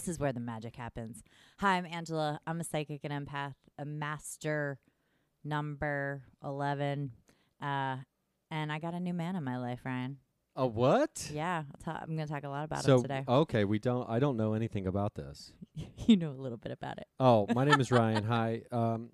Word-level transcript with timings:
This 0.00 0.08
is 0.08 0.18
where 0.18 0.32
the 0.32 0.40
magic 0.40 0.76
happens. 0.76 1.22
Hi, 1.58 1.76
I'm 1.76 1.84
Angela. 1.84 2.40
I'm 2.46 2.58
a 2.58 2.64
psychic 2.64 3.02
and 3.04 3.12
empath, 3.12 3.52
a 3.78 3.84
master 3.84 4.78
number 5.44 6.22
11. 6.42 7.10
Uh, 7.60 7.96
and 8.50 8.72
I 8.72 8.78
got 8.78 8.94
a 8.94 8.98
new 8.98 9.12
man 9.12 9.36
in 9.36 9.44
my 9.44 9.58
life, 9.58 9.80
Ryan. 9.84 10.16
A 10.56 10.66
what? 10.66 11.30
Yeah, 11.30 11.64
I'll 11.70 11.80
ta- 11.84 12.00
I'm 12.00 12.16
going 12.16 12.26
to 12.26 12.32
talk 12.32 12.44
a 12.44 12.48
lot 12.48 12.64
about 12.64 12.82
so 12.82 12.96
him 12.96 13.02
today. 13.02 13.24
okay, 13.28 13.66
we 13.66 13.78
don't. 13.78 14.08
I 14.08 14.20
don't 14.20 14.38
know 14.38 14.54
anything 14.54 14.86
about 14.86 15.16
this. 15.16 15.52
you 16.06 16.16
know 16.16 16.30
a 16.30 16.40
little 16.40 16.56
bit 16.56 16.72
about 16.72 16.96
it. 16.96 17.06
Oh, 17.18 17.46
my 17.54 17.66
name 17.66 17.78
is 17.78 17.90
Ryan. 17.92 18.24
Hi. 18.24 18.62
Um, 18.72 19.10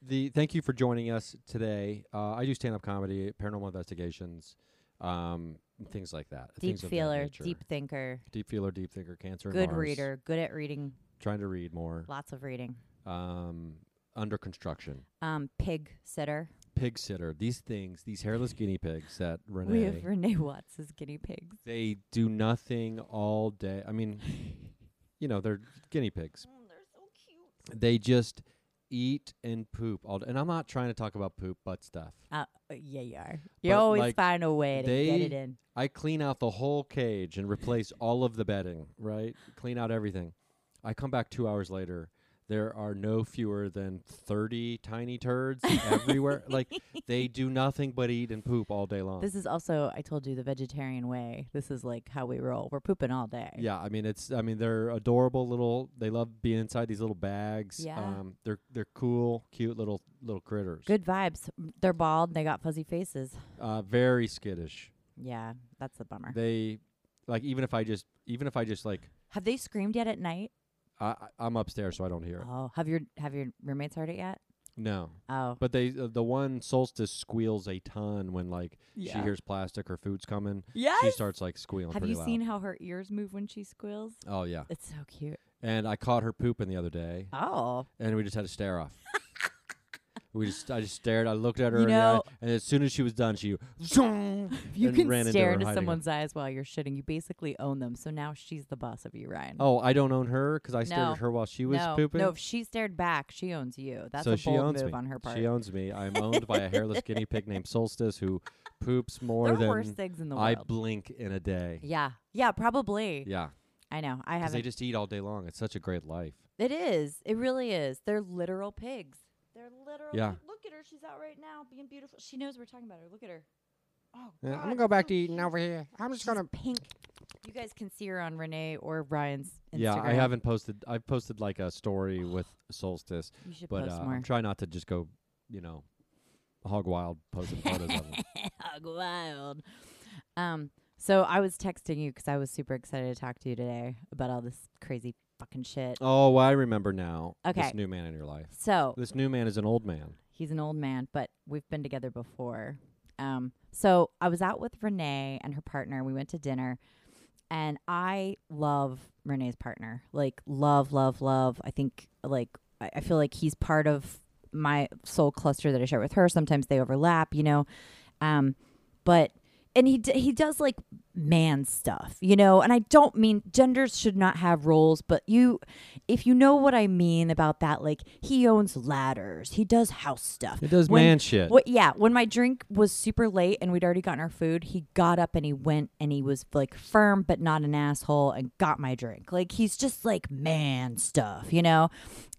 the 0.00 0.30
thank 0.30 0.54
you 0.54 0.62
for 0.62 0.72
joining 0.72 1.10
us 1.10 1.36
today. 1.46 2.04
Uh, 2.14 2.32
I 2.32 2.46
do 2.46 2.54
stand 2.54 2.74
up 2.74 2.80
comedy, 2.80 3.30
paranormal 3.38 3.66
investigations, 3.66 4.56
um, 5.04 5.56
things 5.90 6.12
like 6.12 6.28
that. 6.30 6.50
Deep 6.60 6.76
of 6.76 6.80
that 6.82 6.88
feeler, 6.88 7.28
deep 7.42 7.64
thinker, 7.68 8.20
deep 8.32 8.48
feeler, 8.48 8.70
deep 8.70 8.92
thinker, 8.92 9.16
cancer. 9.16 9.50
good 9.50 9.72
reader, 9.72 10.20
good 10.24 10.38
at 10.38 10.52
reading, 10.52 10.92
Trying 11.20 11.40
to 11.40 11.46
read 11.46 11.72
more. 11.74 12.04
lots 12.08 12.32
of 12.32 12.42
reading. 12.42 12.76
Um, 13.06 13.74
under 14.16 14.38
construction. 14.38 15.02
Um, 15.22 15.50
pig 15.58 15.90
sitter. 16.04 16.48
Pig 16.76 16.98
sitter. 16.98 17.34
These 17.38 17.58
things, 17.60 18.02
these 18.04 18.22
hairless 18.22 18.52
guinea 18.58 18.78
pigs 18.78 19.18
that 19.18 19.40
Renee. 19.48 19.72
We 19.72 19.82
have 19.82 20.04
Renee 20.04 20.36
Watts 20.36 20.78
as 20.78 20.90
guinea 20.92 21.18
pigs. 21.18 21.56
they 21.64 21.96
do 22.12 22.28
nothing 22.28 23.00
all 23.00 23.50
day. 23.50 23.82
I 23.86 23.92
mean, 23.92 24.20
you 25.20 25.28
know, 25.28 25.40
they're 25.40 25.60
guinea 25.90 26.10
pigs. 26.10 26.46
Oh, 26.48 26.62
they're 26.68 26.76
so 26.92 27.00
cute. 27.26 27.80
They 27.80 27.98
just 27.98 28.42
eat 28.94 29.34
and 29.42 29.70
poop 29.72 30.00
all 30.04 30.20
day. 30.20 30.26
And 30.28 30.38
I'm 30.38 30.46
not 30.46 30.68
trying 30.68 30.88
to 30.88 30.94
talk 30.94 31.16
about 31.16 31.36
poop, 31.36 31.58
butt 31.64 31.82
stuff. 31.82 32.14
Uh, 32.30 32.44
uh, 32.70 32.74
yeah, 32.74 33.00
you 33.00 33.16
are. 33.16 33.40
You 33.62 33.72
But, 33.72 33.78
always 33.78 34.00
like, 34.00 34.16
find 34.16 34.44
a 34.44 34.52
way 34.52 34.82
to 34.82 34.86
get 34.88 35.20
it 35.20 35.32
in. 35.32 35.56
I 35.76 35.88
clean 35.88 36.22
out 36.22 36.38
the 36.38 36.50
whole 36.50 36.84
cage 36.84 37.36
and 37.36 37.48
replace 37.50 37.92
all 37.98 38.22
of 38.22 38.36
the 38.36 38.44
bedding, 38.44 38.86
right? 38.98 39.34
Clean 39.56 39.76
out 39.76 39.90
everything. 39.90 40.32
I 40.84 40.94
come 40.94 41.10
back 41.10 41.30
two 41.30 41.48
hours 41.48 41.70
later. 41.70 42.10
There 42.48 42.74
are 42.76 42.94
no 42.94 43.24
fewer 43.24 43.70
than 43.70 44.00
30 44.06 44.78
tiny 44.78 45.18
turds 45.18 45.62
everywhere. 45.64 46.42
Like, 46.54 46.68
they 47.06 47.26
do 47.26 47.48
nothing 47.50 47.92
but 47.92 48.10
eat 48.10 48.30
and 48.30 48.44
poop 48.44 48.70
all 48.70 48.86
day 48.86 49.02
long. 49.02 49.20
This 49.22 49.34
is 49.34 49.46
also, 49.46 49.90
I 49.94 50.02
told 50.02 50.26
you, 50.26 50.34
the 50.34 50.42
vegetarian 50.42 51.08
way. 51.08 51.48
This 51.52 51.70
is 51.70 51.84
like 51.84 52.08
how 52.08 52.26
we 52.26 52.38
roll. 52.38 52.68
We're 52.70 52.80
pooping 52.80 53.10
all 53.10 53.26
day. 53.26 53.50
Yeah, 53.58 53.78
I 53.78 53.88
mean 53.88 54.04
it's 54.06 54.30
I 54.30 54.42
mean 54.42 54.58
they're 54.58 54.90
adorable 54.90 55.48
little 55.48 55.90
they 55.98 56.10
love 56.10 56.42
being 56.42 56.58
inside 56.58 56.86
these 56.88 57.00
little 57.00 57.14
bags. 57.14 57.80
Yeah. 57.84 57.98
Um 57.98 58.36
they're 58.44 58.58
they're 58.72 58.86
cool, 58.94 59.44
cute 59.50 59.76
little 59.76 60.00
little 60.22 60.40
critters. 60.40 60.84
Good 60.86 61.04
vibes. 61.04 61.48
They're 61.80 61.92
bald. 61.92 62.34
They 62.34 62.44
got 62.44 62.62
fuzzy 62.62 62.84
faces. 62.84 63.32
Uh 63.58 63.82
very 63.82 64.26
skittish. 64.26 64.90
Yeah, 65.16 65.54
that's 65.80 65.98
a 66.00 66.04
bummer. 66.04 66.32
They 66.34 66.78
like 67.26 67.42
even 67.42 67.64
if 67.64 67.74
I 67.74 67.84
just 67.84 68.06
even 68.26 68.46
if 68.46 68.56
I 68.56 68.64
just 68.64 68.84
like 68.84 69.08
have 69.30 69.44
they 69.44 69.56
screamed 69.56 69.96
yet 69.96 70.06
at 70.06 70.18
night? 70.18 70.52
I 71.00 71.14
I'm 71.38 71.56
upstairs 71.56 71.96
so 71.96 72.04
I 72.04 72.08
don't 72.08 72.22
hear 72.24 72.38
it. 72.38 72.46
Oh, 72.48 72.70
have 72.76 72.88
your 72.88 73.00
have 73.18 73.34
your 73.34 73.46
roommates 73.64 73.96
heard 73.96 74.08
it 74.08 74.16
yet? 74.16 74.40
No. 74.76 75.10
Oh, 75.28 75.56
But 75.60 75.70
they 75.70 75.90
uh, 75.90 76.08
the 76.10 76.22
one 76.24 76.60
solstice 76.60 77.12
squeals 77.12 77.68
a 77.68 77.78
ton 77.80 78.32
when 78.32 78.50
like 78.50 78.72
she 78.96 79.02
Yeah. 79.04 79.22
hears 79.22 79.40
plastic 79.40 79.88
or 79.88 79.96
food's 79.96 80.24
coming. 80.24 80.64
yes. 80.74 81.00
She 81.04 81.10
starts 81.12 81.40
like 81.40 81.58
squealing 81.58 81.92
have 81.92 82.00
pretty 82.00 82.14
you 82.14 82.18
loud. 82.18 82.24
seen 82.26 82.40
how 82.40 82.58
her 82.58 82.76
ears 82.80 83.08
move 83.10 83.32
when 83.32 83.46
she 83.46 83.62
squeals? 83.62 84.14
oh 84.26 84.42
yeah. 84.42 84.64
It's 84.68 84.88
so 84.88 84.96
cute. 85.06 85.38
And 85.62 85.86
I 85.88 85.94
caught 85.96 86.24
her 86.24 86.32
pooping 86.32 86.68
the 86.68 86.76
other 86.76 86.90
day 86.90 87.28
Oh, 87.32 87.86
and 88.00 88.14
we 88.16 88.22
just 88.24 88.34
had 88.34 88.44
a 88.44 88.48
stare 88.48 88.80
off. 88.80 88.92
We 90.34 90.46
just 90.46 90.70
I 90.70 90.80
just 90.80 90.94
stared. 90.96 91.26
I 91.26 91.32
looked 91.32 91.60
at 91.60 91.72
her 91.72 91.78
You 91.78 91.84
in 91.84 91.90
the 91.90 91.94
eye, 91.96 92.12
know- 92.14 92.22
and 92.42 92.50
as 92.50 92.62
soon 92.64 92.82
as 92.82 92.92
she 92.92 93.02
was 93.02 93.12
done, 93.14 93.36
she 93.36 93.56
if 93.80 93.96
you 94.74 94.88
and 94.88 94.96
can 94.96 95.08
ran 95.08 95.20
into 95.20 95.30
stare 95.30 95.46
her 95.48 95.52
into 95.54 95.64
hiding 95.66 95.76
someone's 95.78 96.08
eyes 96.08 96.34
while 96.34 96.50
you're 96.50 96.64
shitting, 96.64 96.96
you 96.96 97.02
basically 97.02 97.56
own 97.58 97.78
them. 97.78 97.94
So 97.94 98.10
now 98.10 98.34
she's 98.34 98.66
the 98.66 98.76
boss 98.76 99.04
of 99.04 99.14
you, 99.14 99.28
Ryan. 99.28 99.56
Oh, 99.60 99.78
I 99.78 99.92
don't 99.92 100.12
own 100.12 100.26
her 100.26 100.54
because 100.60 100.74
I 100.74 100.84
stared 100.84 101.00
No. 101.02 101.12
at 101.12 101.18
her 101.18 101.30
while 101.30 101.46
she 101.46 101.64
was 101.66 101.78
no, 101.78 101.94
pooping. 101.96 102.20
no. 102.20 102.28
If 102.30 102.38
she 102.38 102.64
stared 102.64 102.96
back, 102.96 103.30
she 103.32 103.52
owns 103.52 103.78
you. 103.78 104.08
That's 104.12 104.24
so 104.24 104.32
a 104.32 104.36
she 104.36 104.50
bold 104.50 104.60
owns 104.60 104.82
move 104.82 104.92
me. 104.92 104.98
on 104.98 105.06
her 105.06 105.18
part. 105.18 105.36
She 105.38 105.46
owns 105.46 105.72
me. 105.72 105.92
I'm 105.92 106.16
owned 106.20 106.46
by 106.46 106.58
a 106.58 106.68
hairless 106.68 107.00
guinea 107.02 107.26
pig 107.26 107.46
named 107.48 107.66
Solstice 107.66 108.18
who 108.18 108.42
poops 108.80 109.22
more 109.22 109.54
there 109.56 109.70
are 109.70 109.82
than 109.82 109.94
things 109.94 110.20
in 110.20 110.28
the 110.28 110.36
I 110.36 110.54
world. 110.54 110.66
blink 110.66 111.10
in 111.10 111.32
a 111.32 111.40
day. 111.40 111.80
yeah, 111.82 112.10
yeah, 112.32 112.50
probably. 112.52 113.24
Yeah, 113.26 113.48
I 113.90 114.00
know. 114.00 114.20
I 114.26 114.38
haven't. 114.38 114.52
they 114.52 114.62
just 114.62 114.82
eat 114.82 114.94
all 114.94 115.06
day 115.06 115.20
long. 115.20 115.46
It's 115.46 115.58
such 115.58 115.74
a 115.76 115.80
great 115.80 116.04
life. 116.04 116.34
It 116.58 116.70
is. 116.70 117.16
It 117.24 117.36
really 117.36 117.72
is. 117.72 118.00
They're 118.04 118.20
literal 118.20 118.72
pigs. 118.72 119.18
They're 119.54 119.70
literally 119.86 120.18
Yeah. 120.18 120.30
Look, 120.30 120.38
look 120.48 120.66
at 120.66 120.72
her. 120.72 120.82
She's 120.88 121.04
out 121.04 121.20
right 121.20 121.38
now, 121.40 121.64
being 121.70 121.86
beautiful. 121.86 122.18
She 122.20 122.36
knows 122.36 122.58
we're 122.58 122.64
talking 122.64 122.86
about 122.86 122.98
her. 123.00 123.08
Look 123.10 123.22
at 123.22 123.30
her. 123.30 123.42
Oh, 124.16 124.30
Yeah, 124.42 124.50
God, 124.50 124.56
I'm 124.58 124.62
gonna 124.64 124.76
go 124.76 124.88
back 124.88 125.06
to 125.08 125.14
eating 125.14 125.40
over 125.40 125.58
here. 125.58 125.86
I'm 125.98 126.10
just 126.12 126.22
She's 126.22 126.26
gonna. 126.28 126.44
pink. 126.44 126.78
You 127.46 127.52
guys 127.52 127.72
can 127.74 127.90
see 127.90 128.06
her 128.06 128.20
on 128.20 128.36
Renee 128.38 128.76
or 128.78 129.02
Ryan's 129.04 129.48
Instagram. 129.72 129.78
Yeah, 129.80 130.02
I 130.02 130.12
haven't 130.12 130.42
posted. 130.42 130.82
I've 130.86 131.06
posted 131.06 131.40
like 131.40 131.58
a 131.58 131.70
story 131.70 132.24
with 132.24 132.46
Solstice, 132.70 133.30
You 133.46 133.54
should 133.54 133.68
but 133.68 133.84
post 133.84 134.00
uh, 134.00 134.04
more. 134.04 134.14
I'm 134.14 134.22
trying 134.22 134.44
not 134.44 134.58
to 134.58 134.66
just 134.66 134.86
go, 134.86 135.08
you 135.50 135.60
know, 135.60 135.84
hog 136.64 136.86
wild 136.86 137.18
posting 137.32 137.58
photos 137.62 137.82
of 137.82 137.88
them. 137.88 138.12
Hog 138.60 138.84
wild. 138.84 139.62
Um. 140.36 140.70
So 140.96 141.22
I 141.22 141.40
was 141.40 141.58
texting 141.58 141.98
you 141.98 142.12
'cause 142.12 142.28
I 142.28 142.38
was 142.38 142.50
super 142.50 142.72
excited 142.74 143.14
to 143.14 143.20
talk 143.20 143.38
to 143.40 143.48
you 143.50 143.56
today 143.56 143.96
about 144.10 144.30
all 144.30 144.40
this 144.40 144.68
crazy 144.80 145.14
fucking 145.38 145.62
shit. 145.64 145.98
Oh, 146.00 146.36
I 146.36 146.52
remember 146.52 146.92
now. 146.92 147.34
Okay. 147.46 147.62
This 147.62 147.74
new 147.74 147.88
man 147.88 148.06
in 148.06 148.14
your 148.14 148.24
life. 148.26 148.46
So 148.58 148.94
This 148.96 149.14
new 149.14 149.28
man 149.28 149.46
is 149.46 149.56
an 149.56 149.64
old 149.64 149.84
man. 149.84 150.14
he's 150.32 150.50
an 150.50 150.58
old 150.60 150.76
man, 150.76 151.06
but 151.12 151.30
we've 151.46 151.68
been 151.70 151.82
together 151.82 152.10
before. 152.10 152.78
Um, 153.18 153.52
so 153.72 154.10
I 154.20 154.28
was 154.28 154.42
out 154.42 154.60
with 154.60 154.72
Renee 154.82 155.38
and 155.42 155.54
her 155.54 155.60
partner. 155.62 156.02
We 156.02 156.12
went 156.12 156.28
to 156.30 156.38
dinner, 156.38 156.78
and 157.50 157.78
I 157.86 158.36
love 158.48 158.98
Renee's 159.24 159.54
partner. 159.56 160.02
Like 160.12 160.40
love, 160.46 160.92
love, 160.92 161.22
love. 161.22 161.60
I 161.64 161.70
think 161.70 162.08
like 162.24 162.48
I, 162.80 162.90
I 162.96 163.00
feel 163.00 163.16
like 163.16 163.34
he's 163.34 163.54
part 163.54 163.86
of 163.86 164.18
my 164.52 164.88
soul 165.04 165.30
cluster 165.32 165.70
that 165.72 165.80
I 165.80 165.84
share 165.84 166.00
with 166.00 166.12
her. 166.14 166.28
Sometimes 166.28 166.66
they 166.66 166.80
overlap, 166.80 167.34
you 167.34 167.42
know. 167.44 167.66
Um, 168.20 168.54
but 169.04 169.30
and 169.76 169.86
he 169.88 169.98
d- 169.98 170.18
he 170.18 170.32
does 170.32 170.60
like 170.60 170.76
man 171.16 171.64
stuff, 171.64 172.16
you 172.20 172.34
know. 172.36 172.60
And 172.60 172.72
I 172.72 172.80
don't 172.80 173.14
mean 173.14 173.42
genders 173.52 173.96
should 173.98 174.16
not 174.16 174.38
have 174.38 174.66
roles, 174.66 175.00
but 175.00 175.22
you, 175.26 175.60
if 176.08 176.26
you 176.26 176.34
know 176.34 176.56
what 176.56 176.74
I 176.74 176.86
mean 176.88 177.30
about 177.30 177.60
that, 177.60 177.82
like 177.84 178.00
he 178.20 178.46
owns 178.48 178.76
ladders, 178.76 179.52
he 179.52 179.64
does 179.64 179.90
house 179.90 180.24
stuff. 180.24 180.58
he 180.60 180.66
does 180.66 180.88
When- 180.88 181.04
man 181.04 181.18
shit. 181.20 181.50
What? 181.50 181.68
Yeah. 181.68 181.92
When 181.96 182.12
my 182.12 182.24
drink 182.24 182.64
was 182.68 182.90
super 182.90 183.28
late 183.28 183.58
and 183.60 183.70
we'd 183.72 183.84
already 183.84 184.00
gotten 184.02 184.20
our 184.20 184.28
food, 184.28 184.64
he 184.64 184.86
got 184.94 185.18
up 185.20 185.34
and 185.36 185.44
he 185.46 185.52
went 185.52 185.90
and 186.00 186.10
he 186.10 186.20
was 186.22 186.44
like 186.52 186.74
firm 186.74 187.22
but 187.22 187.40
not 187.40 187.62
an 187.62 187.74
asshole 187.74 188.32
and 188.32 188.50
got 188.58 188.78
my 188.80 188.94
drink. 188.96 189.30
Like 189.32 189.52
he's 189.52 189.76
just 189.76 190.04
like 190.04 190.30
man 190.30 190.96
stuff, 190.98 191.52
you 191.52 191.62
know. 191.62 191.90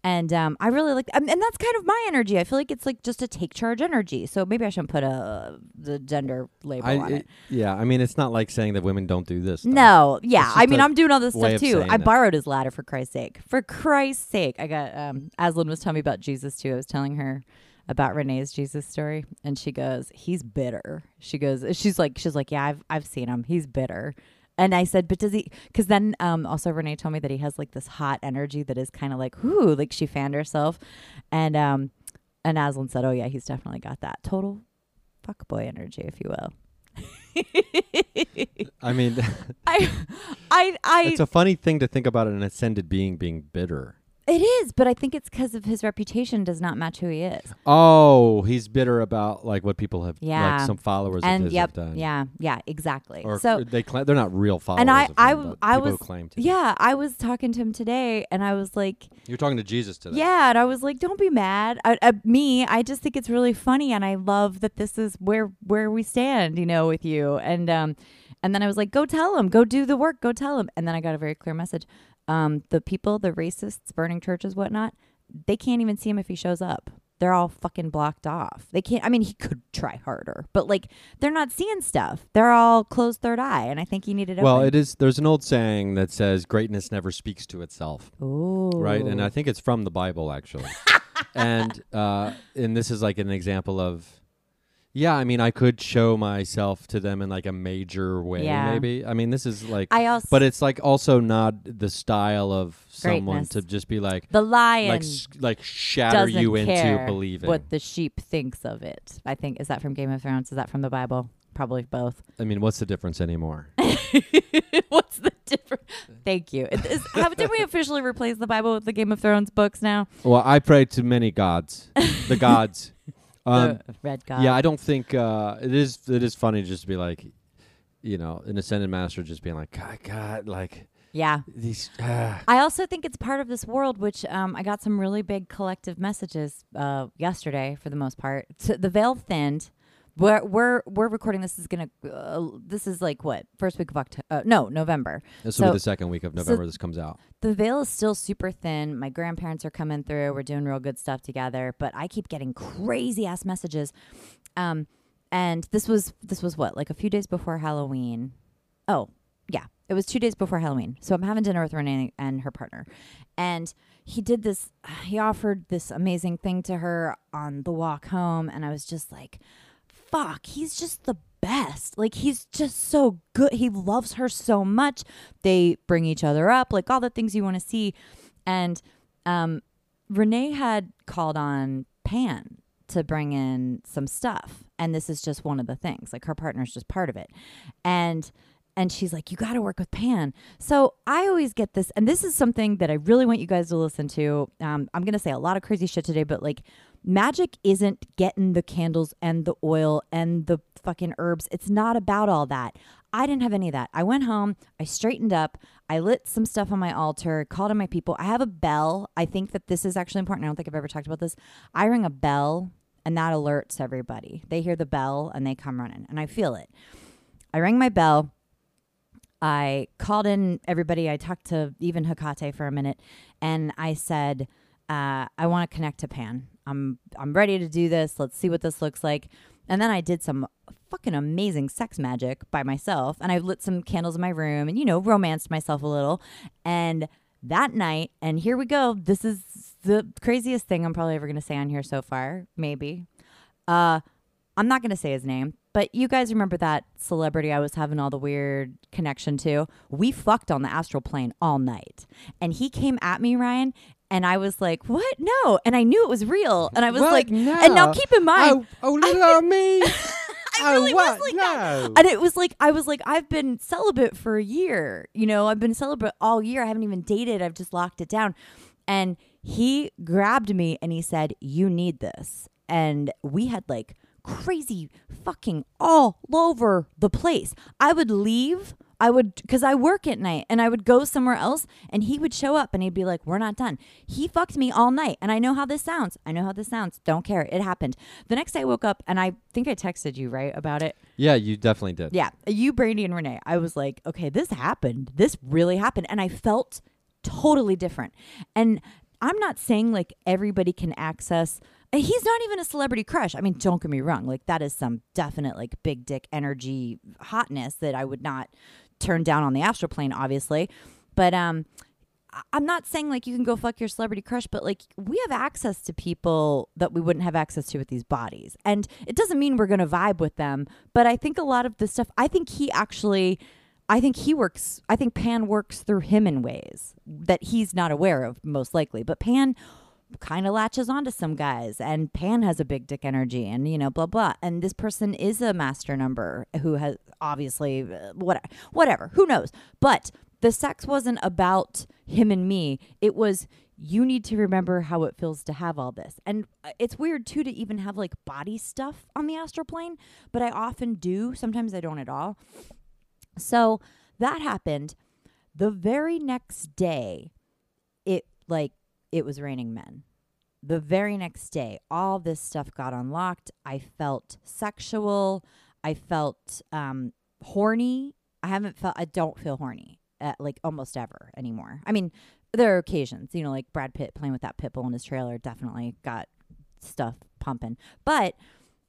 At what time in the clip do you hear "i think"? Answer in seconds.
44.87-45.13, 83.79-84.05, 89.21-89.47, 109.25-109.59, 209.15-209.51, 289.19-289.67, 321.07-321.37, 322.17-322.49, 323.87-324.15, 324.89-325.13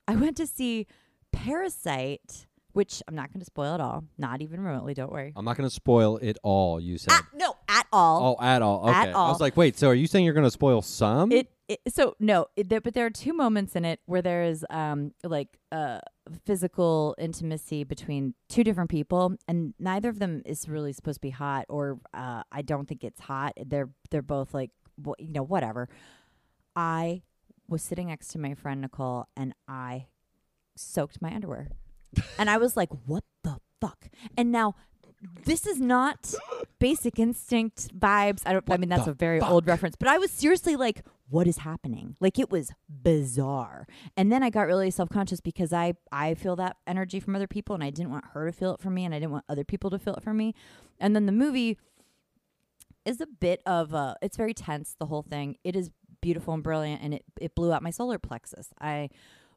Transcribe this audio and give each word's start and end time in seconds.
I 0.08 0.16
went 0.16 0.36
to 0.38 0.46
see 0.46 0.88
Parasite, 1.32 2.45
which 2.76 3.02
I'm 3.08 3.14
not 3.14 3.32
going 3.32 3.40
to 3.40 3.46
spoil 3.46 3.72
at 3.72 3.80
all. 3.80 4.04
Not 4.18 4.42
even 4.42 4.60
remotely. 4.60 4.92
Don't 4.92 5.10
worry. 5.10 5.32
I'm 5.34 5.46
not 5.46 5.56
going 5.56 5.66
to 5.68 5.74
spoil 5.74 6.18
it 6.18 6.36
all. 6.42 6.78
You 6.78 6.98
said. 6.98 7.12
At, 7.12 7.24
no, 7.34 7.56
at 7.68 7.86
all. 7.90 8.36
Oh, 8.38 8.44
at 8.44 8.60
all. 8.60 8.82
Okay. 8.82 8.92
At 8.92 9.08
I 9.08 9.12
all. 9.12 9.30
was 9.30 9.40
like, 9.40 9.56
wait. 9.56 9.78
So 9.78 9.88
are 9.88 9.94
you 9.94 10.06
saying 10.06 10.26
you're 10.26 10.34
going 10.34 10.44
to 10.44 10.50
spoil 10.50 10.82
some? 10.82 11.32
It, 11.32 11.50
it 11.68 11.80
so 11.88 12.14
no, 12.20 12.46
it, 12.54 12.68
there, 12.68 12.82
but 12.82 12.92
there 12.92 13.06
are 13.06 13.10
two 13.10 13.32
moments 13.32 13.76
in 13.76 13.86
it 13.86 14.00
where 14.04 14.20
there 14.20 14.44
is 14.44 14.64
um 14.68 15.12
like 15.24 15.48
uh 15.72 16.00
physical 16.44 17.14
intimacy 17.18 17.82
between 17.82 18.34
two 18.48 18.62
different 18.62 18.90
people, 18.90 19.36
and 19.48 19.72
neither 19.78 20.10
of 20.10 20.18
them 20.18 20.42
is 20.44 20.68
really 20.68 20.92
supposed 20.92 21.16
to 21.16 21.20
be 21.22 21.30
hot, 21.30 21.64
or 21.70 21.98
uh 22.12 22.42
I 22.52 22.60
don't 22.60 22.86
think 22.86 23.02
it's 23.02 23.20
hot. 23.20 23.54
They're 23.64 23.88
they're 24.10 24.22
both 24.22 24.52
like 24.52 24.70
wh- 25.02 25.18
you 25.18 25.32
know 25.32 25.42
whatever. 25.42 25.88
I 26.76 27.22
was 27.68 27.82
sitting 27.82 28.08
next 28.08 28.28
to 28.28 28.38
my 28.38 28.54
friend 28.54 28.82
Nicole, 28.82 29.26
and 29.34 29.54
I 29.66 30.06
soaked 30.76 31.22
my 31.22 31.34
underwear, 31.34 31.70
and 32.38 32.50
I 32.50 32.58
was 32.58 32.76
like, 32.76 32.90
"What 33.06 33.24
the 33.42 33.58
fuck?" 33.80 34.08
And 34.36 34.52
now. 34.52 34.74
This 35.44 35.66
is 35.66 35.80
not 35.80 36.34
basic 36.78 37.18
instinct 37.18 37.88
vibes. 37.98 38.42
I 38.44 38.52
don't. 38.52 38.70
I 38.70 38.76
mean, 38.76 38.90
that's 38.90 39.08
a 39.08 39.14
very 39.14 39.40
old 39.40 39.66
reference, 39.66 39.96
but 39.96 40.08
I 40.08 40.18
was 40.18 40.30
seriously 40.30 40.76
like, 40.76 41.02
what 41.28 41.46
is 41.46 41.58
happening 41.58 42.16
like 42.20 42.38
it 42.38 42.50
was 42.50 42.70
bizarre 42.88 43.86
and 44.16 44.30
then 44.30 44.42
i 44.42 44.50
got 44.50 44.66
really 44.66 44.90
self-conscious 44.90 45.40
because 45.40 45.72
i 45.72 45.92
i 46.12 46.34
feel 46.34 46.54
that 46.56 46.76
energy 46.86 47.18
from 47.18 47.34
other 47.34 47.46
people 47.46 47.74
and 47.74 47.82
i 47.82 47.90
didn't 47.90 48.10
want 48.10 48.24
her 48.32 48.46
to 48.46 48.52
feel 48.52 48.74
it 48.74 48.80
from 48.80 48.94
me 48.94 49.04
and 49.04 49.14
i 49.14 49.18
didn't 49.18 49.32
want 49.32 49.44
other 49.48 49.64
people 49.64 49.90
to 49.90 49.98
feel 49.98 50.14
it 50.14 50.22
from 50.22 50.36
me 50.36 50.54
and 51.00 51.16
then 51.16 51.26
the 51.26 51.32
movie 51.32 51.78
is 53.04 53.20
a 53.20 53.26
bit 53.26 53.60
of 53.66 53.92
a 53.92 54.16
it's 54.22 54.36
very 54.36 54.54
tense 54.54 54.94
the 54.98 55.06
whole 55.06 55.22
thing 55.22 55.56
it 55.64 55.74
is 55.74 55.90
beautiful 56.20 56.54
and 56.54 56.62
brilliant 56.62 57.02
and 57.02 57.14
it 57.14 57.24
it 57.40 57.54
blew 57.54 57.72
out 57.72 57.82
my 57.82 57.90
solar 57.90 58.18
plexus 58.18 58.68
i 58.80 59.08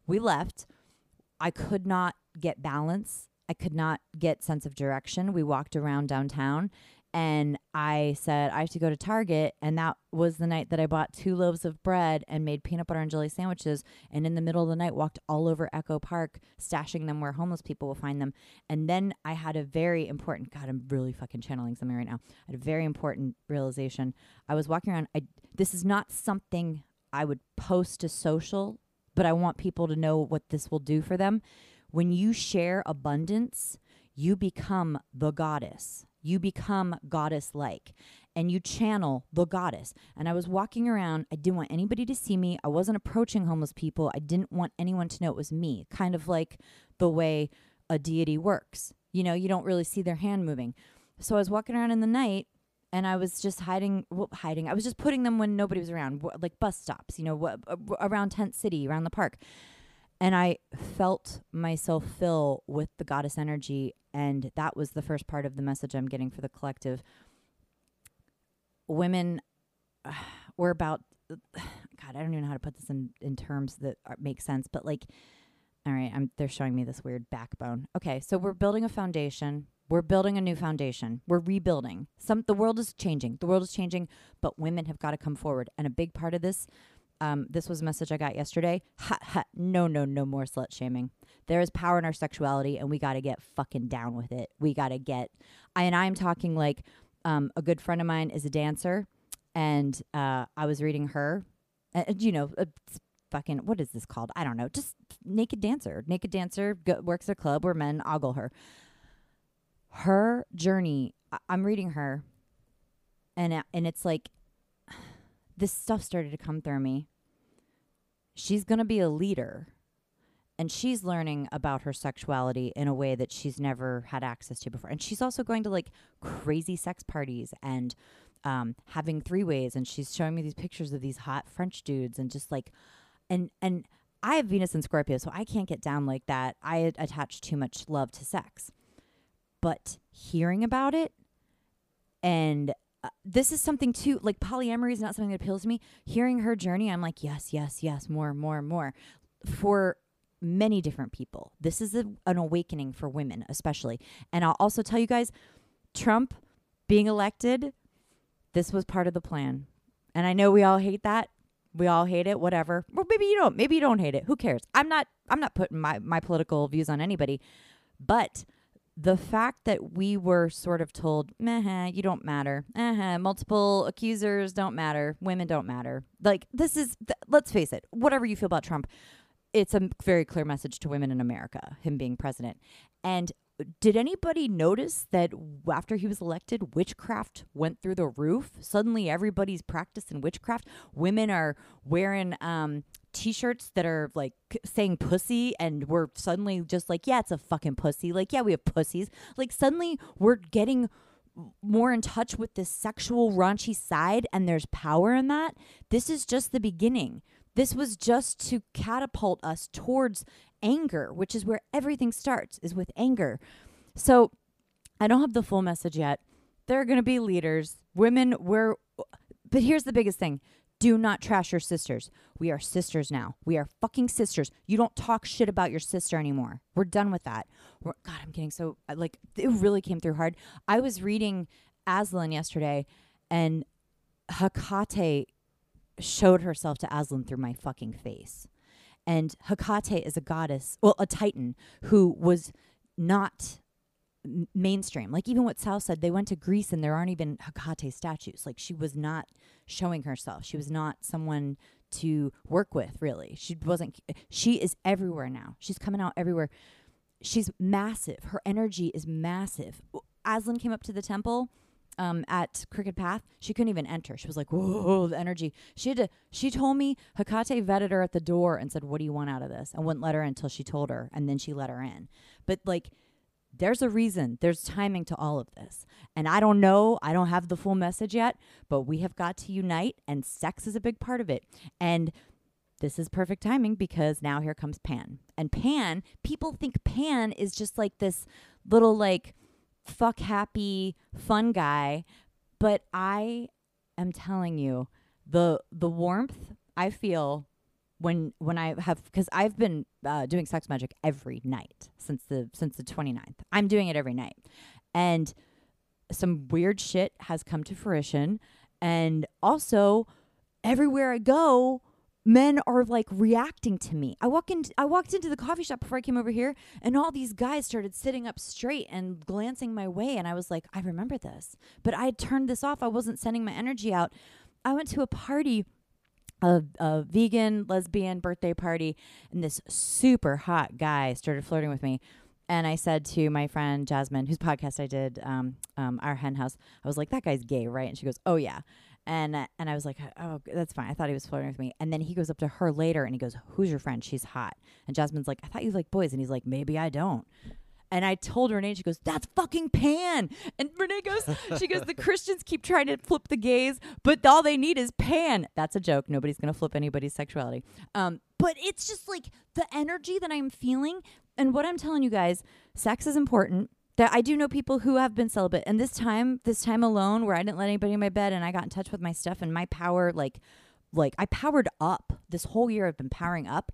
we 0.07 0.17
left 0.17 0.65
i 1.39 1.51
could 1.51 1.85
not 1.85 2.15
get 2.39 2.61
balance 2.61 3.27
i 3.47 3.53
could 3.53 3.73
not 3.73 4.01
get 4.17 4.43
sense 4.43 4.65
of 4.65 4.75
direction 4.75 5.33
we 5.33 5.43
walked 5.43 5.75
around 5.75 6.07
downtown 6.07 6.69
and 7.13 7.57
I 7.73 8.15
said 8.19 8.51
I 8.51 8.59
have 8.61 8.69
to 8.71 8.79
go 8.79 8.89
to 8.89 8.97
Target, 8.97 9.55
and 9.61 9.77
that 9.77 9.97
was 10.11 10.37
the 10.37 10.45
night 10.45 10.69
that 10.69 10.79
I 10.79 10.85
bought 10.85 11.11
two 11.11 11.35
loaves 11.35 11.65
of 11.65 11.81
bread 11.81 12.23
and 12.27 12.45
made 12.45 12.63
peanut 12.63 12.85
butter 12.85 12.99
and 12.99 13.09
jelly 13.09 13.29
sandwiches. 13.29 13.83
And 14.11 14.27
in 14.27 14.35
the 14.35 14.41
middle 14.41 14.61
of 14.61 14.69
the 14.69 14.75
night, 14.75 14.93
walked 14.93 15.17
all 15.27 15.47
over 15.47 15.69
Echo 15.73 15.99
Park, 15.99 16.39
stashing 16.61 17.07
them 17.07 17.19
where 17.19 17.31
homeless 17.31 17.63
people 17.63 17.87
will 17.87 17.95
find 17.95 18.21
them. 18.21 18.33
And 18.69 18.87
then 18.87 19.15
I 19.25 19.33
had 19.33 19.55
a 19.55 19.63
very 19.63 20.07
important 20.07 20.51
God, 20.51 20.69
I'm 20.69 20.83
really 20.89 21.11
fucking 21.11 21.41
channeling 21.41 21.75
something 21.75 21.97
right 21.97 22.07
now. 22.07 22.19
I 22.47 22.51
had 22.51 22.61
a 22.61 22.63
very 22.63 22.85
important 22.85 23.35
realization. 23.47 24.13
I 24.47 24.53
was 24.53 24.67
walking 24.67 24.93
around. 24.93 25.07
I 25.15 25.23
this 25.55 25.73
is 25.73 25.83
not 25.83 26.11
something 26.11 26.83
I 27.11 27.25
would 27.25 27.39
post 27.57 28.01
to 28.01 28.09
social, 28.09 28.79
but 29.19 29.25
I 29.25 29.33
want 29.33 29.57
people 29.57 29.85
to 29.89 29.97
know 29.97 30.17
what 30.17 30.47
this 30.47 30.71
will 30.71 30.79
do 30.79 31.01
for 31.01 31.17
them. 31.17 31.41
When 31.91 32.09
you 32.09 32.31
share 32.31 32.81
abundance, 32.85 33.77
you 34.15 34.37
become 34.37 34.97
the 35.13 35.31
goddess. 35.31 36.05
You 36.21 36.39
become 36.39 36.95
goddess 37.09 37.51
like 37.53 37.91
and 38.33 38.49
you 38.49 38.61
channel 38.61 39.25
the 39.33 39.43
goddess. 39.43 39.93
And 40.15 40.29
I 40.29 40.31
was 40.31 40.47
walking 40.47 40.87
around. 40.87 41.25
I 41.33 41.35
didn't 41.35 41.57
want 41.57 41.69
anybody 41.69 42.05
to 42.05 42.15
see 42.15 42.37
me. 42.37 42.59
I 42.63 42.69
wasn't 42.69 42.95
approaching 42.95 43.45
homeless 43.45 43.73
people. 43.73 44.09
I 44.15 44.19
didn't 44.19 44.53
want 44.53 44.71
anyone 44.79 45.09
to 45.09 45.21
know 45.21 45.31
it 45.31 45.35
was 45.35 45.51
me, 45.51 45.85
kind 45.89 46.15
of 46.15 46.29
like 46.29 46.57
the 46.97 47.09
way 47.09 47.49
a 47.89 47.99
deity 47.99 48.37
works. 48.37 48.93
You 49.11 49.25
know, 49.25 49.33
you 49.33 49.49
don't 49.49 49.65
really 49.65 49.83
see 49.83 50.01
their 50.01 50.15
hand 50.15 50.45
moving. 50.45 50.75
So 51.19 51.35
I 51.35 51.39
was 51.39 51.49
walking 51.49 51.75
around 51.75 51.91
in 51.91 51.99
the 51.99 52.07
night 52.07 52.47
and 52.91 53.05
I 53.05 53.15
was 53.15 53.41
just 53.41 53.61
hiding, 53.61 54.05
well, 54.09 54.29
hiding. 54.33 54.67
I 54.67 54.73
was 54.73 54.83
just 54.83 54.97
putting 54.97 55.23
them 55.23 55.37
when 55.37 55.55
nobody 55.55 55.79
was 55.79 55.89
around, 55.89 56.23
like 56.41 56.59
bus 56.59 56.77
stops, 56.77 57.19
you 57.19 57.25
know, 57.25 57.37
wh- 57.37 57.93
around 57.99 58.29
Tent 58.31 58.55
City, 58.55 58.87
around 58.87 59.03
the 59.03 59.09
park 59.09 59.37
and 60.21 60.35
I 60.35 60.57
felt 60.75 61.41
myself 61.51 62.03
fill 62.05 62.63
with 62.67 62.89
the 62.97 63.03
goddess 63.03 63.37
energy. 63.37 63.95
And 64.13 64.51
that 64.55 64.75
was 64.75 64.91
the 64.91 65.01
first 65.01 65.27
part 65.27 65.45
of 65.45 65.55
the 65.55 65.61
message 65.61 65.95
I'm 65.95 66.07
getting 66.07 66.29
for 66.29 66.41
the 66.41 66.49
collective. 66.49 67.01
Women, 68.87 69.41
uh, 70.03 70.13
we're 70.57 70.71
about, 70.71 71.01
God, 71.29 72.15
I 72.15 72.19
don't 72.19 72.33
even 72.33 72.41
know 72.41 72.47
how 72.47 72.53
to 72.53 72.59
put 72.59 72.75
this 72.75 72.89
in, 72.89 73.11
in 73.21 73.35
terms 73.35 73.77
that 73.77 73.97
are, 74.05 74.17
make 74.19 74.41
sense, 74.41 74.67
but 74.71 74.85
like, 74.85 75.05
all 75.85 75.93
right, 75.93 76.11
I'm, 76.13 76.31
they're 76.37 76.49
showing 76.49 76.75
me 76.75 76.83
this 76.83 77.03
weird 77.03 77.29
backbone. 77.29 77.87
Okay, 77.95 78.19
so 78.19 78.37
we're 78.37 78.53
building 78.53 78.83
a 78.83 78.89
foundation. 78.89 79.67
We're 79.89 80.03
building 80.03 80.37
a 80.37 80.41
new 80.41 80.55
foundation. 80.55 81.21
We're 81.27 81.39
rebuilding. 81.39 82.07
Some 82.17 82.43
the 82.45 82.53
world 82.53 82.79
is 82.79 82.93
changing. 82.93 83.37
The 83.41 83.47
world 83.47 83.63
is 83.63 83.71
changing, 83.71 84.07
but 84.41 84.59
women 84.59 84.85
have 84.85 84.99
got 84.99 85.11
to 85.11 85.17
come 85.17 85.35
forward. 85.35 85.69
And 85.77 85.87
a 85.87 85.89
big 85.89 86.13
part 86.13 86.33
of 86.33 86.41
this 86.41 86.67
um, 87.21 87.47
this 87.49 87.67
was 87.67 87.81
a 87.81 87.85
message 87.85 88.11
I 88.11 88.17
got 88.17 88.35
yesterday. 88.35 88.81
Ha, 88.99 89.17
ha, 89.21 89.43
no, 89.55 89.87
no, 89.87 90.05
no 90.05 90.25
more 90.25 90.43
slut 90.43 90.71
shaming. 90.71 91.09
There 91.47 91.61
is 91.61 91.69
power 91.69 91.97
in 91.97 92.05
our 92.05 92.13
sexuality, 92.13 92.77
and 92.77 92.89
we 92.89 92.99
got 92.99 93.13
to 93.13 93.21
get 93.21 93.41
fucking 93.41 93.87
down 93.87 94.13
with 94.13 94.31
it. 94.31 94.49
We 94.59 94.73
got 94.73 94.89
to 94.89 94.99
get. 94.99 95.31
I, 95.75 95.83
and 95.83 95.95
I'm 95.95 96.15
talking 96.15 96.55
like 96.55 96.83
um, 97.25 97.51
a 97.55 97.61
good 97.61 97.81
friend 97.81 98.01
of 98.01 98.07
mine 98.07 98.29
is 98.29 98.45
a 98.45 98.49
dancer, 98.49 99.07
and 99.55 99.99
uh, 100.13 100.45
I 100.55 100.65
was 100.65 100.83
reading 100.83 101.09
her. 101.09 101.43
Uh, 101.95 102.03
you 102.15 102.31
know, 102.31 102.51
fucking 103.31 103.59
what 103.59 103.81
is 103.81 103.91
this 103.91 104.05
called? 104.05 104.31
I 104.35 104.43
don't 104.43 104.57
know. 104.57 104.69
Just 104.69 104.95
naked 105.25 105.59
dancer. 105.59 106.03
Naked 106.05 106.29
dancer 106.29 106.75
go, 106.75 106.99
works 107.01 107.29
at 107.29 107.33
a 107.33 107.41
club 107.41 107.63
where 107.63 107.73
men 107.73 108.01
ogle 108.05 108.33
her. 108.33 108.51
Her 109.89 110.45
journey. 110.55 111.13
I, 111.31 111.37
I'm 111.47 111.65
reading 111.65 111.91
her, 111.91 112.23
and 113.35 113.53
uh, 113.53 113.63
and 113.73 113.87
it's 113.87 114.05
like 114.05 114.29
this 115.57 115.71
stuff 115.71 116.01
started 116.01 116.31
to 116.31 116.37
come 116.37 116.61
through 116.61 116.79
me. 116.79 117.07
She's 118.33 118.63
to 118.63 118.85
be 118.85 118.99
a 118.99 119.09
leader 119.09 119.67
and 120.59 120.69
she's 120.69 121.05
learning 121.05 121.47
about 121.53 121.83
her 121.83 121.93
sexuality 121.93 122.73
in 122.75 122.89
a 122.89 122.93
way 122.93 123.15
that 123.15 123.31
she's 123.31 123.61
never 123.61 124.03
had 124.09 124.25
access 124.25 124.59
to 124.59 124.69
before. 124.69 124.89
And 124.89 125.01
she's 125.01 125.21
also 125.21 125.41
going 125.41 125.63
to 125.63 125.69
like 125.69 125.87
crazy 126.19 126.75
sex 126.75 127.01
parties 127.01 127.53
and 127.63 127.95
um, 128.43 128.75
having 128.87 129.21
three 129.21 129.45
ways. 129.45 129.73
And 129.73 129.87
she's 129.87 130.13
showing 130.13 130.35
me 130.35 130.41
these 130.41 130.53
pictures 130.53 130.91
of 130.91 130.99
these 130.99 131.19
hot 131.19 131.47
French 131.47 131.81
dudes 131.83 132.19
and 132.19 132.29
just 132.29 132.51
like, 132.51 132.73
and, 133.29 133.51
and 133.61 133.87
I 134.21 134.35
have 134.35 134.47
Venus 134.47 134.73
and 134.73 134.83
Scorpio, 134.83 135.17
so 135.17 135.31
I 135.33 135.45
can't 135.45 135.67
get 135.67 135.79
down 135.79 136.05
like 136.05 136.25
that. 136.25 136.57
I 136.61 136.91
attach 136.97 137.39
too 137.39 137.55
much 137.55 137.85
love 137.87 138.11
to 138.11 138.25
sex. 138.25 138.69
But 139.61 139.97
hearing 140.11 140.63
about 140.63 140.93
it 140.93 141.11
and 142.23 142.73
uh, 143.03 143.09
this 143.23 143.51
is 143.51 143.61
something 143.61 143.93
too 143.93 144.19
like 144.21 144.39
polyamory 144.39 144.91
is 144.91 144.99
not 144.99 145.15
something 145.15 145.29
that 145.29 145.41
appeals 145.41 145.61
to 145.61 145.67
me. 145.67 145.79
Hearing 146.05 146.39
her 146.39 146.55
journey 146.55 146.89
i'm 146.91 147.01
like 147.01 147.23
yes 147.23 147.53
yes 147.53 147.81
yes 147.81 148.09
more 148.09 148.33
more 148.33 148.61
more. 148.61 148.93
For 149.45 149.97
many 150.41 150.81
different 150.81 151.11
people 151.11 151.51
this 151.59 151.81
is 151.81 151.95
a, 151.95 152.05
an 152.25 152.37
awakening 152.37 152.93
for 152.93 153.07
women 153.09 153.45
especially. 153.49 153.99
And 154.33 154.43
i'll 154.43 154.55
also 154.59 154.81
tell 154.81 154.99
you 154.99 155.07
guys 155.07 155.31
trump 155.93 156.33
being 156.87 157.07
elected 157.07 157.73
this 158.53 158.73
was 158.73 158.83
part 158.85 159.07
of 159.07 159.13
the 159.13 159.21
plan. 159.21 159.67
And 160.13 160.27
i 160.27 160.33
know 160.33 160.51
we 160.51 160.63
all 160.63 160.79
hate 160.79 161.03
that. 161.03 161.29
We 161.73 161.87
all 161.87 162.05
hate 162.05 162.27
it 162.27 162.39
whatever. 162.39 162.85
Well 162.91 163.05
maybe 163.09 163.25
you 163.25 163.35
don't 163.35 163.55
maybe 163.55 163.75
you 163.75 163.81
don't 163.81 163.99
hate 163.99 164.15
it. 164.15 164.25
Who 164.25 164.35
cares? 164.35 164.61
I'm 164.73 164.89
not 164.89 165.07
i'm 165.29 165.39
not 165.39 165.55
putting 165.55 165.79
my 165.79 165.99
my 165.99 166.19
political 166.19 166.67
views 166.67 166.89
on 166.89 166.99
anybody. 166.99 167.39
But 167.99 168.43
the 169.01 169.15
fact 169.15 169.59
that 169.63 169.93
we 169.93 170.17
were 170.17 170.49
sort 170.49 170.81
of 170.81 170.91
told, 170.91 171.31
meh, 171.39 171.87
you 171.87 172.01
don't 172.01 172.25
matter. 172.25 172.65
Uh-huh, 172.75 173.17
multiple 173.17 173.85
accusers 173.85 174.51
don't 174.51 174.75
matter. 174.75 175.15
Women 175.21 175.47
don't 175.47 175.65
matter. 175.65 176.03
Like, 176.21 176.47
this 176.53 176.75
is, 176.75 176.97
th- 177.07 177.17
let's 177.27 177.51
face 177.51 177.71
it, 177.71 177.85
whatever 177.91 178.25
you 178.25 178.35
feel 178.35 178.47
about 178.47 178.63
Trump, 178.63 178.87
it's 179.53 179.73
a 179.73 179.89
very 180.03 180.25
clear 180.25 180.43
message 180.43 180.79
to 180.79 180.89
women 180.89 181.11
in 181.11 181.21
America, 181.21 181.77
him 181.81 181.97
being 181.97 182.17
president. 182.17 182.57
And 183.03 183.31
did 183.81 183.95
anybody 183.97 184.47
notice 184.47 185.07
that 185.11 185.31
after 185.71 185.95
he 185.95 186.07
was 186.07 186.21
elected, 186.21 186.75
witchcraft 186.75 187.45
went 187.53 187.81
through 187.81 187.95
the 187.95 188.07
roof? 188.07 188.51
Suddenly, 188.59 189.09
everybody's 189.09 189.61
practicing 189.61 190.21
witchcraft. 190.21 190.67
Women 190.93 191.29
are 191.29 191.55
wearing 191.83 192.35
um, 192.41 192.83
t-shirts 193.13 193.71
that 193.75 193.85
are 193.85 194.11
like 194.13 194.33
saying 194.63 194.97
pussy, 194.97 195.53
and 195.59 195.87
we're 195.87 196.07
suddenly 196.15 196.61
just 196.61 196.89
like, 196.89 197.07
yeah, 197.07 197.19
it's 197.19 197.31
a 197.31 197.37
fucking 197.37 197.75
pussy. 197.75 198.11
Like, 198.11 198.33
yeah, 198.33 198.41
we 198.41 198.51
have 198.51 198.65
pussies. 198.65 199.09
Like, 199.37 199.51
suddenly 199.51 199.99
we're 200.17 200.35
getting 200.35 200.89
more 201.61 201.93
in 201.93 202.01
touch 202.01 202.37
with 202.37 202.55
this 202.55 202.69
sexual 202.69 203.31
raunchy 203.31 203.75
side, 203.75 204.27
and 204.33 204.47
there's 204.47 204.65
power 204.67 205.13
in 205.13 205.27
that. 205.27 205.55
This 205.89 206.09
is 206.09 206.25
just 206.25 206.51
the 206.51 206.59
beginning. 206.59 207.21
This 207.55 207.73
was 207.73 207.95
just 207.95 208.47
to 208.49 208.61
catapult 208.73 209.39
us 209.43 209.69
towards 209.71 210.25
anger, 210.61 211.13
which 211.13 211.33
is 211.33 211.45
where 211.45 211.61
everything 211.73 212.11
starts, 212.11 212.59
is 212.61 212.75
with 212.75 212.91
anger. 212.95 213.39
So 213.95 214.31
I 214.99 215.07
don't 215.07 215.21
have 215.21 215.33
the 215.33 215.43
full 215.43 215.61
message 215.61 215.97
yet. 215.97 216.19
There 216.67 216.79
are 216.79 216.85
going 216.85 216.99
to 216.99 217.03
be 217.03 217.19
leaders. 217.19 217.77
Women, 217.95 218.35
we're, 218.39 218.75
but 219.49 219.63
here's 219.63 219.83
the 219.83 219.93
biggest 219.93 220.19
thing 220.19 220.41
do 220.79 220.97
not 220.97 221.21
trash 221.21 221.51
your 221.51 221.59
sisters. 221.59 222.09
We 222.39 222.51
are 222.51 222.59
sisters 222.59 223.11
now. 223.11 223.35
We 223.43 223.57
are 223.57 223.67
fucking 223.81 224.07
sisters. 224.07 224.49
You 224.65 224.77
don't 224.77 224.95
talk 224.95 225.25
shit 225.25 225.49
about 225.49 225.71
your 225.71 225.79
sister 225.79 226.17
anymore. 226.17 226.61
We're 226.73 226.85
done 226.85 227.11
with 227.11 227.23
that. 227.23 227.47
We're, 227.83 227.93
God, 228.05 228.15
I'm 228.23 228.31
getting 228.31 228.51
so, 228.51 228.77
like, 228.93 229.17
it 229.35 229.49
really 229.49 229.81
came 229.81 229.99
through 229.99 230.13
hard. 230.13 230.35
I 230.67 230.79
was 230.79 231.01
reading 231.01 231.47
Aslan 231.85 232.31
yesterday, 232.31 232.85
and 233.29 233.65
Hecate 234.29 235.27
showed 235.99 236.41
herself 236.41 236.77
to 236.79 236.95
Aslan 236.95 237.25
through 237.25 237.37
my 237.37 237.53
fucking 237.53 237.93
face. 237.93 238.47
And 239.05 239.35
Hecate 239.47 240.05
is 240.05 240.15
a 240.15 240.21
goddess, 240.21 240.77
well, 240.81 240.95
a 240.97 241.05
titan 241.05 241.55
who 241.85 242.15
was 242.17 242.53
not 242.97 243.59
mainstream. 244.53 245.11
Like 245.11 245.27
even 245.27 245.43
what 245.43 245.59
Sal 245.59 245.79
said, 245.79 246.01
they 246.01 246.11
went 246.11 246.27
to 246.29 246.35
Greece 246.35 246.73
and 246.73 246.83
there 246.83 246.95
aren't 246.95 247.09
even 247.09 247.37
Hecate 247.39 247.93
statues. 247.93 248.43
Like 248.45 248.59
she 248.59 248.73
was 248.73 248.95
not 248.95 249.29
showing 249.65 250.03
herself. 250.03 250.45
She 250.45 250.57
was 250.57 250.69
not 250.69 250.97
someone 251.01 251.57
to 251.91 252.31
work 252.47 252.75
with, 252.75 252.97
really. 252.99 253.35
She 253.37 253.57
wasn't. 253.63 253.99
She 254.29 254.55
is 254.55 254.75
everywhere 254.85 255.29
now. 255.29 255.55
She's 255.59 255.77
coming 255.77 256.01
out 256.01 256.13
everywhere. 256.15 256.49
She's 257.21 257.49
massive. 257.59 258.23
Her 258.25 258.41
energy 258.45 258.87
is 258.93 259.07
massive. 259.07 259.81
Aslan 260.25 260.59
came 260.59 260.71
up 260.71 260.83
to 260.83 260.93
the 260.93 261.01
temple 261.01 261.49
um, 261.97 262.23
at 262.27 262.65
Crooked 262.71 262.95
Path. 262.95 263.23
She 263.39 263.53
couldn't 263.53 263.69
even 263.69 263.85
enter. 263.85 264.17
She 264.17 264.27
was 264.27 264.37
like, 264.37 264.51
"Whoa, 264.51 265.07
the 265.07 265.19
energy!" 265.19 265.53
She 265.75 265.89
had 265.89 265.97
to. 265.97 266.09
She 266.31 266.49
told 266.49 266.77
me 266.77 266.95
Hecate 267.17 267.65
vetted 267.65 267.91
her 267.91 268.01
at 268.01 268.13
the 268.13 268.19
door 268.21 268.57
and 268.57 268.71
said, 268.71 268.83
"What 268.83 268.99
do 268.99 269.05
you 269.05 269.13
want 269.13 269.29
out 269.29 269.41
of 269.41 269.49
this?" 269.49 269.71
and 269.73 269.83
wouldn't 269.83 270.03
let 270.03 270.15
her 270.15 270.21
until 270.21 270.49
she 270.49 270.63
told 270.63 270.89
her, 270.89 271.09
and 271.13 271.27
then 271.27 271.37
she 271.37 271.53
let 271.53 271.69
her 271.69 271.81
in. 271.81 272.07
But 272.45 272.59
like, 272.65 272.89
there's 273.55 273.81
a 273.81 273.89
reason. 273.89 274.37
There's 274.41 274.63
timing 274.63 275.05
to 275.05 275.15
all 275.15 275.39
of 275.39 275.47
this. 275.55 275.85
And 276.15 276.27
I 276.27 276.39
don't 276.39 276.59
know, 276.59 276.99
I 277.01 277.13
don't 277.13 277.27
have 277.27 277.47
the 277.47 277.57
full 277.57 277.75
message 277.75 278.15
yet, 278.15 278.37
but 278.69 278.81
we 278.81 278.99
have 278.99 279.15
got 279.15 279.37
to 279.37 279.51
unite 279.51 279.95
and 280.07 280.25
sex 280.25 280.67
is 280.67 280.75
a 280.75 280.81
big 280.81 280.99
part 280.99 281.21
of 281.21 281.29
it. 281.29 281.43
And 281.79 282.11
this 282.79 282.97
is 282.97 283.09
perfect 283.09 283.43
timing 283.43 283.75
because 283.75 284.21
now 284.21 284.39
here 284.39 284.53
comes 284.53 284.77
Pan. 284.79 285.19
And 285.37 285.51
Pan, 285.51 286.03
people 286.23 286.53
think 286.53 286.83
Pan 286.83 287.31
is 287.33 287.53
just 287.53 287.77
like 287.77 287.97
this 287.97 288.25
little 288.69 288.95
like 288.95 289.33
fuck 289.85 290.19
happy 290.19 290.95
fun 291.17 291.51
guy, 291.51 292.05
but 292.59 292.83
I 292.93 293.49
am 293.97 294.11
telling 294.11 294.57
you 294.57 294.87
the 295.27 295.59
the 295.71 295.89
warmth 295.89 296.53
I 296.77 296.89
feel 296.89 297.48
when 297.99 298.33
when 298.39 298.57
I 298.57 298.79
have 298.79 299.03
because 299.03 299.29
I've 299.31 299.57
been 299.57 299.85
uh, 300.05 300.25
doing 300.25 300.45
sex 300.45 300.69
magic 300.69 300.93
every 301.03 301.41
night 301.43 301.89
since 301.97 302.23
the 302.23 302.49
since 302.53 302.77
the 302.77 302.83
29th. 302.83 303.35
I'm 303.51 303.67
doing 303.67 303.87
it 303.87 303.95
every 303.95 304.13
night. 304.13 304.37
And 304.93 305.33
some 306.11 306.47
weird 306.47 306.79
shit 306.79 307.13
has 307.21 307.43
come 307.43 307.63
to 307.65 307.75
fruition 307.75 308.39
and 308.81 309.27
also 309.43 310.07
everywhere 310.63 311.13
I 311.13 311.19
go 311.19 311.81
men 312.25 312.59
are 312.67 312.83
like 312.83 313.07
reacting 313.09 313.77
to 313.77 313.95
me. 313.95 314.15
I 314.21 314.27
walk 314.27 314.51
in 314.51 314.63
I 314.77 314.85
walked 314.85 315.13
into 315.13 315.29
the 315.29 315.37
coffee 315.37 315.63
shop 315.63 315.79
before 315.79 315.97
I 315.97 316.01
came 316.01 316.17
over 316.17 316.31
here 316.31 316.55
and 316.81 316.95
all 316.95 317.11
these 317.11 317.33
guys 317.33 317.65
started 317.65 317.95
sitting 317.95 318.27
up 318.27 318.39
straight 318.39 318.87
and 318.89 319.25
glancing 319.25 319.73
my 319.73 319.87
way 319.87 320.17
and 320.17 320.27
I 320.27 320.33
was 320.33 320.49
like, 320.49 320.65
I 320.73 320.79
remember 320.81 321.17
this. 321.17 321.55
But 321.83 321.93
I 321.93 322.05
had 322.05 322.17
turned 322.17 322.49
this 322.49 322.63
off. 322.63 322.83
I 322.83 322.87
wasn't 322.87 323.19
sending 323.19 323.43
my 323.43 323.51
energy 323.51 323.93
out. 323.93 324.13
I 324.63 324.73
went 324.73 324.89
to 324.89 325.01
a 325.01 325.07
party 325.07 325.65
a, 326.41 326.63
a 326.79 327.03
vegan 327.03 327.65
lesbian 327.67 328.19
birthday 328.19 328.53
party 328.53 328.95
and 329.31 329.43
this 329.43 329.61
super 329.67 330.37
hot 330.37 330.77
guy 330.77 331.13
started 331.13 331.45
flirting 331.45 331.69
with 331.69 331.83
me 331.83 331.99
and 332.49 332.65
I 332.65 332.75
said 332.75 333.05
to 333.05 333.29
my 333.29 333.47
friend 333.47 333.87
Jasmine, 333.87 334.25
whose 334.25 334.39
podcast 334.39 334.79
I 334.79 334.87
did, 334.87 335.19
um, 335.21 335.55
um, 335.77 335.99
our 336.01 336.15
hen 336.15 336.35
house, 336.35 336.57
I 336.83 336.87
was 336.87 336.97
like, 336.97 337.11
"That 337.11 337.23
guy's 337.23 337.43
gay, 337.43 337.67
right?" 337.67 337.87
And 337.87 337.97
she 337.97 338.05
goes, 338.05 338.19
"Oh 338.25 338.37
yeah," 338.37 338.61
and 339.05 339.35
and 339.59 339.69
I 339.69 339.75
was 339.75 339.85
like, 339.85 339.97
"Oh, 340.19 340.41
that's 340.51 340.73
fine." 340.73 340.89
I 340.89 340.95
thought 340.95 341.09
he 341.09 341.13
was 341.13 341.27
flirting 341.27 341.49
with 341.49 341.59
me, 341.59 341.73
and 341.79 341.93
then 341.93 342.01
he 342.01 342.15
goes 342.15 342.29
up 342.29 342.39
to 342.39 342.47
her 342.47 342.71
later 342.71 343.05
and 343.05 343.13
he 343.13 343.19
goes, 343.19 343.37
"Who's 343.49 343.69
your 343.69 343.79
friend? 343.79 344.03
She's 344.03 344.23
hot." 344.23 344.57
And 344.87 344.95
Jasmine's 344.95 345.27
like, 345.27 345.39
"I 345.43 345.47
thought 345.47 345.63
you 345.63 345.71
like 345.71 345.91
boys," 345.91 346.11
and 346.11 346.19
he's 346.19 346.31
like, 346.31 346.47
"Maybe 346.47 346.77
I 346.77 346.89
don't." 346.89 347.25
And 347.91 348.05
I 348.05 348.15
told 348.15 348.51
Renee, 348.51 348.75
she 348.75 348.83
goes, 348.83 348.99
"That's 349.03 349.27
fucking 349.35 349.69
Pan." 349.69 350.29
And 350.57 350.69
Renee 350.77 351.01
goes, 351.01 351.23
she 351.57 351.67
goes, 351.67 351.81
"The 351.81 351.93
Christians 351.93 352.43
keep 352.43 352.61
trying 352.61 352.87
to 352.87 352.97
flip 352.97 353.27
the 353.29 353.37
gays, 353.37 353.79
but 354.03 354.25
all 354.25 354.43
they 354.43 354.57
need 354.57 354.77
is 354.77 354.91
Pan." 354.91 355.47
That's 355.55 355.75
a 355.75 355.79
joke. 355.79 356.05
Nobody's 356.07 356.37
gonna 356.37 356.53
flip 356.53 356.75
anybody's 356.75 357.13
sexuality. 357.13 357.63
Um, 357.95 358.21
but 358.37 358.55
it's 358.57 358.87
just 358.87 359.07
like 359.07 359.25
the 359.55 359.65
energy 359.73 360.19
that 360.19 360.31
I'm 360.31 360.49
feeling, 360.49 361.01
and 361.37 361.53
what 361.53 361.65
I'm 361.65 361.77
telling 361.77 362.03
you 362.03 362.09
guys, 362.09 362.43
sex 362.75 363.07
is 363.07 363.15
important. 363.15 363.69
That 363.97 364.11
I 364.13 364.21
do 364.21 364.37
know 364.37 364.47
people 364.47 364.79
who 364.79 364.95
have 364.95 365.13
been 365.13 365.27
celibate, 365.27 365.63
and 365.67 365.77
this 365.77 365.91
time, 365.91 366.39
this 366.45 366.61
time 366.61 366.83
alone, 366.83 367.25
where 367.25 367.35
I 367.35 367.43
didn't 367.43 367.57
let 367.57 367.65
anybody 367.65 367.91
in 367.91 367.99
my 367.99 368.07
bed, 368.07 368.31
and 368.31 368.45
I 368.45 368.51
got 368.53 368.63
in 368.63 368.69
touch 368.69 368.91
with 368.93 369.01
my 369.01 369.11
stuff 369.11 369.41
and 369.41 369.53
my 369.53 369.65
power, 369.65 370.13
like, 370.13 370.39
like 370.93 371.15
I 371.17 371.25
powered 371.25 371.67
up. 371.81 372.13
This 372.29 372.45
whole 372.45 372.71
year, 372.71 372.87
I've 372.87 372.95
been 372.95 373.09
powering 373.09 373.45
up 373.45 373.73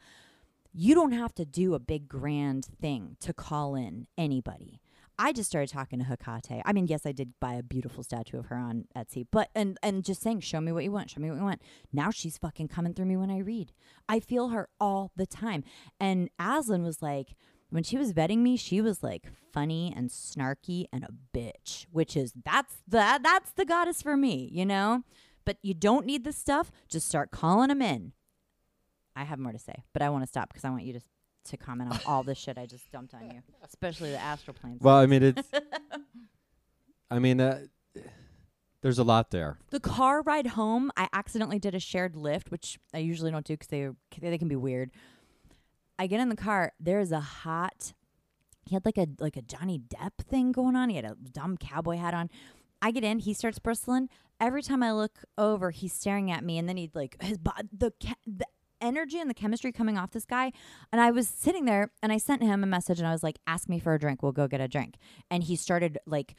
you 0.78 0.94
don't 0.94 1.14
have 1.14 1.34
to 1.36 1.46
do 1.46 1.74
a 1.74 1.80
big 1.80 2.10
grand 2.10 2.66
thing 2.66 3.16
to 3.22 3.34
call 3.34 3.76
in 3.76 4.08
anybody. 4.18 4.82
I 5.18 5.32
just 5.32 5.50
started 5.50 5.70
talking 5.70 6.00
to 6.00 6.06
Hecate. 6.06 6.62
I 6.66 6.74
mean, 6.74 6.88
yes, 6.88 7.06
I 7.06 7.14
did 7.14 7.34
buy 7.40 7.54
a 7.54 7.64
beautiful 7.64 8.04
statue 8.04 8.38
of 8.38 8.48
her 8.48 8.58
on 8.58 8.86
Etsy, 8.96 9.26
but 9.32 9.50
and 9.56 9.78
and 9.82 10.04
just 10.04 10.22
saying, 10.22 10.42
show 10.42 10.60
me 10.60 10.74
what 10.74 10.84
you 10.84 10.92
want, 10.92 11.10
show 11.10 11.22
me 11.22 11.30
what 11.30 11.38
you 11.38 11.44
want. 11.44 11.62
Now 11.94 12.12
she's 12.12 12.38
fucking 12.38 12.68
coming 12.68 12.94
through 12.94 13.06
me 13.06 13.16
when 13.16 13.32
I 13.32 13.38
read. 13.38 13.72
I 14.10 14.20
feel 14.20 14.50
her 14.50 14.68
all 14.78 15.14
the 15.16 15.26
time. 15.26 15.64
And 16.02 16.30
Aslan 16.38 16.84
was 16.84 17.02
like, 17.02 17.36
when 17.70 17.84
she 17.84 17.98
was 17.98 18.12
vetting 18.12 18.40
me, 18.40 18.58
she 18.58 18.82
was 18.82 19.02
like 19.02 19.28
funny 19.54 19.94
and 19.96 20.10
snarky 20.10 20.88
and 20.92 21.06
a 21.06 21.38
bitch, 21.38 21.86
which 21.92 22.18
is 22.18 22.34
that's 22.44 22.76
the 22.86 23.20
that's 23.24 23.54
the 23.54 23.66
goddess 23.66 24.02
for 24.02 24.18
me, 24.18 24.50
you 24.52 24.66
know. 24.66 25.04
But 25.46 25.58
you 25.62 25.74
don't 25.74 26.06
need 26.06 26.26
this 26.26 26.38
stuff. 26.38 26.72
Just 26.90 27.08
start 27.08 27.32
calling 27.32 27.70
them 27.70 27.82
in. 27.82 28.12
I 29.16 29.24
have 29.24 29.40
more 29.40 29.52
to 29.52 29.60
say, 29.60 29.84
but 29.94 30.02
I 30.02 30.10
want 30.10 30.24
to 30.24 30.28
stop 30.28 30.50
because 30.50 30.66
I 30.66 30.70
want 30.70 30.84
you 30.84 30.94
to 30.94 31.02
to 31.46 31.58
comment 31.58 31.92
on 31.92 32.00
all 32.08 32.24
this 32.24 32.38
shit 32.44 32.58
I 32.58 32.66
just 32.66 32.92
dumped 32.92 33.14
on 33.14 33.30
you, 33.30 33.42
especially 33.64 34.12
the 34.12 34.18
astral 34.20 34.56
planes. 34.60 34.82
Well, 34.82 34.96
I 34.96 35.06
mean, 35.06 35.22
it's. 35.24 35.48
I 37.12 37.20
mean, 37.20 37.40
uh, 37.40 37.62
there's 38.82 38.98
a 39.00 39.04
lot 39.04 39.32
there. 39.32 39.58
the 39.70 39.80
car 39.80 40.22
ride 40.24 40.48
home, 40.48 40.92
I 40.98 41.08
accidentally 41.14 41.60
did 41.60 41.76
a 41.76 41.80
shared 41.80 42.16
lift, 42.16 42.52
which 42.52 42.80
I 42.94 42.98
usually 43.00 43.32
don't 43.32 43.46
do 43.46 43.54
because 43.54 43.68
they 43.68 43.90
they 44.20 44.38
can 44.38 44.48
be 44.48 44.56
weird. 44.56 44.92
I 45.98 46.08
get 46.08 46.20
in 46.20 46.30
the 46.30 46.36
car. 46.36 46.74
There 46.80 47.00
is 47.00 47.12
a 47.12 47.20
hot. 47.22 47.94
He 48.66 48.76
had 48.76 48.84
like 48.86 48.98
a 48.98 49.08
like 49.20 49.38
a 49.38 49.42
Johnny 49.42 49.80
Depp 49.80 50.26
thing 50.28 50.52
going 50.52 50.76
on. 50.76 50.90
He 50.90 50.96
had 50.96 51.06
a 51.06 51.16
dumb 51.32 51.58
cowboy 51.58 51.98
hat 51.98 52.14
on. 52.14 52.30
I 52.82 52.92
get 52.92 53.04
in. 53.04 53.20
He 53.20 53.34
starts 53.34 53.60
bristling. 53.60 54.10
Every 54.40 54.62
time 54.62 54.84
I 54.84 54.92
look 54.92 55.20
over, 55.38 55.72
he's 55.72 55.94
staring 55.94 56.30
at 56.30 56.44
me, 56.44 56.58
and 56.58 56.68
then 56.68 56.76
he'd 56.78 56.94
like 56.94 57.16
his 57.22 57.38
bo- 57.38 57.52
the 57.72 57.94
ca- 58.04 58.16
the 58.28 58.46
energy 58.86 59.20
and 59.20 59.30
the 59.30 59.34
chemistry 59.34 59.72
coming 59.72 59.98
off 59.98 60.12
this 60.12 60.26
guy. 60.26 60.52
And 60.92 61.02
I 61.02 61.12
was 61.12 61.28
sitting 61.28 61.66
there, 61.66 61.92
and 62.02 62.12
I 62.12 62.18
sent 62.18 62.42
him 62.44 62.64
a 62.64 62.68
message, 62.68 63.00
and 63.00 63.08
I 63.08 63.12
was 63.12 63.24
like, 63.24 63.40
"Ask 63.48 63.68
me 63.68 63.80
for 63.80 63.94
a 63.94 64.00
drink. 64.00 64.24
We'll 64.24 64.32
go 64.32 64.48
get 64.48 64.62
a 64.62 64.68
drink." 64.68 64.96
And 65.30 65.44
he 65.44 65.56
started 65.56 65.98
like 66.06 66.36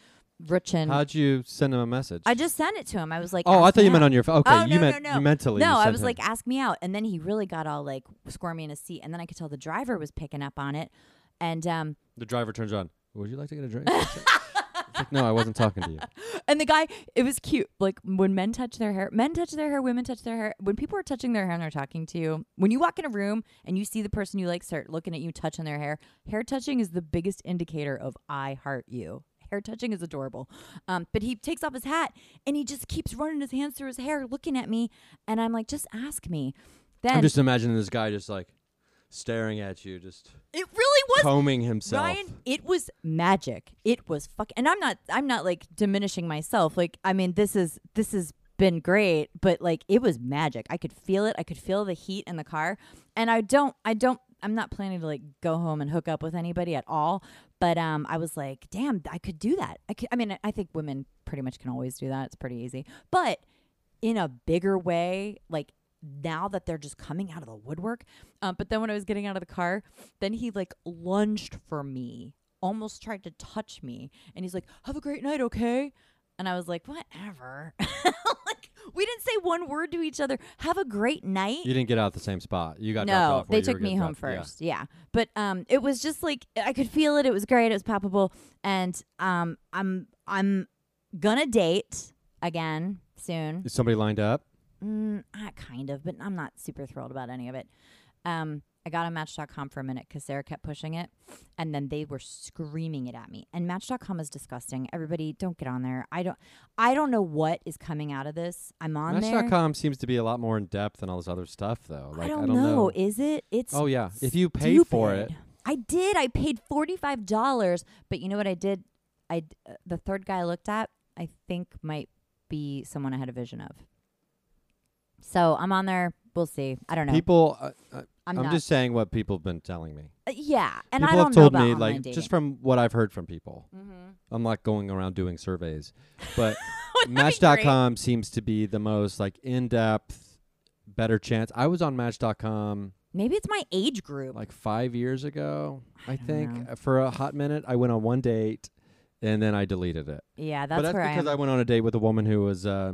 riching. 0.49 0.89
How'd 0.89 1.15
you 1.15 1.43
send 1.47 1.73
him 1.75 1.81
a 1.81 1.87
message? 1.87 2.23
I 2.27 2.35
just 2.35 2.57
sent 2.57 2.77
it 2.77 2.87
to 2.89 2.99
him. 2.99 3.11
I 3.13 3.21
was 3.21 3.33
like, 3.33 3.45
oh, 3.47 3.63
I 3.63 3.71
thought 3.71 3.77
me 3.79 3.85
you 3.85 3.91
meant 3.91 4.05
on 4.05 4.13
your 4.13 4.23
phone. 4.23 4.37
Okay, 4.41 4.51
Oh, 4.53 4.65
you 4.65 4.75
no, 4.75 4.81
meant 4.83 5.03
no, 5.03 5.11
no. 5.11 5.15
you 5.17 5.21
mentally. 5.23 5.61
No, 5.61 5.73
you 5.73 5.79
I 5.79 5.91
was 5.91 6.01
him. 6.01 6.07
like, 6.07 6.21
ask 6.21 6.47
me 6.47 6.59
out. 6.61 6.77
And 6.83 6.95
then 6.95 7.05
he 7.05 7.19
really 7.19 7.47
got 7.47 7.67
all 7.67 7.83
like 7.85 8.05
squirmy 8.29 8.65
in 8.65 8.71
his 8.71 8.79
seat. 8.81 9.01
And 9.03 9.15
then 9.15 9.21
I 9.21 9.25
could 9.27 9.39
tell 9.39 9.49
the 9.49 9.57
driver 9.57 9.97
was 9.97 10.11
picking 10.11 10.43
up 10.43 10.59
on 10.59 10.75
it. 10.75 10.91
And 11.41 11.67
um 11.67 11.97
the 12.19 12.27
driver 12.27 12.53
turns 12.53 12.73
on. 12.75 12.91
Would 13.15 13.31
you 13.31 13.37
like 13.37 13.49
to 13.49 13.55
get 13.55 13.65
a 13.65 13.69
drink? 13.69 13.89
Like, 14.97 15.13
no, 15.13 15.27
I 15.27 15.33
wasn't 15.33 15.57
talking 15.57 15.83
to 15.83 15.91
you. 15.91 15.99
and 16.49 16.61
the 16.61 16.65
guy, 16.65 16.87
it 17.15 17.23
was 17.23 17.39
cute. 17.39 17.69
Like 17.79 18.01
when 18.05 18.35
men 18.35 18.53
touch 18.53 18.79
their 18.79 18.93
hair, 18.93 19.09
men 19.13 19.35
touch 19.35 19.53
their 19.53 19.71
hair, 19.71 19.83
women 19.83 20.05
touch 20.05 20.23
their 20.23 20.37
hair. 20.37 20.55
When 20.59 20.77
people 20.77 20.99
are 20.99 21.03
touching 21.03 21.33
their 21.33 21.45
hair 21.45 21.55
and 21.55 21.63
they're 21.63 21.71
talking 21.71 22.07
to 22.07 22.19
you, 22.19 22.47
when 22.57 22.71
you 22.71 22.79
walk 22.81 22.99
in 22.99 23.05
a 23.05 23.09
room 23.11 23.45
and 23.65 23.79
you 23.79 23.85
see 23.85 24.03
the 24.03 24.11
person 24.11 24.39
you 24.39 24.47
like 24.49 24.63
start 24.63 24.91
looking 24.91 25.15
at 25.15 25.21
you 25.21 25.33
touching 25.33 25.65
their 25.65 25.79
hair, 25.79 25.99
hair 26.29 26.43
touching 26.43 26.81
is 26.81 26.91
the 26.91 27.03
biggest 27.03 27.43
indicator 27.45 27.97
of 27.97 28.17
I 28.29 28.59
heart 28.63 28.85
you. 28.89 29.23
Hair 29.51 29.61
touching 29.61 29.93
is 29.93 30.03
adorable. 30.03 30.51
Um, 30.89 31.07
but 31.13 31.23
he 31.23 31.37
takes 31.37 31.63
off 31.63 31.75
his 31.75 31.85
hat 31.85 32.13
and 32.47 32.57
he 32.57 32.65
just 32.65 32.89
keeps 32.89 33.15
running 33.15 33.41
his 33.41 33.53
hands 33.53 33.77
through 33.77 33.89
his 33.89 33.99
hair, 33.99 34.27
looking 34.27 34.57
at 34.59 34.69
me. 34.69 34.91
And 35.29 35.41
I'm 35.41 35.53
like, 35.53 35.69
just 35.69 35.87
ask 35.95 36.29
me. 36.29 36.53
Then 37.03 37.17
I'm 37.17 37.23
just 37.23 37.39
imagining 37.39 37.77
this 37.77 37.91
guy 37.91 38.11
just 38.11 38.29
like 38.29 38.49
staring 39.11 39.61
at 39.61 39.85
you, 39.85 39.99
just 39.99 40.31
it 40.53 40.67
really 40.77 41.03
was 41.09 41.23
combing 41.23 41.61
himself. 41.63 42.05
Ryan, 42.05 42.39
it 42.45 42.65
was 42.65 42.91
magic. 43.03 43.73
It 43.85 44.09
was 44.09 44.27
fuck 44.27 44.51
and 44.57 44.69
I'm 44.69 44.79
not 44.79 44.99
I'm 45.11 45.27
not 45.27 45.45
like 45.45 45.67
diminishing 45.75 46.29
myself. 46.29 46.77
Like 46.77 46.99
I 47.05 47.13
mean 47.13 47.33
this 47.35 47.57
is 47.57 47.79
this 47.95 48.13
has 48.13 48.33
been 48.57 48.81
great, 48.81 49.29
but 49.41 49.61
like 49.61 49.85
it 49.89 50.03
was 50.03 50.19
magic. 50.19 50.67
I 50.71 50.77
could 50.77 50.93
feel 50.93 51.27
it. 51.27 51.37
I 51.39 51.43
could 51.43 51.59
feel 51.59 51.85
the 51.85 51.93
heat 51.93 52.25
in 52.27 52.37
the 52.37 52.45
car. 52.45 52.79
And 53.15 53.31
I 53.31 53.41
don't 53.41 53.75
I 53.85 53.95
don't 53.95 54.21
I'm 54.43 54.55
not 54.55 54.71
planning 54.71 55.01
to 55.01 55.07
like 55.07 55.23
go 55.41 55.57
home 55.57 55.81
and 55.81 55.91
hook 55.91 56.09
up 56.09 56.23
with 56.23 56.35
anybody 56.35 56.75
at 56.75 56.85
all, 56.87 57.23
but 57.61 57.79
um 57.79 58.07
I 58.09 58.19
was 58.19 58.37
like, 58.37 58.67
"Damn, 58.71 59.03
I 59.11 59.19
could 59.19 59.39
do 59.39 59.57
that." 59.57 59.79
I 59.89 59.95
could 59.95 60.09
I 60.13 60.17
mean, 60.17 60.37
I 60.45 60.51
think 60.51 60.71
women 60.75 61.07
pretty 61.25 61.43
much 61.43 61.59
can 61.59 61.71
always 61.71 61.99
do 61.99 62.09
that. 62.09 62.27
It's 62.27 62.37
pretty 62.37 62.57
easy. 62.57 62.85
But 63.11 63.41
in 64.03 64.17
a 64.17 64.29
bigger 64.29 64.79
way, 64.79 65.39
like 65.49 65.73
now 66.23 66.49
that 66.49 66.67
they're 66.67 66.79
just 66.79 66.97
coming 66.97 67.31
out 67.33 67.39
of 67.39 67.47
the 67.47 67.55
woodwork. 67.55 68.05
Um, 68.43 68.55
but 68.59 68.69
then 68.71 68.81
when 68.81 68.91
I 68.91 68.95
was 68.95 69.05
getting 69.05 69.27
out 69.27 69.37
of 69.37 69.41
the 69.41 69.47
car, 69.47 69.83
then 70.21 70.33
he 70.33 70.51
like 70.51 70.75
lunged 70.85 71.59
for 71.69 71.83
me, 71.83 72.35
almost 72.61 73.03
tried 73.03 73.25
to 73.25 73.31
touch 73.33 73.83
me, 73.83 74.11
and 74.35 74.45
he's 74.45 74.55
like, 74.55 74.65
"Have 74.85 74.97
a 74.97 75.01
great 75.01 75.23
night, 75.23 75.41
okay?" 75.41 75.93
And 76.39 76.49
I 76.49 76.55
was 76.57 76.69
like, 76.69 76.87
"Whatever." 76.87 77.75
like 77.81 78.71
we 78.95 79.05
didn't 79.05 79.23
say 79.23 79.33
one 79.43 79.69
word 79.69 79.93
to 79.93 80.01
each 80.01 80.21
other. 80.21 80.39
Have 80.59 80.79
a 80.79 80.85
great 80.85 81.25
night. 81.25 81.59
You 81.65 81.75
didn't 81.75 81.89
get 81.89 81.99
out 81.99 82.13
the 82.13 82.21
same 82.21 82.41
spot. 82.41 82.81
You 82.81 82.95
got 82.95 83.07
no, 83.07 83.45
they 83.49 83.61
took 83.61 83.81
me 83.81 83.97
home 83.97 84.15
dropped. 84.15 84.23
Yeah. 84.23 84.41
first. 84.41 84.61
Yeah. 84.61 84.85
But 85.13 85.29
um 85.37 85.65
it 85.69 85.83
was 85.83 86.01
just 86.01 86.23
like 86.23 86.47
I 86.57 86.73
could 86.73 86.89
feel 86.89 87.17
it. 87.17 87.27
It 87.27 87.33
was 87.33 87.45
great. 87.45 87.71
It 87.71 87.75
was 87.75 87.83
palpable. 87.83 88.33
And 88.63 89.01
um 89.19 89.59
I'm 89.73 90.09
I'm 90.27 90.69
gonna 91.19 91.47
date 91.47 92.13
again 92.43 93.01
soon. 93.17 93.63
Is 93.65 93.73
somebody 93.73 93.95
lined 93.95 94.21
up? 94.21 94.43
Mm, 94.87 95.25
uh, 95.35 95.51
kind 95.57 95.91
of, 95.91 96.05
but 96.05 96.15
I'm 96.21 96.37
not 96.37 96.53
super 96.57 96.87
thrilled 96.87 97.11
about 97.11 97.29
any 97.29 97.49
of 97.49 97.55
it. 97.55 97.69
Um, 98.25 98.63
I 98.85 98.89
got 98.89 99.05
on 99.05 99.15
Match.com 99.15 99.69
for 99.71 99.81
a 99.81 99.85
minute 99.85 100.07
because 100.09 100.23
Sarah 100.23 100.45
kept 100.45 100.63
pushing 100.63 100.95
it, 100.95 101.11
and 101.59 101.75
then 101.75 101.89
they 101.89 102.05
were 102.05 102.21
screaming 102.21 103.09
it 103.09 103.17
at 103.17 103.31
me. 103.31 103.49
And 103.53 103.67
Match.com 103.67 104.21
is 104.21 104.31
disgusting. 104.31 104.89
Everybody, 104.93 105.33
don't 105.33 105.59
get 105.59 105.67
on 105.67 105.83
there. 105.83 106.07
I 106.13 106.23
don't. 106.23 106.39
I 106.79 106.95
don't 106.95 107.11
know 107.11 107.23
what 107.23 107.61
is 107.67 107.77
coming 107.77 108.13
out 108.13 108.29
of 108.29 108.37
this. 108.37 108.73
I'm 108.81 108.97
on 108.97 109.21
there. 109.21 109.43
Match.com 109.43 109.75
seems 109.75 109.97
to 109.99 110.07
be 110.07 110.17
a 110.17 110.23
lot 110.23 110.39
more 110.39 110.57
in 110.57 110.67
depth 110.67 111.01
than 111.01 111.11
all 111.11 111.17
this 111.17 111.27
other 111.27 111.47
stuff, 111.47 111.81
though. 111.89 112.13
Like 112.15 112.27
I 112.27 112.29
don't, 112.29 112.47
know. 112.47 112.93
Is 112.95 113.19
it? 113.19 113.45
It's 113.51 113.75
Oh 113.75 113.87
yeah, 113.87 114.11
if 114.23 114.37
you 114.37 114.49
pay 114.51 114.79
for 114.79 115.13
it. 115.15 115.33
I 115.65 115.75
did. 115.75 116.17
I 116.17 116.29
paid 116.29 116.61
forty 116.69 116.97
five 116.97 117.27
dollars, 117.27 117.85
but 118.09 118.21
you 118.21 118.29
know 118.29 118.37
what 118.37 118.47
I 118.47 118.55
did? 118.55 118.85
I 119.29 119.43
uh, 119.69 119.73
the 119.85 119.97
third 119.97 120.27
guy 120.27 120.39
I 120.39 120.45
looked 120.45 120.69
at, 120.69 120.91
I 121.17 121.29
think 121.49 121.75
might 121.83 122.09
be 122.49 122.85
someone 122.85 123.13
I 123.13 123.19
had 123.19 123.29
a 123.29 123.33
vision 123.33 123.61
of. 123.61 123.73
So 125.27 125.57
I'm 125.59 125.73
on 125.73 125.87
there. 125.87 126.15
We'll 126.35 126.47
see. 126.47 126.77
I 126.89 126.95
don't 126.95 127.07
know. 127.07 127.13
people. 127.13 127.57
Uh, 127.61 127.71
uh, 127.93 128.03
I'm, 128.29 128.39
I'm, 128.39 128.45
not. 128.47 128.53
just 128.53 128.67
saying 128.67 128.93
what 128.93 129.11
people 129.11 129.37
have 129.37 129.45
been 129.45 129.61
telling 129.61 129.95
me. 129.95 130.11
uh, 130.27 130.33
yeah, 130.35 130.81
and 130.93 131.03
people 131.03 131.15
I 131.15 131.17
don't 131.17 131.27
have 131.27 131.35
told 131.35 131.53
know 131.53 131.59
about 131.59 131.65
me, 131.65 131.73
online 131.75 131.93
like, 131.95 132.03
dating. 132.03 132.15
just 132.15 132.29
from 132.29 132.59
what 132.61 132.79
I've 132.79 132.93
heard 132.93 133.13
from 133.13 133.25
people. 133.27 133.69
mm-hmm. 133.75 133.93
I'm 134.31 134.43
not 134.43 134.65
going 134.65 134.91
around 134.91 135.15
doing 135.15 135.39
surveys, 135.39 135.93
but 136.37 136.57
Wouldn't 136.97 137.17
that 137.17 137.35
be 137.35 137.39
great? 137.39 137.55
Match.com 137.55 137.97
seems 137.97 138.31
to 138.31 138.43
be 138.43 138.67
the 138.67 138.81
most 138.81 139.21
like 139.21 139.39
in 139.45 139.69
depth, 139.69 140.39
better 140.87 141.19
chance. 141.19 141.53
I 141.55 141.69
was 141.69 141.81
on 141.83 141.97
Match.com 141.97 142.93
Maybe 143.15 143.37
it's 143.37 143.49
my 143.49 143.63
age 143.73 144.03
group. 144.03 144.35
like 144.35 144.53
five 144.53 144.95
years 144.95 145.25
ago, 145.25 145.83
I 146.07 146.13
I, 146.13 146.17
don't 146.17 146.27
think. 146.27 146.69
know. 146.69 146.75
For 146.77 147.01
a 147.01 147.11
hot 147.11 147.35
minute, 147.35 147.65
I 147.67 147.77
went 147.77 147.93
on 147.93 148.03
one 148.03 148.21
date, 148.21 148.69
and 149.23 149.41
then 149.41 149.55
I 149.55 149.65
deleted 149.65 150.09
it. 150.09 150.23
yeah, 150.37 150.67
that's 150.67 150.79
but 150.79 150.83
that's 150.83 150.95
where 150.95 151.09
because 151.09 151.27
I 151.27 151.33
I, 151.33 151.35
went 151.37 151.51
on 151.51 151.59
a 151.59 151.65
date 151.65 151.81
with 151.81 151.95
a 151.95 151.99
woman 151.99 152.27
who 152.27 152.43
was 152.43 152.67
uh, 152.67 152.93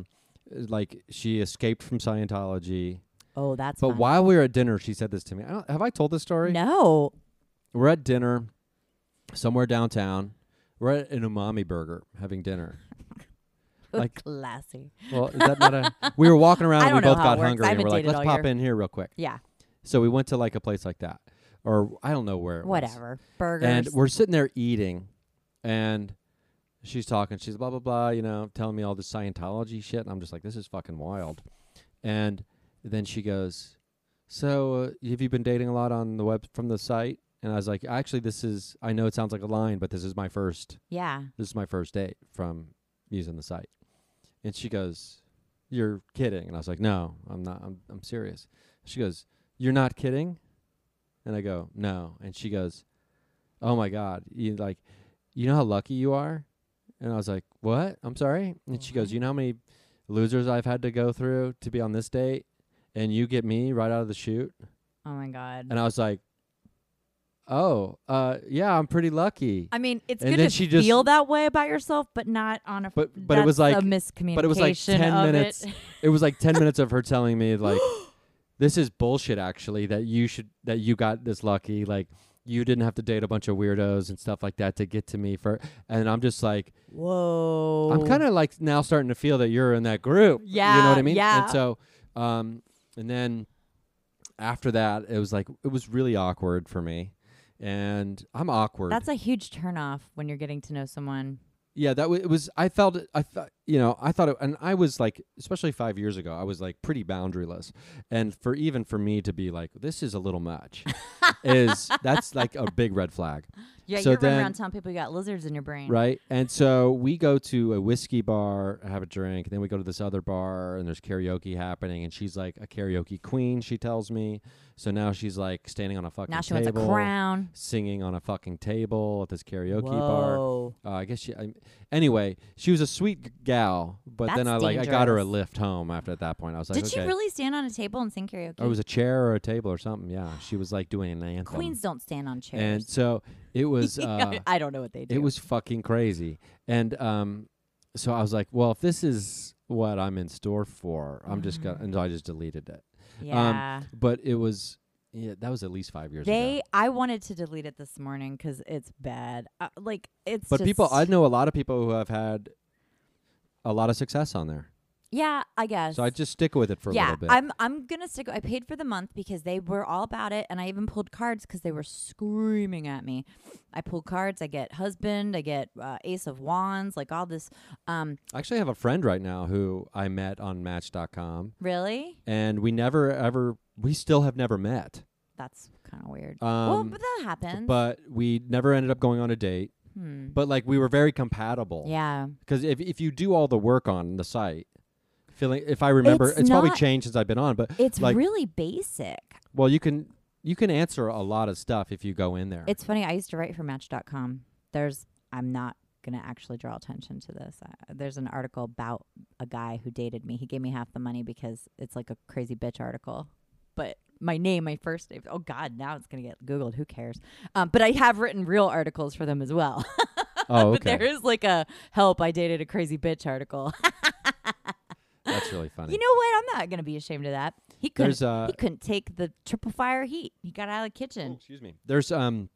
like 0.50 1.02
she 1.10 1.40
escaped 1.40 1.82
from 1.82 1.98
Scientology. 1.98 3.00
oh, 3.36 3.56
that's. 3.56 3.80
But 3.80 3.96
while 3.96 4.24
we 4.24 4.36
were 4.36 4.42
at 4.42 4.52
dinner, 4.52 4.78
she 4.78 4.94
said 4.94 5.10
this 5.10 5.24
to 5.24 5.34
me. 5.34 5.44
I 5.44 5.64
have 5.70 5.82
I 5.82 5.90
told 5.90 6.10
this 6.10 6.22
story? 6.22 6.52
No. 6.52 7.12
We're 7.72 7.88
at 7.88 8.04
dinner 8.04 8.46
somewhere 9.34 9.66
downtown. 9.66 10.32
We're 10.78 10.90
at 10.90 11.10
an 11.10 11.22
umami 11.22 11.66
burger 11.66 12.02
having 12.20 12.42
dinner. 12.42 12.80
Like- 13.94 14.14
classy. 14.24 14.90
Well, 15.12 15.26
is 15.28 15.38
that 15.38 15.58
not 15.58 15.74
a? 15.74 15.92
We 16.16 16.26
were 16.30 16.36
walking 16.36 16.64
around. 16.64 16.82
And 16.86 16.94
we 16.94 17.00
both 17.02 17.18
got 17.18 17.38
hungry, 17.38 17.66
and 17.66 17.82
we're 17.82 17.90
like, 17.90 18.06
"Let's 18.06 18.20
pop 18.20 18.38
year." 18.42 18.50
in 18.50 18.58
here 18.58 18.74
real 18.74 18.88
quick." 18.88 19.10
Yeah. 19.16 19.36
So 19.82 20.00
we 20.00 20.08
went 20.08 20.28
to 20.28 20.38
like 20.38 20.54
a 20.54 20.60
place 20.60 20.86
like 20.86 21.00
that, 21.00 21.20
or 21.62 21.98
I 22.02 22.12
don't 22.12 22.24
know 22.24 22.38
where. 22.38 22.60
It 22.60 22.66
was. 22.66 22.80
Whatever. 22.82 23.20
Burgers. 23.36 23.66
And 23.68 23.88
we're 23.92 24.08
sitting 24.08 24.32
there 24.32 24.48
eating, 24.54 25.08
and 25.62 26.14
she's 26.82 27.06
talking. 27.06 27.38
She's 27.38 27.56
blah 27.56 27.70
blah 27.70 27.78
blah. 27.78 28.08
You 28.10 28.22
know, 28.22 28.50
telling 28.54 28.76
me 28.76 28.82
all 28.82 28.94
this 28.94 29.10
Scientology 29.12 29.82
shit, 29.82 30.00
and 30.00 30.10
I'm 30.10 30.20
just 30.20 30.32
like, 30.32 30.42
"This 30.42 30.56
is 30.56 30.66
fucking 30.66 30.98
wild." 30.98 31.42
And 32.02 32.44
then 32.84 33.04
she 33.04 33.22
goes, 33.22 33.76
"So, 34.28 34.74
uh, 34.74 34.90
have 35.08 35.20
you 35.20 35.28
been 35.28 35.42
dating 35.42 35.68
a 35.68 35.72
lot 35.74 35.92
on 35.92 36.16
the 36.16 36.24
web 36.24 36.46
from 36.52 36.68
the 36.68 36.78
site?" 36.78 37.18
And 37.42 37.52
I 37.52 37.56
was 37.56 37.68
like, 37.68 37.84
"Actually, 37.84 38.20
this 38.20 38.44
is. 38.44 38.76
I 38.82 38.92
know 38.92 39.06
it 39.06 39.14
sounds 39.14 39.32
like 39.32 39.42
a 39.42 39.46
line, 39.46 39.78
but 39.78 39.90
this 39.90 40.04
is 40.04 40.16
my 40.16 40.28
first. 40.28 40.78
yeah. 40.88 41.22
This 41.36 41.48
is 41.48 41.54
my 41.54 41.66
first 41.66 41.94
date 41.94 42.16
from 42.32 42.68
using 43.10 43.36
the 43.36 43.42
site." 43.42 43.68
And 44.44 44.54
she 44.54 44.68
goes, 44.68 45.22
"You're 45.70 46.02
kidding?" 46.14 46.46
And 46.46 46.54
I 46.56 46.58
was 46.58 46.68
like, 46.68 46.80
"No, 46.80 47.16
I'm 47.28 47.42
not. 47.42 47.60
I'm 47.62 47.80
I'm 47.88 48.02
serious." 48.02 48.48
She 48.84 48.98
goes, 49.00 49.26
"You're 49.58 49.72
not 49.72 49.94
kidding?" 49.96 50.38
And 51.24 51.36
I 51.36 51.40
go, 51.40 51.68
"No." 51.74 52.16
And 52.20 52.34
she 52.34 52.50
goes, 52.50 52.84
"Oh 53.60 53.76
my 53.76 53.88
god, 53.88 54.24
you 54.34 54.56
like 54.56 54.78
you 55.34 55.46
know 55.46 55.54
how 55.54 55.62
lucky 55.62 55.94
you 55.94 56.12
are?" 56.12 56.44
And 57.02 57.12
I 57.12 57.16
was 57.16 57.28
like, 57.28 57.44
"What? 57.60 57.98
I'm 58.04 58.14
sorry?" 58.16 58.54
And 58.66 58.82
she 58.82 58.94
goes, 58.94 59.12
"You 59.12 59.18
know 59.20 59.26
how 59.28 59.32
many 59.32 59.54
losers 60.08 60.46
I've 60.48 60.64
had 60.64 60.82
to 60.82 60.90
go 60.90 61.12
through 61.12 61.54
to 61.60 61.70
be 61.70 61.80
on 61.80 61.92
this 61.92 62.08
date 62.08 62.46
and 62.94 63.12
you 63.12 63.26
get 63.26 63.44
me 63.44 63.72
right 63.72 63.90
out 63.90 64.02
of 64.02 64.08
the 64.08 64.14
chute?" 64.14 64.54
Oh 65.04 65.10
my 65.10 65.26
god. 65.28 65.66
And 65.68 65.78
I 65.80 65.82
was 65.82 65.98
like, 65.98 66.20
"Oh, 67.48 67.98
uh 68.08 68.38
yeah, 68.48 68.78
I'm 68.78 68.86
pretty 68.86 69.10
lucky." 69.10 69.68
I 69.72 69.78
mean, 69.78 70.00
it's 70.06 70.22
And 70.22 70.36
good 70.36 70.44
to 70.44 70.50
she 70.50 70.68
feel 70.68 71.02
that 71.04 71.26
way 71.28 71.46
about 71.46 71.68
yourself, 71.68 72.06
but 72.14 72.28
not 72.28 72.60
on 72.66 72.84
a. 72.86 72.90
But- 72.90 73.10
but 73.16 73.38
it 73.38 73.44
was 73.44 73.58
like- 73.58 73.76
a 73.76 73.80
miscommunication. 73.80 74.34
but 74.36 74.44
it 74.44 74.48
was 74.48 74.60
like 74.60 74.76
10 74.78 75.32
minutes. 75.32 75.64
It. 75.64 75.74
it 76.02 76.08
was 76.08 76.22
like 76.22 76.38
10 76.38 76.54
minutes 76.54 76.78
of 76.78 76.90
her 76.92 77.02
telling 77.02 77.36
me 77.36 77.56
like 77.56 77.80
this 78.58 78.78
is 78.78 78.90
bullshit 78.90 79.38
actually 79.38 79.86
that 79.86 80.04
you 80.04 80.28
should 80.28 80.48
that 80.64 80.78
you 80.78 80.94
got 80.94 81.24
this 81.24 81.42
lucky 81.42 81.84
like 81.84 82.06
you 82.44 82.64
didn't 82.64 82.84
have 82.84 82.94
to 82.94 83.02
date 83.02 83.22
a 83.22 83.28
bunch 83.28 83.48
of 83.48 83.56
weirdos 83.56 84.08
and 84.08 84.18
stuff 84.18 84.42
like 84.42 84.56
that 84.56 84.76
to 84.76 84.86
get 84.86 85.06
to 85.06 85.18
me 85.18 85.36
for 85.36 85.60
and 85.88 86.08
I'm 86.08 86.20
just 86.20 86.42
like 86.42 86.72
Whoa. 86.88 87.90
I'm 87.92 88.06
kind 88.06 88.22
of 88.22 88.34
like 88.34 88.60
now 88.60 88.82
starting 88.82 89.08
to 89.08 89.14
feel 89.14 89.38
that 89.38 89.48
you're 89.48 89.74
in 89.74 89.84
that 89.84 90.02
group. 90.02 90.42
Yeah 90.44 90.76
you 90.76 90.82
know 90.82 90.88
what 90.90 90.98
I 90.98 91.02
mean? 91.02 91.16
yeah. 91.16 91.42
And 91.42 91.50
so 91.50 91.78
um 92.16 92.62
and 92.96 93.08
then 93.08 93.46
after 94.38 94.72
that 94.72 95.04
it 95.08 95.18
was 95.18 95.32
like 95.32 95.46
it 95.64 95.68
was 95.68 95.88
really 95.88 96.16
awkward 96.16 96.68
for 96.68 96.82
me. 96.82 97.12
And 97.60 98.24
I'm 98.34 98.50
awkward. 98.50 98.90
That's 98.90 99.06
a 99.06 99.14
huge 99.14 99.50
turnoff 99.50 100.00
when 100.14 100.28
you're 100.28 100.36
getting 100.38 100.60
to 100.62 100.72
know 100.72 100.84
someone. 100.84 101.38
Yeah, 101.74 101.94
that 101.94 102.02
w- 102.02 102.22
it 102.22 102.28
was. 102.28 102.50
I 102.56 102.68
felt 102.68 102.96
it. 102.96 103.08
I 103.14 103.22
thought, 103.22 103.48
you 103.66 103.78
know, 103.78 103.96
I 104.00 104.12
thought, 104.12 104.28
it, 104.28 104.36
and 104.40 104.56
I 104.60 104.74
was 104.74 105.00
like, 105.00 105.22
especially 105.38 105.72
five 105.72 105.96
years 105.96 106.16
ago, 106.18 106.34
I 106.34 106.42
was 106.42 106.60
like 106.60 106.82
pretty 106.82 107.02
boundaryless, 107.02 107.72
and 108.10 108.34
for 108.34 108.54
even 108.54 108.84
for 108.84 108.98
me 108.98 109.22
to 109.22 109.32
be 109.32 109.50
like, 109.50 109.70
this 109.74 110.02
is 110.02 110.12
a 110.12 110.18
little 110.18 110.40
much, 110.40 110.84
is 111.44 111.88
that's 112.02 112.34
like 112.34 112.54
a 112.54 112.70
big 112.70 112.94
red 112.94 113.12
flag, 113.12 113.44
Yeah, 113.86 114.00
So 114.00 114.10
you're 114.10 114.18
running 114.18 114.38
around 114.40 114.52
telling 114.54 114.72
people 114.72 114.90
you 114.92 114.98
got 114.98 115.12
lizards 115.12 115.46
in 115.46 115.54
your 115.54 115.62
brain. 115.62 115.88
right? 115.88 116.20
And 116.30 116.50
so 116.50 116.92
we 116.92 117.16
go 117.16 117.38
to 117.38 117.74
a 117.74 117.80
whiskey 117.80 118.20
bar, 118.20 118.80
have 118.86 119.02
a 119.02 119.06
drink, 119.06 119.48
then 119.50 119.60
we 119.60 119.68
go 119.68 119.76
to 119.78 119.84
this 119.84 120.00
other 120.00 120.20
bar, 120.20 120.76
and 120.76 120.86
there's 120.86 121.00
karaoke 121.00 121.56
happening, 121.56 122.04
and 122.04 122.12
she's 122.12 122.36
like 122.36 122.56
a 122.60 122.66
karaoke 122.66 123.20
queen. 123.22 123.60
She 123.60 123.78
tells 123.78 124.10
me, 124.10 124.40
so 124.76 124.90
now 124.90 125.12
she's 125.12 125.36
like 125.38 125.68
standing 125.68 125.98
on 125.98 126.04
a 126.04 126.10
fucking 126.10 126.32
Now 126.34 126.40
she 126.40 126.54
wants 126.54 126.68
a 126.68 126.72
crown. 126.72 127.50
singing 127.52 128.02
on 128.02 128.14
a 128.14 128.20
fucking 128.20 128.58
table 128.58 129.20
at 129.22 129.28
this 129.28 129.42
karaoke 129.42 129.82
bar. 129.90 130.72
Uh, 130.84 130.96
I 130.96 131.04
guess 131.04 131.18
she. 131.20 131.34
I, 131.34 131.52
anyway, 131.90 132.36
she 132.56 132.70
was 132.70 132.80
a 132.80 132.86
sweet 132.86 133.22
g- 133.24 133.30
gal, 133.44 134.00
but 134.06 134.34
then 134.34 134.48
I 134.48 134.56
like 134.56 134.78
I 134.78 134.84
got 134.86 135.08
her 135.08 135.18
a 135.18 135.24
lift 135.24 135.56
home 135.56 135.90
after 135.90 136.10
at 136.12 136.20
that 136.20 136.38
point. 136.38 136.56
I 136.56 136.58
was 136.58 136.70
like, 136.70 136.76
Did 136.82 136.86
okay. 136.86 137.00
she 137.02 137.06
really 137.06 137.28
stand 137.30 137.54
on 137.54 137.64
a 137.64 137.70
table 137.70 138.00
and 138.00 138.12
sing 138.12 138.26
karaoke? 138.26 138.60
Or 138.60 138.64
it 138.64 138.68
was 138.68 138.78
a 138.78 138.84
chair 138.84 139.26
or 139.26 139.34
a 139.34 139.40
table 139.40 139.70
or 139.70 139.78
something. 139.78 140.08
Yeah, 140.10 140.30
she 140.40 140.56
was 140.56 140.72
like 140.72 140.88
doing 140.88 141.12
an 141.12 141.22
anthem. 141.22 141.54
Queens 141.54 141.80
don't 141.80 142.00
stand 142.02 142.28
on 142.28 142.40
chairs. 142.40 142.62
And 142.62 142.82
so 142.84 143.22
it 143.54 143.64
was. 143.76 143.98
Uh, 143.98 144.38
I 144.46 144.58
don't 144.58 144.72
know 144.72 144.80
what 144.82 144.92
they 144.92 145.04
do. 145.04 145.14
it 145.14 145.22
was 145.22 145.38
fucking 145.38 145.82
crazy. 145.82 146.38
And 146.66 146.98
um, 147.00 147.48
so 147.96 148.12
I 148.14 148.22
was 148.22 148.32
like, 148.32 148.48
well, 148.52 148.70
if 148.70 148.80
this 148.80 149.04
is 149.04 149.54
what 149.66 149.98
I'm 149.98 150.18
in 150.18 150.28
store 150.28 150.64
for, 150.64 151.22
I'm 151.26 151.42
just 151.42 151.62
gonna. 151.62 151.78
And 151.80 151.92
so 151.94 152.00
I 152.00 152.08
just 152.08 152.24
deleted 152.24 152.68
it. 152.68 152.82
Yeah. 153.22 153.82
But 153.92 154.20
it 154.22 154.34
was. 154.34 154.78
Yeah, 155.14 155.34
that 155.40 155.50
was 155.50 155.62
at 155.62 155.70
least 155.70 155.90
five 155.90 156.10
years 156.10 156.26
ago. 156.26 156.32
they. 156.32 156.62
I 156.72 156.88
wanted 156.88 157.20
to 157.24 157.34
delete 157.34 157.66
it 157.66 157.76
this 157.76 157.98
morning 157.98 158.34
because 158.34 158.62
it's 158.66 158.90
bad. 158.98 159.46
Uh, 159.60 159.68
like 159.78 160.08
it's. 160.24 160.48
But 160.48 160.64
people, 160.64 160.88
I 160.90 161.04
know 161.04 161.26
a 161.26 161.28
lot 161.28 161.48
of 161.48 161.54
people 161.54 161.84
who 161.84 161.90
have 161.90 162.08
had 162.08 162.48
a 163.64 163.72
lot 163.74 163.90
of 163.90 163.96
success 163.96 164.34
on 164.34 164.46
there. 164.46 164.71
Yeah, 165.14 165.42
I 165.58 165.66
guess. 165.66 165.96
So 165.96 166.02
I 166.02 166.08
just 166.08 166.32
stick 166.32 166.54
with 166.54 166.70
it 166.70 166.80
for 166.80 166.90
a 166.90 166.94
yeah, 166.94 167.02
little 167.10 167.16
bit. 167.18 167.30
I'm 167.30 167.52
I'm 167.58 167.86
gonna 167.86 168.08
stick. 168.08 168.30
I 168.30 168.40
paid 168.40 168.66
for 168.66 168.76
the 168.76 168.84
month 168.84 169.10
because 169.14 169.42
they 169.42 169.60
were 169.60 169.84
all 169.84 170.04
about 170.04 170.32
it, 170.32 170.46
and 170.48 170.58
I 170.58 170.68
even 170.68 170.86
pulled 170.86 171.10
cards 171.12 171.44
because 171.44 171.60
they 171.60 171.70
were 171.70 171.82
screaming 171.82 172.88
at 172.88 173.04
me. 173.04 173.26
I 173.74 173.82
pulled 173.82 174.06
cards. 174.06 174.40
I 174.40 174.46
get 174.46 174.72
husband. 174.72 175.36
I 175.36 175.42
get 175.42 175.68
uh, 175.78 175.98
Ace 176.04 176.26
of 176.26 176.40
Wands. 176.40 176.96
Like 176.96 177.12
all 177.12 177.26
this. 177.26 177.50
Um, 177.86 178.16
I 178.32 178.38
actually 178.38 178.58
have 178.58 178.68
a 178.68 178.74
friend 178.74 179.04
right 179.04 179.20
now 179.20 179.44
who 179.46 179.86
I 179.92 180.08
met 180.08 180.40
on 180.40 180.62
Match.com, 180.62 181.52
really? 181.60 182.16
and 182.26 182.60
we 182.60 182.72
never 182.72 183.10
ever, 183.12 183.56
we 183.76 183.92
still 183.92 184.22
have 184.22 184.34
never 184.36 184.56
met. 184.56 185.02
That's 185.36 185.68
kind 185.90 186.02
of 186.04 186.08
weird. 186.10 186.42
Um, 186.42 186.68
well, 186.70 186.84
but 186.84 187.00
that 187.00 187.20
happens. 187.24 187.66
but 187.66 187.98
we 188.08 188.40
never 188.48 188.72
ended 188.72 188.90
up 188.90 188.98
going 189.00 189.20
on 189.20 189.30
a 189.30 189.36
date. 189.36 189.72
hmm. 189.94 190.28
But 190.28 190.48
like 190.48 190.64
we 190.66 190.78
were 190.78 190.88
very 190.88 191.12
compatible. 191.12 191.84
yeah, 191.86 192.28
Because 192.40 192.64
if 192.64 192.80
if 192.80 192.98
you 193.00 193.10
do 193.10 193.34
all 193.34 193.46
the 193.48 193.58
work 193.58 193.88
on 193.88 194.16
the 194.16 194.24
site, 194.24 194.66
feeling 195.42 195.64
if 195.66 195.82
I 195.82 195.88
remember, 195.88 196.30
It's 196.30 196.40
it's, 196.40 196.50
probably 196.50 196.70
changed 196.70 197.04
since 197.04 197.16
I've 197.16 197.26
been 197.26 197.38
on. 197.38 197.56
But 197.56 197.72
it's 197.78 198.00
like- 198.00 198.16
really 198.16 198.46
basic. 198.46 199.18
well, 199.54 199.68
you 199.68 199.80
can 199.80 200.06
you 200.42 200.56
can 200.56 200.70
answer 200.70 201.06
a 201.08 201.20
lot 201.20 201.48
of 201.48 201.58
stuff 201.58 201.92
if 201.92 202.04
you 202.04 202.14
go 202.14 202.36
in 202.36 202.48
there. 202.48 202.64
It's 202.66 202.84
funny. 202.84 203.04
I 203.04 203.12
used 203.12 203.30
to 203.30 203.36
write 203.36 203.54
for 203.54 203.62
Match.com. 203.62 204.42
There's. 204.72 205.06
I'm 205.32 205.50
not 205.50 205.76
gonna 206.04 206.22
actually 206.22 206.58
draw 206.58 206.76
attention 206.76 207.20
to 207.20 207.32
this. 207.32 207.56
Uh, 207.64 207.72
there's 207.88 208.18
an 208.18 208.26
article 208.26 208.64
about 208.64 209.06
a 209.40 209.46
guy 209.46 209.80
who 209.82 209.90
dated 209.90 210.24
me. 210.24 210.36
He 210.36 210.46
gave 210.46 210.60
me 210.60 210.70
half 210.70 210.92
the 210.92 210.98
money 210.98 211.22
because 211.22 211.68
it's 211.78 211.96
like 211.96 212.10
a 212.10 212.16
crazy 212.28 212.54
bitch 212.54 212.80
article. 212.80 213.28
But 213.76 213.96
my 214.20 214.36
name, 214.36 214.64
my 214.64 214.76
first 214.76 215.10
name. 215.10 215.22
Oh 215.30 215.38
God, 215.38 215.78
now 215.78 215.96
it's 215.96 216.06
gonna 216.06 216.22
get 216.22 216.44
googled. 216.44 216.74
Who 216.74 216.84
cares? 216.84 217.20
Um, 217.54 217.70
but 217.72 217.82
I 217.82 217.92
have 217.92 218.18
written 218.18 218.44
real 218.44 218.66
articles 218.66 219.14
for 219.14 219.26
them 219.26 219.40
as 219.42 219.52
well. 219.52 219.84
oh, 220.48 220.72
but 220.72 220.80
okay, 220.80 220.96
there 220.96 221.06
is 221.06 221.22
like 221.22 221.44
a 221.44 221.66
help. 221.92 222.20
I 222.20 222.30
dated 222.30 222.60
a 222.60 222.66
crazy 222.66 222.98
bitch 222.98 223.26
article. 223.26 223.72
that's 225.42 225.52
really 225.52 225.68
funny. 225.70 225.92
you 225.92 225.98
know 225.98 226.14
what? 226.14 226.36
I'm 226.54 226.58
not 226.58 226.70
gonna 226.70 226.82
be 226.82 226.96
ashamed 226.96 227.26
of 227.26 227.32
that. 227.32 227.54
He 227.78 227.88
couldn't. 227.90 228.22
Uh, 228.22 228.46
he 228.46 228.52
couldn't 228.52 228.80
take 228.80 229.16
the 229.16 229.32
triple 229.44 229.70
fire 229.72 230.04
heat. 230.04 230.32
He 230.42 230.50
got 230.50 230.68
out 230.68 230.86
of 230.86 230.92
the 230.92 230.96
Oh, 230.96 230.98
kitchen. 231.06 231.32
excuse 231.32 231.60
me. 231.62 231.74
There's 231.86 232.10
um, 232.12 232.48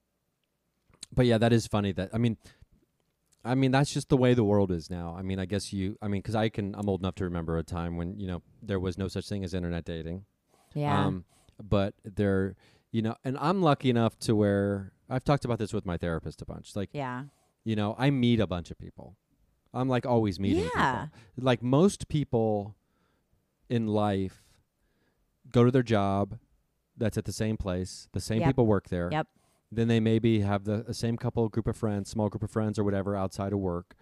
but 1.15 1.27
yeah, 1.27 1.39
that 1.39 1.53
is 1.53 1.67
funny. 1.67 1.93
That 1.93 2.11
I 2.13 2.19
mean, 2.19 2.37
I 3.45 3.55
mean, 3.55 3.71
that's 3.71 3.93
just 3.93 4.09
the 4.09 4.17
way 4.17 4.35
the 4.35 4.45
world 4.45 4.71
is 4.71 4.91
now. 4.91 5.15
I 5.19 5.23
mean, 5.23 5.39
I 5.39 5.47
guess 5.47 5.73
you. 5.73 5.97
I 6.03 6.09
mean, 6.09 6.21
because 6.21 6.35
I 6.35 6.49
can. 6.49 6.75
I'm 6.75 6.89
old 6.89 7.01
enough 7.01 7.15
to 7.17 7.25
remember 7.25 7.59
a 7.59 7.63
time 7.63 7.97
when 7.97 8.19
you 8.19 8.27
know 8.27 8.43
there 8.63 8.81
was 8.81 8.99
no 8.99 9.09
such 9.09 9.29
thing 9.29 9.45
as 9.45 9.55
internet 9.55 9.85
dating. 9.85 10.25
Yeah. 10.75 11.07
Um, 11.07 11.25
but 11.63 11.95
there, 12.05 12.55
you 12.93 13.03
know, 13.03 13.15
and 13.25 13.39
I'm 13.39 13.63
lucky 13.63 13.89
enough 13.89 14.19
to 14.21 14.35
where 14.37 14.93
I've 15.09 15.25
talked 15.25 15.45
about 15.45 15.59
this 15.59 15.73
with 15.73 15.87
my 15.87 15.97
therapist 15.97 16.43
a 16.43 16.45
bunch. 16.45 16.77
Like, 16.77 16.91
yeah. 16.93 17.25
you 17.65 17.77
know, 17.77 17.95
I 17.99 18.11
meet 18.11 18.41
a 18.41 18.47
bunch 18.47 18.71
of 18.71 18.79
people. 18.79 19.17
I'm 19.77 19.89
like 19.89 20.07
always 20.07 20.41
meeting 20.41 20.69
Yeah. 20.75 21.07
people. 21.07 21.45
Like 21.45 21.63
most 21.63 22.09
people 22.09 22.75
in 23.69 23.87
life 23.87 24.43
go 25.51 25.65
to 25.65 25.71
their 25.71 25.83
job 25.83 26.39
that's 26.97 27.19
at 27.19 27.25
the 27.25 27.33
same 27.33 27.57
place. 27.57 28.09
The 28.13 28.21
same 28.21 28.41
Yep. 28.41 28.49
people 28.49 28.67
work 28.67 28.89
there. 28.89 29.09
Yep. 29.13 29.27
Then 29.71 29.89
they 29.89 30.01
maybe 30.01 30.41
have 30.41 30.65
the, 30.65 30.83
the 30.87 30.95
same 30.95 31.17
couple 31.17 31.49
group 31.49 31.67
of 31.67 31.77
friends, 31.77 32.09
small 32.09 32.29
group 32.29 32.43
of 32.43 32.51
friends 32.51 32.79
or 32.79 32.85
whatever 32.85 33.15
outside 33.17 33.53
of 33.53 33.59
work. 33.59 33.95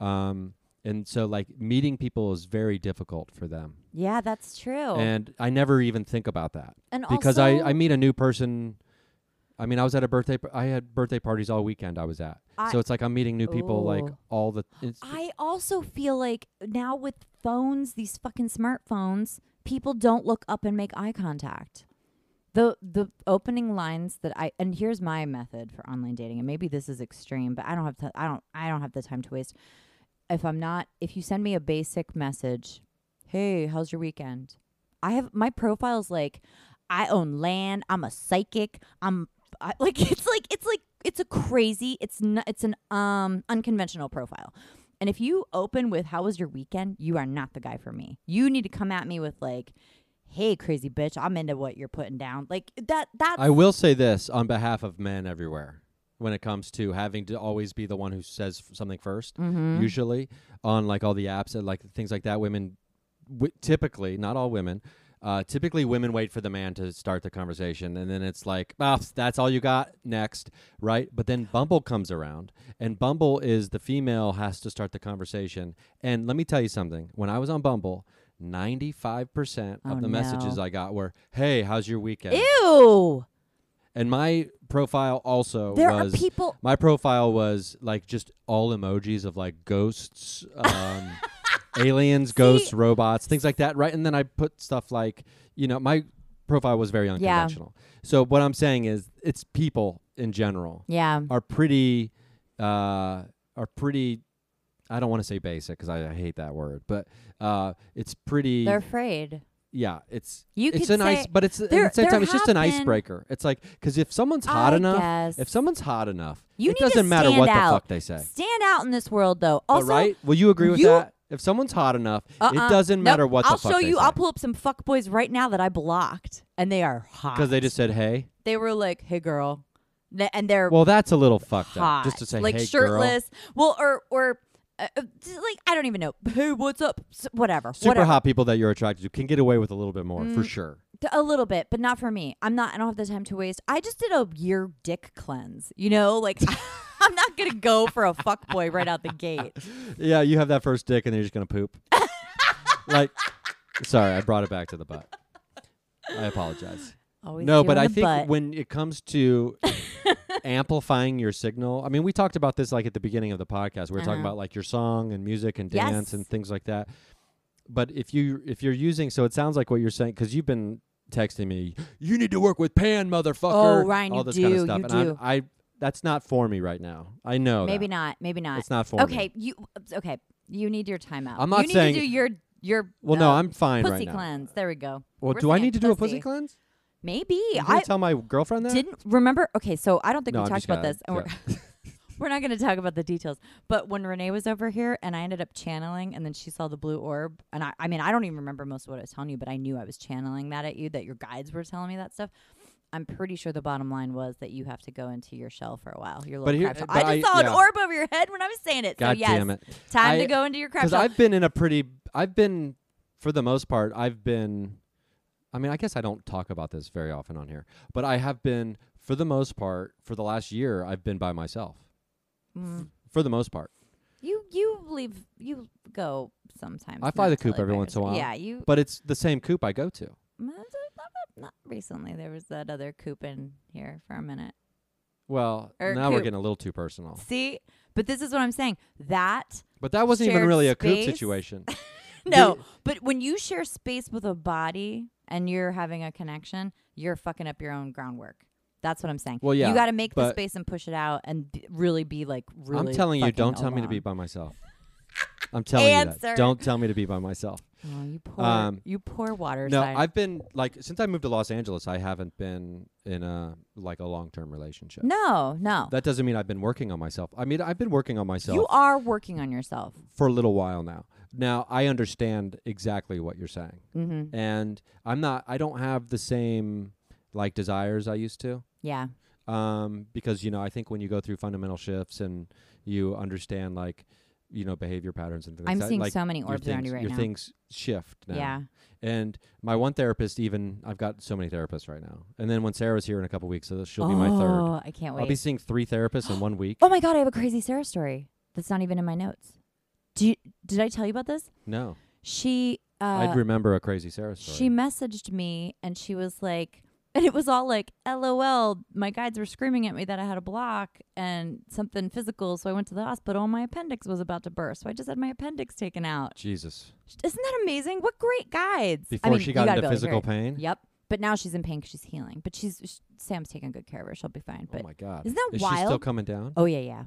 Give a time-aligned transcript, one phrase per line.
[0.00, 3.74] Um, and so like meeting people is very difficult for them.
[3.92, 4.94] Yeah, that's true.
[4.96, 8.12] And I never even think about that And because also, I, I meet a new
[8.12, 8.76] person.
[9.58, 10.38] I mean, I was at a birthday.
[10.52, 11.98] I had birthday parties all weekend.
[11.98, 14.16] I was at, I- so it's like I'm meeting new people like Ooh.
[14.30, 14.64] all the.
[14.82, 20.64] It's, I also feel like now with phones, these fucking smartphones, people don't look up
[20.64, 21.84] and make eye contact.
[22.54, 26.68] The the opening lines that I and here's my method for online dating, and maybe
[26.68, 29.20] this is extreme, but I don't have to, I don't I don't have the time
[29.22, 29.54] to waste.
[30.30, 32.80] If I'm not, if you send me a basic message,
[33.26, 34.56] hey, how's your weekend?
[35.02, 36.40] I have my profile's like,
[36.88, 37.84] I own land.
[37.88, 38.80] I'm a psychic.
[39.02, 39.28] I'm
[39.60, 41.96] I, like it's like it's like it's a crazy.
[42.00, 42.44] It's not.
[42.46, 44.52] It's an um unconventional profile.
[45.00, 47.92] And if you open with "How was your weekend?" you are not the guy for
[47.92, 48.18] me.
[48.26, 49.72] You need to come at me with like,
[50.28, 53.08] "Hey, crazy bitch, I'm into what you're putting down." Like that.
[53.18, 55.82] that I will say this on behalf of men everywhere
[56.18, 59.36] when it comes to having to always be the one who says f- something 1st
[59.36, 59.80] Mhm.
[59.82, 60.30] Usually
[60.64, 62.78] on like all the apps and like things like that, women
[63.30, 64.80] w- typically, not all women,
[65.26, 68.74] uh, typically women wait for the man to start the conversation, and then it's like,
[68.78, 69.90] oh, that's all you got.
[70.04, 71.08] Next, right?
[71.12, 75.74] But then Bumble comes around, and Bumble is the female has to start the conversation.
[76.00, 78.06] And let me tell you something: when I was on Bumble.
[78.42, 80.58] 95% Oh, of the messages.
[80.58, 83.24] I got were, "Hey, how's your weekend?" Ew.
[83.94, 86.54] And my profile also There was are people.
[86.60, 91.08] my profile was like just all emojis of like ghosts, um,
[91.78, 93.92] aliens, ghosts, robots, things like that, right?
[93.92, 96.04] And then I put stuff like, you know, my
[96.46, 97.74] profile was very unconventional.
[98.02, 101.20] So what I'm saying is, it's people in general Yeah.
[101.30, 102.12] are pretty,
[102.58, 103.22] uh,
[103.56, 104.20] are pretty.
[104.88, 107.08] I don't want to say basic because I, I hate that word, but
[107.40, 108.64] uh, it's pretty.
[108.64, 109.42] They're afraid.
[109.72, 112.10] yeah, it's You it's could an ice, say- but it's at there- the same there
[112.12, 113.26] time it's just an have been- icebreaker.
[113.28, 115.38] It's like because if someone's hot I enough, guess.
[115.40, 117.70] if someone's hot enough, You it need to doesn't matter stand what out.
[117.70, 118.18] the fuck they say.
[118.18, 119.64] Stand out in this world, though.
[119.66, 120.16] But Also, right?
[120.22, 121.14] Will you agree with you- that?
[121.30, 122.52] If someone's hot enough, uh-uh.
[122.52, 123.04] it doesn't Nope.
[123.04, 123.98] matter what I'll the fuck show you.
[123.98, 127.34] I'll pull up some fuck boys right now that I blocked, and they are hot.
[127.36, 128.28] because they just said hey.
[128.44, 129.64] they were like, "Hey, girl,"
[130.32, 132.04] and they're Well, that's a little fucked hot, up.
[132.04, 133.28] Just to say like hey, shirtless.
[133.56, 134.38] Well, or or
[134.78, 136.12] uh, uh, like I don't even know.
[136.32, 137.00] Hey, what's up?
[137.12, 137.72] S- whatever.
[137.72, 138.06] Super whatever.
[138.06, 140.42] hot people that you're attracted to can get away with a little bit more for
[140.42, 140.48] Mm.
[140.48, 140.78] sure.
[141.00, 142.36] T- A little bit, but not for me.
[142.40, 142.72] I'm not.
[142.72, 143.60] I don't have the time to waste.
[143.68, 145.72] I just did a year dick cleanse.
[145.76, 146.38] You know, like
[147.06, 149.56] I'm not gonna go for a fuck boy right out the gate.
[149.96, 151.76] Yeah, you have that first dick and then you're just gonna poop.
[152.88, 153.10] like,
[153.84, 155.06] sorry, I brought it back to the butt.
[156.10, 156.94] I apologize.
[157.24, 158.28] Always no, but I think butt.
[158.28, 159.56] when it comes to
[160.44, 163.46] amplifying your signal, I mean, we talked about this like at the beginning of the
[163.46, 163.90] podcast.
[163.90, 164.20] We were talking Uh-huh.
[164.20, 165.90] about like your song and music and Yes.
[165.90, 166.88] dance and things like that.
[167.68, 170.46] But if you if you're using, so it sounds like what you're saying because you've
[170.46, 173.82] been texting me, you need to work with Pan, motherfucker.
[173.82, 175.18] Oh, Ryan, all you this kind of do, stuff, you and do.
[175.20, 175.42] I
[175.80, 177.14] that's not for me right now.
[177.24, 177.90] I know maybe that.
[177.90, 178.16] not.
[178.20, 178.58] Maybe not.
[178.60, 179.02] It's not for me.
[179.04, 179.54] okay, you
[179.92, 180.18] okay?
[180.48, 181.36] You need your timeout.
[181.38, 182.28] I'm not you need saying- to do your
[182.60, 182.90] your.
[183.02, 184.12] Well, no, uh, I'm fine pussy right now.
[184.12, 184.52] cleanse.
[184.52, 185.04] There we go.
[185.20, 186.12] Well, We're do I need to do a pussy.
[186.14, 186.56] pussy cleanse?
[187.02, 188.72] Maybe You I tell my girlfriend that?
[188.72, 189.48] didn't remember.
[189.54, 191.26] Okay, so I don't think No, we I'm talked about this, and we're
[192.18, 193.38] we're not going to talk about the details.
[193.68, 196.66] But when Renee was over here, and I ended up channeling, and then she saw
[196.66, 199.02] the blue orb, and I, I mean, I don't even remember most of what I
[199.02, 201.52] was telling you, but I knew I was channeling that at you, that your guides
[201.52, 202.30] were telling me that stuff.
[202.92, 205.76] I'm pretty sure the bottom line was that you have to go into your shell
[205.76, 206.22] for a while.
[206.26, 206.86] Your little here- crab shell.
[206.88, 207.48] I just I- saw yeah.
[207.48, 208.96] an orb over your head when I was saying it.
[208.96, 209.62] God so yes, damn it.
[209.90, 211.02] time I- to go into your crab Because shell.
[211.02, 212.76] I've been in a pretty, I've been,
[213.18, 214.78] for the most part, I've been,
[215.52, 218.16] I mean, I guess I don't talk about this very often on here, but I
[218.18, 221.76] have been, for the most part, for the last year, I've been by myself.
[222.56, 222.88] Mm.
[223.10, 223.70] For the most part.
[224.20, 227.00] You you leave you go sometimes.
[227.02, 228.16] I fly the coop every once in a while.
[228.16, 230.16] Yeah, you But it's the same coop I go to.
[231.36, 232.14] Not, recently.
[232.14, 234.54] There was that other coop in here for a minute.
[235.28, 236.24] Well, Or now we're coop.
[236.24, 237.16] getting a little too personal.
[237.16, 237.58] See,
[237.94, 238.76] but this is what I'm saying.
[239.00, 241.06] That But that wasn't even Shared really a coop space?
[241.06, 241.64] situation.
[242.26, 247.16] no, but when you share space with a body and you're having a connection, you're
[247.16, 248.36] fucking up your own groundwork.
[248.82, 249.40] That's what I'm saying.
[249.42, 251.66] Well, yeah, you got to make the but- space and push it out and b-
[251.70, 252.90] really be like really.
[252.90, 254.02] I'm telling you, fucking don't tell me to be alone.
[254.02, 254.54] by myself.
[255.52, 256.18] I'm telling you Answer.
[256.20, 256.36] that.
[256.36, 257.60] Don't tell me to be by myself.
[257.88, 259.96] Oh, you poor, Um, you poor water No, sign.
[259.96, 264.00] I've been like since I moved to Los Angeles, I haven't been in a like
[264.00, 265.04] a long term relationship.
[265.04, 265.88] no, no.
[265.90, 267.30] That doesn't mean I've been working on myself.
[267.36, 269.94] I mean, I've been working on myself You are working on yourself.
[270.14, 271.04] for a little while now.
[271.32, 274.34] Now I understand exactly what you're saying, Mm-hmm.
[274.34, 275.44] and I'm not.
[275.46, 276.92] I don't have the same
[277.32, 278.62] like desires I used to.
[278.82, 279.08] Yeah.
[279.48, 282.46] um, because you know I think when you go through fundamental shifts and
[282.84, 284.06] you understand like
[284.50, 286.66] you know behavior patterns and things I'm like seeing that, like so many your orbs
[286.68, 287.16] around things, you right your now.
[287.16, 288.36] things shift now.
[288.36, 288.60] Yeah.
[289.02, 292.24] And my one therapist, even I've got so many therapists right now.
[292.38, 294.60] And then when Sarah's here in a couple weeks, so she'll oh, be my third.
[294.60, 295.22] Oh, I can't wait.
[295.22, 296.78] I'll be seeing three therapists in one week.
[296.82, 299.52] Oh my god, I have a crazy Sarah story that's not even in my notes.
[300.14, 301.50] Do you, did I tell you about this?
[301.66, 304.56] No, She uh, I'd remember a crazy Sarah story.
[304.56, 306.82] she messaged me and she was like
[307.16, 310.36] and it was all like lol my guides were screaming at me that i had
[310.38, 314.20] a block and something physical so i went to the hospital and my appendix was
[314.20, 314.82] about to burst.
[314.82, 316.34] So i just had my appendix taken out.
[316.36, 316.92] Jesus.
[317.24, 317.98] isn't that amazing?
[318.00, 319.08] What great guides.
[319.08, 320.56] Before I mean, she got into physical pain.
[320.58, 320.78] yep.
[321.08, 322.40] But now she's in pain because she's healing.
[322.42, 324.14] But she's sh- sam's taking good care of her.
[324.14, 324.66] She'll be fine.
[324.68, 325.22] Oh but oh my God.
[325.24, 326.52] isn't that Is she still coming down?
[326.56, 327.04] oh yeah yeah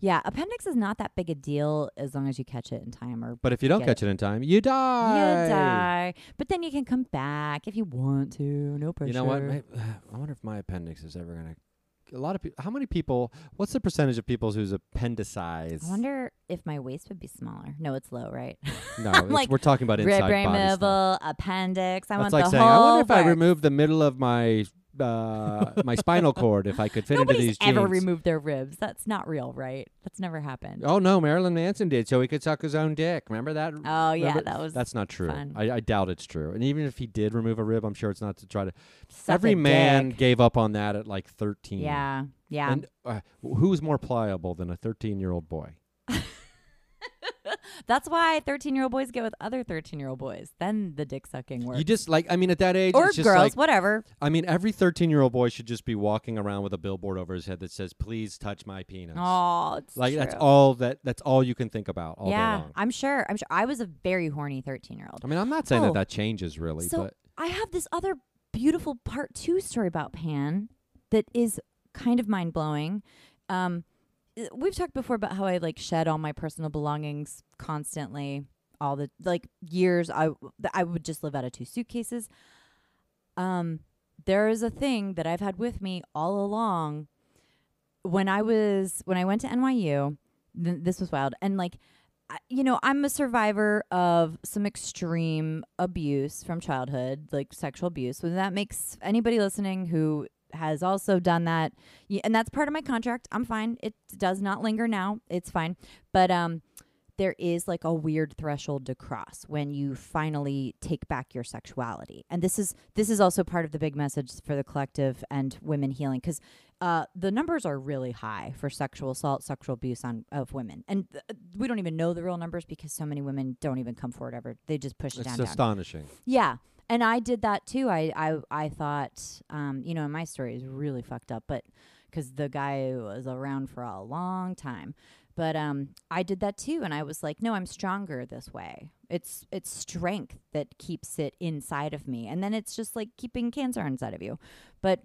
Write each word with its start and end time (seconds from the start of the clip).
yeah 0.00 0.20
appendix 0.24 0.66
is 0.66 0.76
not 0.76 0.98
that 0.98 1.12
big 1.14 1.28
a 1.30 1.34
deal 1.34 1.90
as 1.96 2.14
long 2.14 2.28
as 2.28 2.38
you 2.38 2.44
catch 2.44 2.72
it 2.72 2.82
in 2.82 2.90
time 2.90 3.24
or 3.24 3.36
But 3.36 3.52
if 3.52 3.62
you 3.62 3.68
don't 3.68 3.84
catch 3.84 4.02
it 4.02 4.08
in 4.08 4.16
time, 4.16 4.42
you 4.42 4.60
die. 4.60 5.42
you 5.44 5.48
die 5.48 6.14
but 6.38 6.48
then 6.48 6.62
you 6.62 6.70
can 6.70 6.84
come 6.84 7.04
back 7.12 7.66
if 7.66 7.76
you 7.76 7.84
want 7.84 8.32
to 8.34 8.42
no 8.42 8.92
pressure 8.92 9.08
You 9.08 9.14
know 9.14 9.24
what? 9.24 9.42
May- 9.42 9.62
I 10.12 10.16
wonder 10.16 10.32
if 10.32 10.42
my 10.44 10.58
appendix 10.58 11.02
is 11.04 11.16
ever 11.16 11.34
gonna. 11.34 11.56
A 12.14 12.18
lot 12.18 12.36
of 12.36 12.42
people. 12.42 12.62
How 12.62 12.68
many 12.70 12.84
people? 12.84 13.32
What's 13.56 13.72
the 13.72 13.80
percentage 13.80 14.18
of 14.18 14.26
people 14.26 14.52
whose 14.52 14.70
appendicitis? 14.72 15.82
I 15.86 15.88
wonder 15.88 16.30
if 16.46 16.60
my 16.66 16.78
waist 16.78 17.08
would 17.08 17.18
be 17.18 17.26
smaller. 17.26 17.74
No, 17.78 17.94
it's 17.94 18.12
low, 18.12 18.30
right? 18.30 18.58
No, 18.98 19.10
it's- 19.16 19.30
like, 19.30 19.48
we're 19.48 19.56
talking 19.56 19.84
about 19.84 19.98
Rib 19.98 20.08
inside 20.08 20.20
body 20.28 20.42
stuff. 20.42 20.52
removal, 20.54 21.18
appendix. 21.22 22.10
I 22.10 22.18
That's 22.18 22.24
want 22.24 22.32
like 22.34 22.44
the 22.44 22.50
saying, 22.50 22.62
whole. 22.62 22.72
I 22.72 22.90
wonder 22.96 23.04
if 23.04 23.10
I 23.10 23.20
works. 23.20 23.28
removed 23.28 23.62
the 23.62 23.70
middle 23.70 24.02
of 24.02 24.18
my 24.18 24.66
uh, 25.00 25.72
my 25.84 25.94
spinal 25.94 26.32
cord 26.32 26.66
if 26.66 26.78
I 26.78 26.88
could 26.88 27.06
fit 27.06 27.18
Nobody's 27.18 27.40
into 27.40 27.46
these 27.48 27.58
ever 27.62 27.80
jeans. 27.80 27.90
removed 27.90 28.24
their 28.24 28.38
ribs. 28.38 28.76
That's 28.76 29.06
not 29.06 29.26
real, 29.28 29.52
right? 29.52 29.88
That's 30.04 30.20
never 30.20 30.40
happened. 30.40 30.82
Oh 30.84 30.98
no, 30.98 31.20
Marilyn 31.20 31.54
Manson 31.54 31.88
did, 31.88 32.08
so 32.08 32.20
he 32.20 32.28
could 32.28 32.42
suck 32.42 32.62
his 32.62 32.74
own 32.74 32.94
dick. 32.94 33.24
Remember 33.28 33.52
that? 33.54 33.72
Oh, 33.84 34.12
yeah, 34.12 34.28
Remember- 34.28 34.42
that 34.42 34.60
was 34.60 34.74
That's 34.74 34.94
not 34.94 35.08
true. 35.08 35.28
fun. 35.28 35.52
I, 35.56 35.70
I 35.70 35.80
doubt 35.80 36.08
it's 36.10 36.26
true. 36.26 36.52
And 36.52 36.62
even 36.62 36.84
if 36.84 36.98
he 36.98 37.06
did 37.06 37.34
remove 37.34 37.58
a 37.58 37.64
rib, 37.64 37.84
I'm 37.84 37.94
sure 37.94 38.10
it's 38.10 38.20
not 38.20 38.36
to 38.38 38.46
try 38.46 38.64
to. 38.64 38.72
suck 39.08 39.34
Every 39.34 39.52
a 39.52 39.56
man 39.56 40.08
dick. 40.10 40.18
gave 40.18 40.40
up 40.40 40.56
on 40.56 40.72
that 40.72 40.96
at 40.96 41.06
like 41.06 41.28
13. 41.28 41.78
Yeah, 41.80 42.24
yeah. 42.48 42.72
And 42.72 42.86
uh, 43.04 43.20
who's 43.42 43.80
more 43.80 43.98
pliable 43.98 44.54
than 44.54 44.70
a 44.70 44.76
13 44.76 45.18
year 45.20 45.30
old 45.30 45.48
boy? 45.48 45.70
That's 47.86 48.08
why 48.08 48.40
13 48.44 48.74
year 48.74 48.84
old 48.84 48.92
boys 48.92 49.10
get 49.10 49.22
with 49.22 49.34
other 49.40 49.62
13 49.62 49.98
year 49.98 50.08
old 50.08 50.18
boys. 50.18 50.50
Then 50.58 50.94
the 50.96 51.04
dick 51.04 51.26
sucking 51.26 51.64
works. 51.64 51.78
You 51.78 51.84
just 51.84 52.08
like, 52.08 52.26
I 52.30 52.36
mean, 52.36 52.50
at 52.50 52.58
that 52.58 52.76
age, 52.76 52.94
or 52.94 53.06
it's 53.06 53.16
just 53.16 53.26
girls, 53.26 53.38
like, 53.38 53.54
whatever. 53.56 54.04
I 54.20 54.28
mean, 54.28 54.44
every 54.46 54.72
13 54.72 55.10
year 55.10 55.20
old 55.20 55.32
boy 55.32 55.48
should 55.48 55.66
just 55.66 55.84
be 55.84 55.94
walking 55.94 56.38
around 56.38 56.62
with 56.62 56.72
a 56.72 56.78
billboard 56.78 57.18
over 57.18 57.34
his 57.34 57.46
head 57.46 57.60
that 57.60 57.70
says, 57.70 57.92
please 57.92 58.38
touch 58.38 58.66
my 58.66 58.82
penis. 58.82 59.16
Oh, 59.18 59.74
it's 59.78 59.96
like 59.96 60.14
that's 60.14 60.34
all 60.34 60.74
that 60.74 60.98
that's 61.04 61.22
all 61.22 61.42
you 61.42 61.54
can 61.54 61.68
think 61.68 61.88
about 61.88 62.16
all 62.18 62.30
yeah. 62.30 62.62
I'm 62.74 62.90
sure. 62.90 63.26
I'm 63.28 63.36
sure. 63.36 63.46
I 63.50 63.64
was 63.64 63.80
a 63.80 63.86
very 63.86 64.28
horny 64.28 64.60
13 64.62 64.98
year 64.98 65.08
old. 65.12 65.20
I 65.24 65.26
mean, 65.28 65.38
I'm 65.38 65.48
not 65.50 65.66
saying 65.68 65.82
Oh. 65.82 65.86
that 65.86 65.94
that 65.94 66.08
changes 66.08 66.58
really, 66.58 66.86
So 66.88 67.04
but 67.04 67.14
I 67.38 67.46
have 67.46 67.70
this 67.70 67.88
other 67.92 68.16
beautiful 68.52 68.96
part 69.04 69.34
two 69.34 69.60
story 69.60 69.88
about 69.88 70.12
Pan 70.12 70.68
that 71.10 71.24
is 71.34 71.58
kind 71.94 72.20
of 72.20 72.28
mind 72.28 72.52
blowing. 72.52 73.02
Um, 73.48 73.84
we've 74.54 74.74
talked 74.74 74.94
before 74.94 75.16
about 75.16 75.34
how 75.36 75.44
I 75.44 75.58
like 75.58 75.78
shed 75.78 76.08
all 76.08 76.18
my 76.18 76.32
personal 76.32 76.70
belongings 76.70 77.42
constantly, 77.58 78.44
all 78.80 78.96
the 78.96 79.10
like 79.24 79.48
years. 79.60 80.10
I 80.10 80.30
I 80.72 80.84
would 80.84 81.04
just 81.04 81.22
live 81.22 81.34
out 81.34 81.44
of 81.44 81.52
two 81.52 81.64
suitcases. 81.64 82.28
Um, 83.36 83.80
there 84.24 84.48
is 84.48 84.62
a 84.62 84.70
thing 84.70 85.14
that 85.14 85.26
I've 85.26 85.40
had 85.40 85.58
with 85.58 85.80
me 85.80 86.02
all 86.14 86.44
along. 86.44 87.08
When 88.02 88.28
I 88.28 88.42
was 88.42 89.02
when 89.04 89.16
I 89.16 89.24
went 89.24 89.40
to 89.42 89.48
NYU, 89.48 90.16
th- 90.62 90.78
this 90.80 91.00
was 91.00 91.12
wild, 91.12 91.34
and 91.40 91.56
like 91.56 91.78
you 92.48 92.64
know, 92.64 92.78
I'm 92.82 93.04
a 93.04 93.10
survivor 93.10 93.84
of 93.90 94.38
some 94.44 94.66
extreme 94.66 95.64
abuse 95.78 96.42
from 96.42 96.60
childhood, 96.60 97.28
like 97.32 97.52
sexual 97.52 97.88
abuse. 97.88 98.18
So 98.18 98.30
that 98.30 98.52
makes 98.52 98.96
anybody 99.02 99.38
listening 99.38 99.86
who 99.86 100.26
has 100.54 100.82
also 100.82 101.18
done 101.18 101.44
that, 101.44 101.72
and 102.24 102.34
that's 102.34 102.50
part 102.50 102.68
of 102.68 102.74
my 102.74 102.82
contract. 102.82 103.28
I'm 103.32 103.44
fine. 103.44 103.78
It 103.82 103.94
does 104.16 104.40
not 104.40 104.62
linger 104.62 104.88
now. 104.88 105.18
It's 105.28 105.50
fine. 105.50 105.76
But 106.12 106.30
um, 106.30 106.62
there 107.18 107.34
is 107.38 107.68
like 107.68 107.84
a 107.84 107.92
weird 107.92 108.34
threshold 108.36 108.86
to 108.86 108.94
cross 108.94 109.44
when 109.46 109.70
you 109.70 109.94
finally 109.94 110.74
take 110.80 111.06
back 111.08 111.34
your 111.34 111.44
sexuality, 111.44 112.24
and 112.30 112.42
this 112.42 112.58
is 112.58 112.74
this 112.94 113.10
is 113.10 113.20
also 113.20 113.44
part 113.44 113.64
of 113.64 113.72
the 113.72 113.78
big 113.78 113.94
message 113.94 114.30
for 114.44 114.56
the 114.56 114.64
collective 114.64 115.22
and 115.30 115.58
women 115.62 115.90
healing 115.90 116.20
because 116.20 116.40
uh, 116.80 117.04
the 117.14 117.30
numbers 117.30 117.64
are 117.64 117.78
really 117.78 118.10
high 118.10 118.52
for 118.56 118.68
sexual 118.68 119.12
assault, 119.12 119.44
sexual 119.44 119.74
abuse 119.74 120.04
on 120.04 120.24
of 120.32 120.52
women, 120.52 120.84
and 120.88 121.06
th- 121.12 121.24
we 121.56 121.68
don't 121.68 121.78
even 121.78 121.96
know 121.96 122.12
the 122.12 122.22
real 122.22 122.36
numbers 122.36 122.64
because 122.64 122.92
so 122.92 123.06
many 123.06 123.22
women 123.22 123.56
don't 123.60 123.78
even 123.78 123.94
come 123.94 124.10
forward 124.10 124.34
ever. 124.34 124.56
They 124.66 124.78
just 124.78 124.98
push 124.98 125.14
it 125.14 125.20
it's 125.20 125.28
down. 125.28 125.36
down. 125.36 125.46
astonishing. 125.46 126.06
Yeah, 126.24 126.56
and 126.92 127.02
I 127.02 127.20
did 127.20 127.40
that 127.40 127.64
too. 127.64 127.88
I 127.88 128.12
I 128.14 128.36
I 128.50 128.68
thought, 128.68 129.40
um, 129.48 129.80
you 129.82 129.94
know, 129.94 130.06
my 130.08 130.24
story 130.24 130.54
is 130.54 130.66
really 130.66 131.00
fucked 131.00 131.32
up, 131.32 131.44
but 131.46 131.64
because 132.10 132.32
the 132.32 132.50
guy 132.50 132.92
was 132.94 133.26
around 133.26 133.70
for 133.70 133.82
a 133.82 134.02
long 134.02 134.54
time. 134.54 134.94
But 135.34 135.56
um, 135.56 135.88
I 136.10 136.22
did 136.22 136.40
that 136.40 136.58
too, 136.58 136.82
and 136.84 136.92
I 136.92 137.02
was 137.02 137.22
like, 137.22 137.40
no, 137.40 137.54
I'm 137.54 137.64
stronger 137.64 138.26
this 138.26 138.52
way. 138.52 138.90
It's 139.08 139.46
it's 139.50 139.74
strength 139.74 140.36
that 140.52 140.76
keeps 140.76 141.18
it 141.18 141.34
inside 141.40 141.94
of 141.94 142.06
me, 142.06 142.28
and 142.28 142.44
then 142.44 142.52
it's 142.52 142.76
just 142.76 142.94
like 142.94 143.08
keeping 143.16 143.50
cancer 143.50 143.86
inside 143.86 144.12
of 144.12 144.20
you. 144.20 144.38
But 144.82 145.00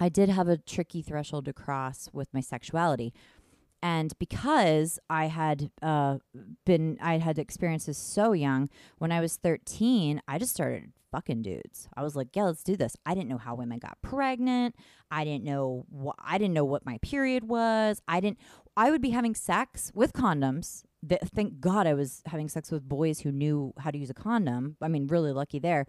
I 0.00 0.08
did 0.08 0.30
have 0.30 0.48
a 0.48 0.56
tricky 0.56 1.02
threshold 1.02 1.44
to 1.44 1.52
cross 1.52 2.08
with 2.14 2.32
my 2.32 2.40
sexuality. 2.40 3.12
And 3.82 4.18
because 4.18 4.98
I 5.08 5.26
had 5.26 5.70
uh, 5.82 6.18
been, 6.66 6.98
I 7.00 7.16
had 7.18 7.38
experiences 7.38 7.96
so 7.96 8.32
young, 8.32 8.68
when 8.98 9.10
I 9.10 9.20
was 9.20 9.36
13, 9.36 10.20
I 10.28 10.38
just 10.38 10.52
started 10.52 10.92
fucking 11.10 11.42
dudes. 11.42 11.88
I 11.96 12.02
was 12.02 12.16
like, 12.16 12.28
yeah, 12.34 12.44
let's 12.44 12.62
do 12.62 12.76
this. 12.76 12.96
I 13.04 13.14
didn't 13.14 13.28
know 13.28 13.38
how 13.38 13.54
women 13.54 13.78
got 13.78 14.00
pregnant. 14.02 14.74
I 15.10 15.24
didn't 15.24 15.44
know 15.44 15.86
what 15.88 16.16
I 16.18 16.38
didn't 16.38 16.54
know 16.54 16.64
what 16.64 16.86
my 16.86 16.98
period 16.98 17.48
was. 17.48 18.00
I 18.06 18.20
didn't 18.20 18.38
I 18.76 18.90
would 18.90 19.02
be 19.02 19.10
having 19.10 19.34
sex 19.34 19.90
with 19.94 20.12
condoms. 20.12 20.84
Th- 21.06 21.20
thank 21.34 21.60
God 21.60 21.86
I 21.86 21.94
was 21.94 22.22
having 22.26 22.48
sex 22.48 22.70
with 22.70 22.88
boys 22.88 23.20
who 23.20 23.32
knew 23.32 23.72
how 23.78 23.90
to 23.90 23.98
use 23.98 24.10
a 24.10 24.14
condom. 24.14 24.76
I 24.80 24.88
mean, 24.88 25.06
really 25.06 25.32
lucky 25.32 25.58
there. 25.58 25.86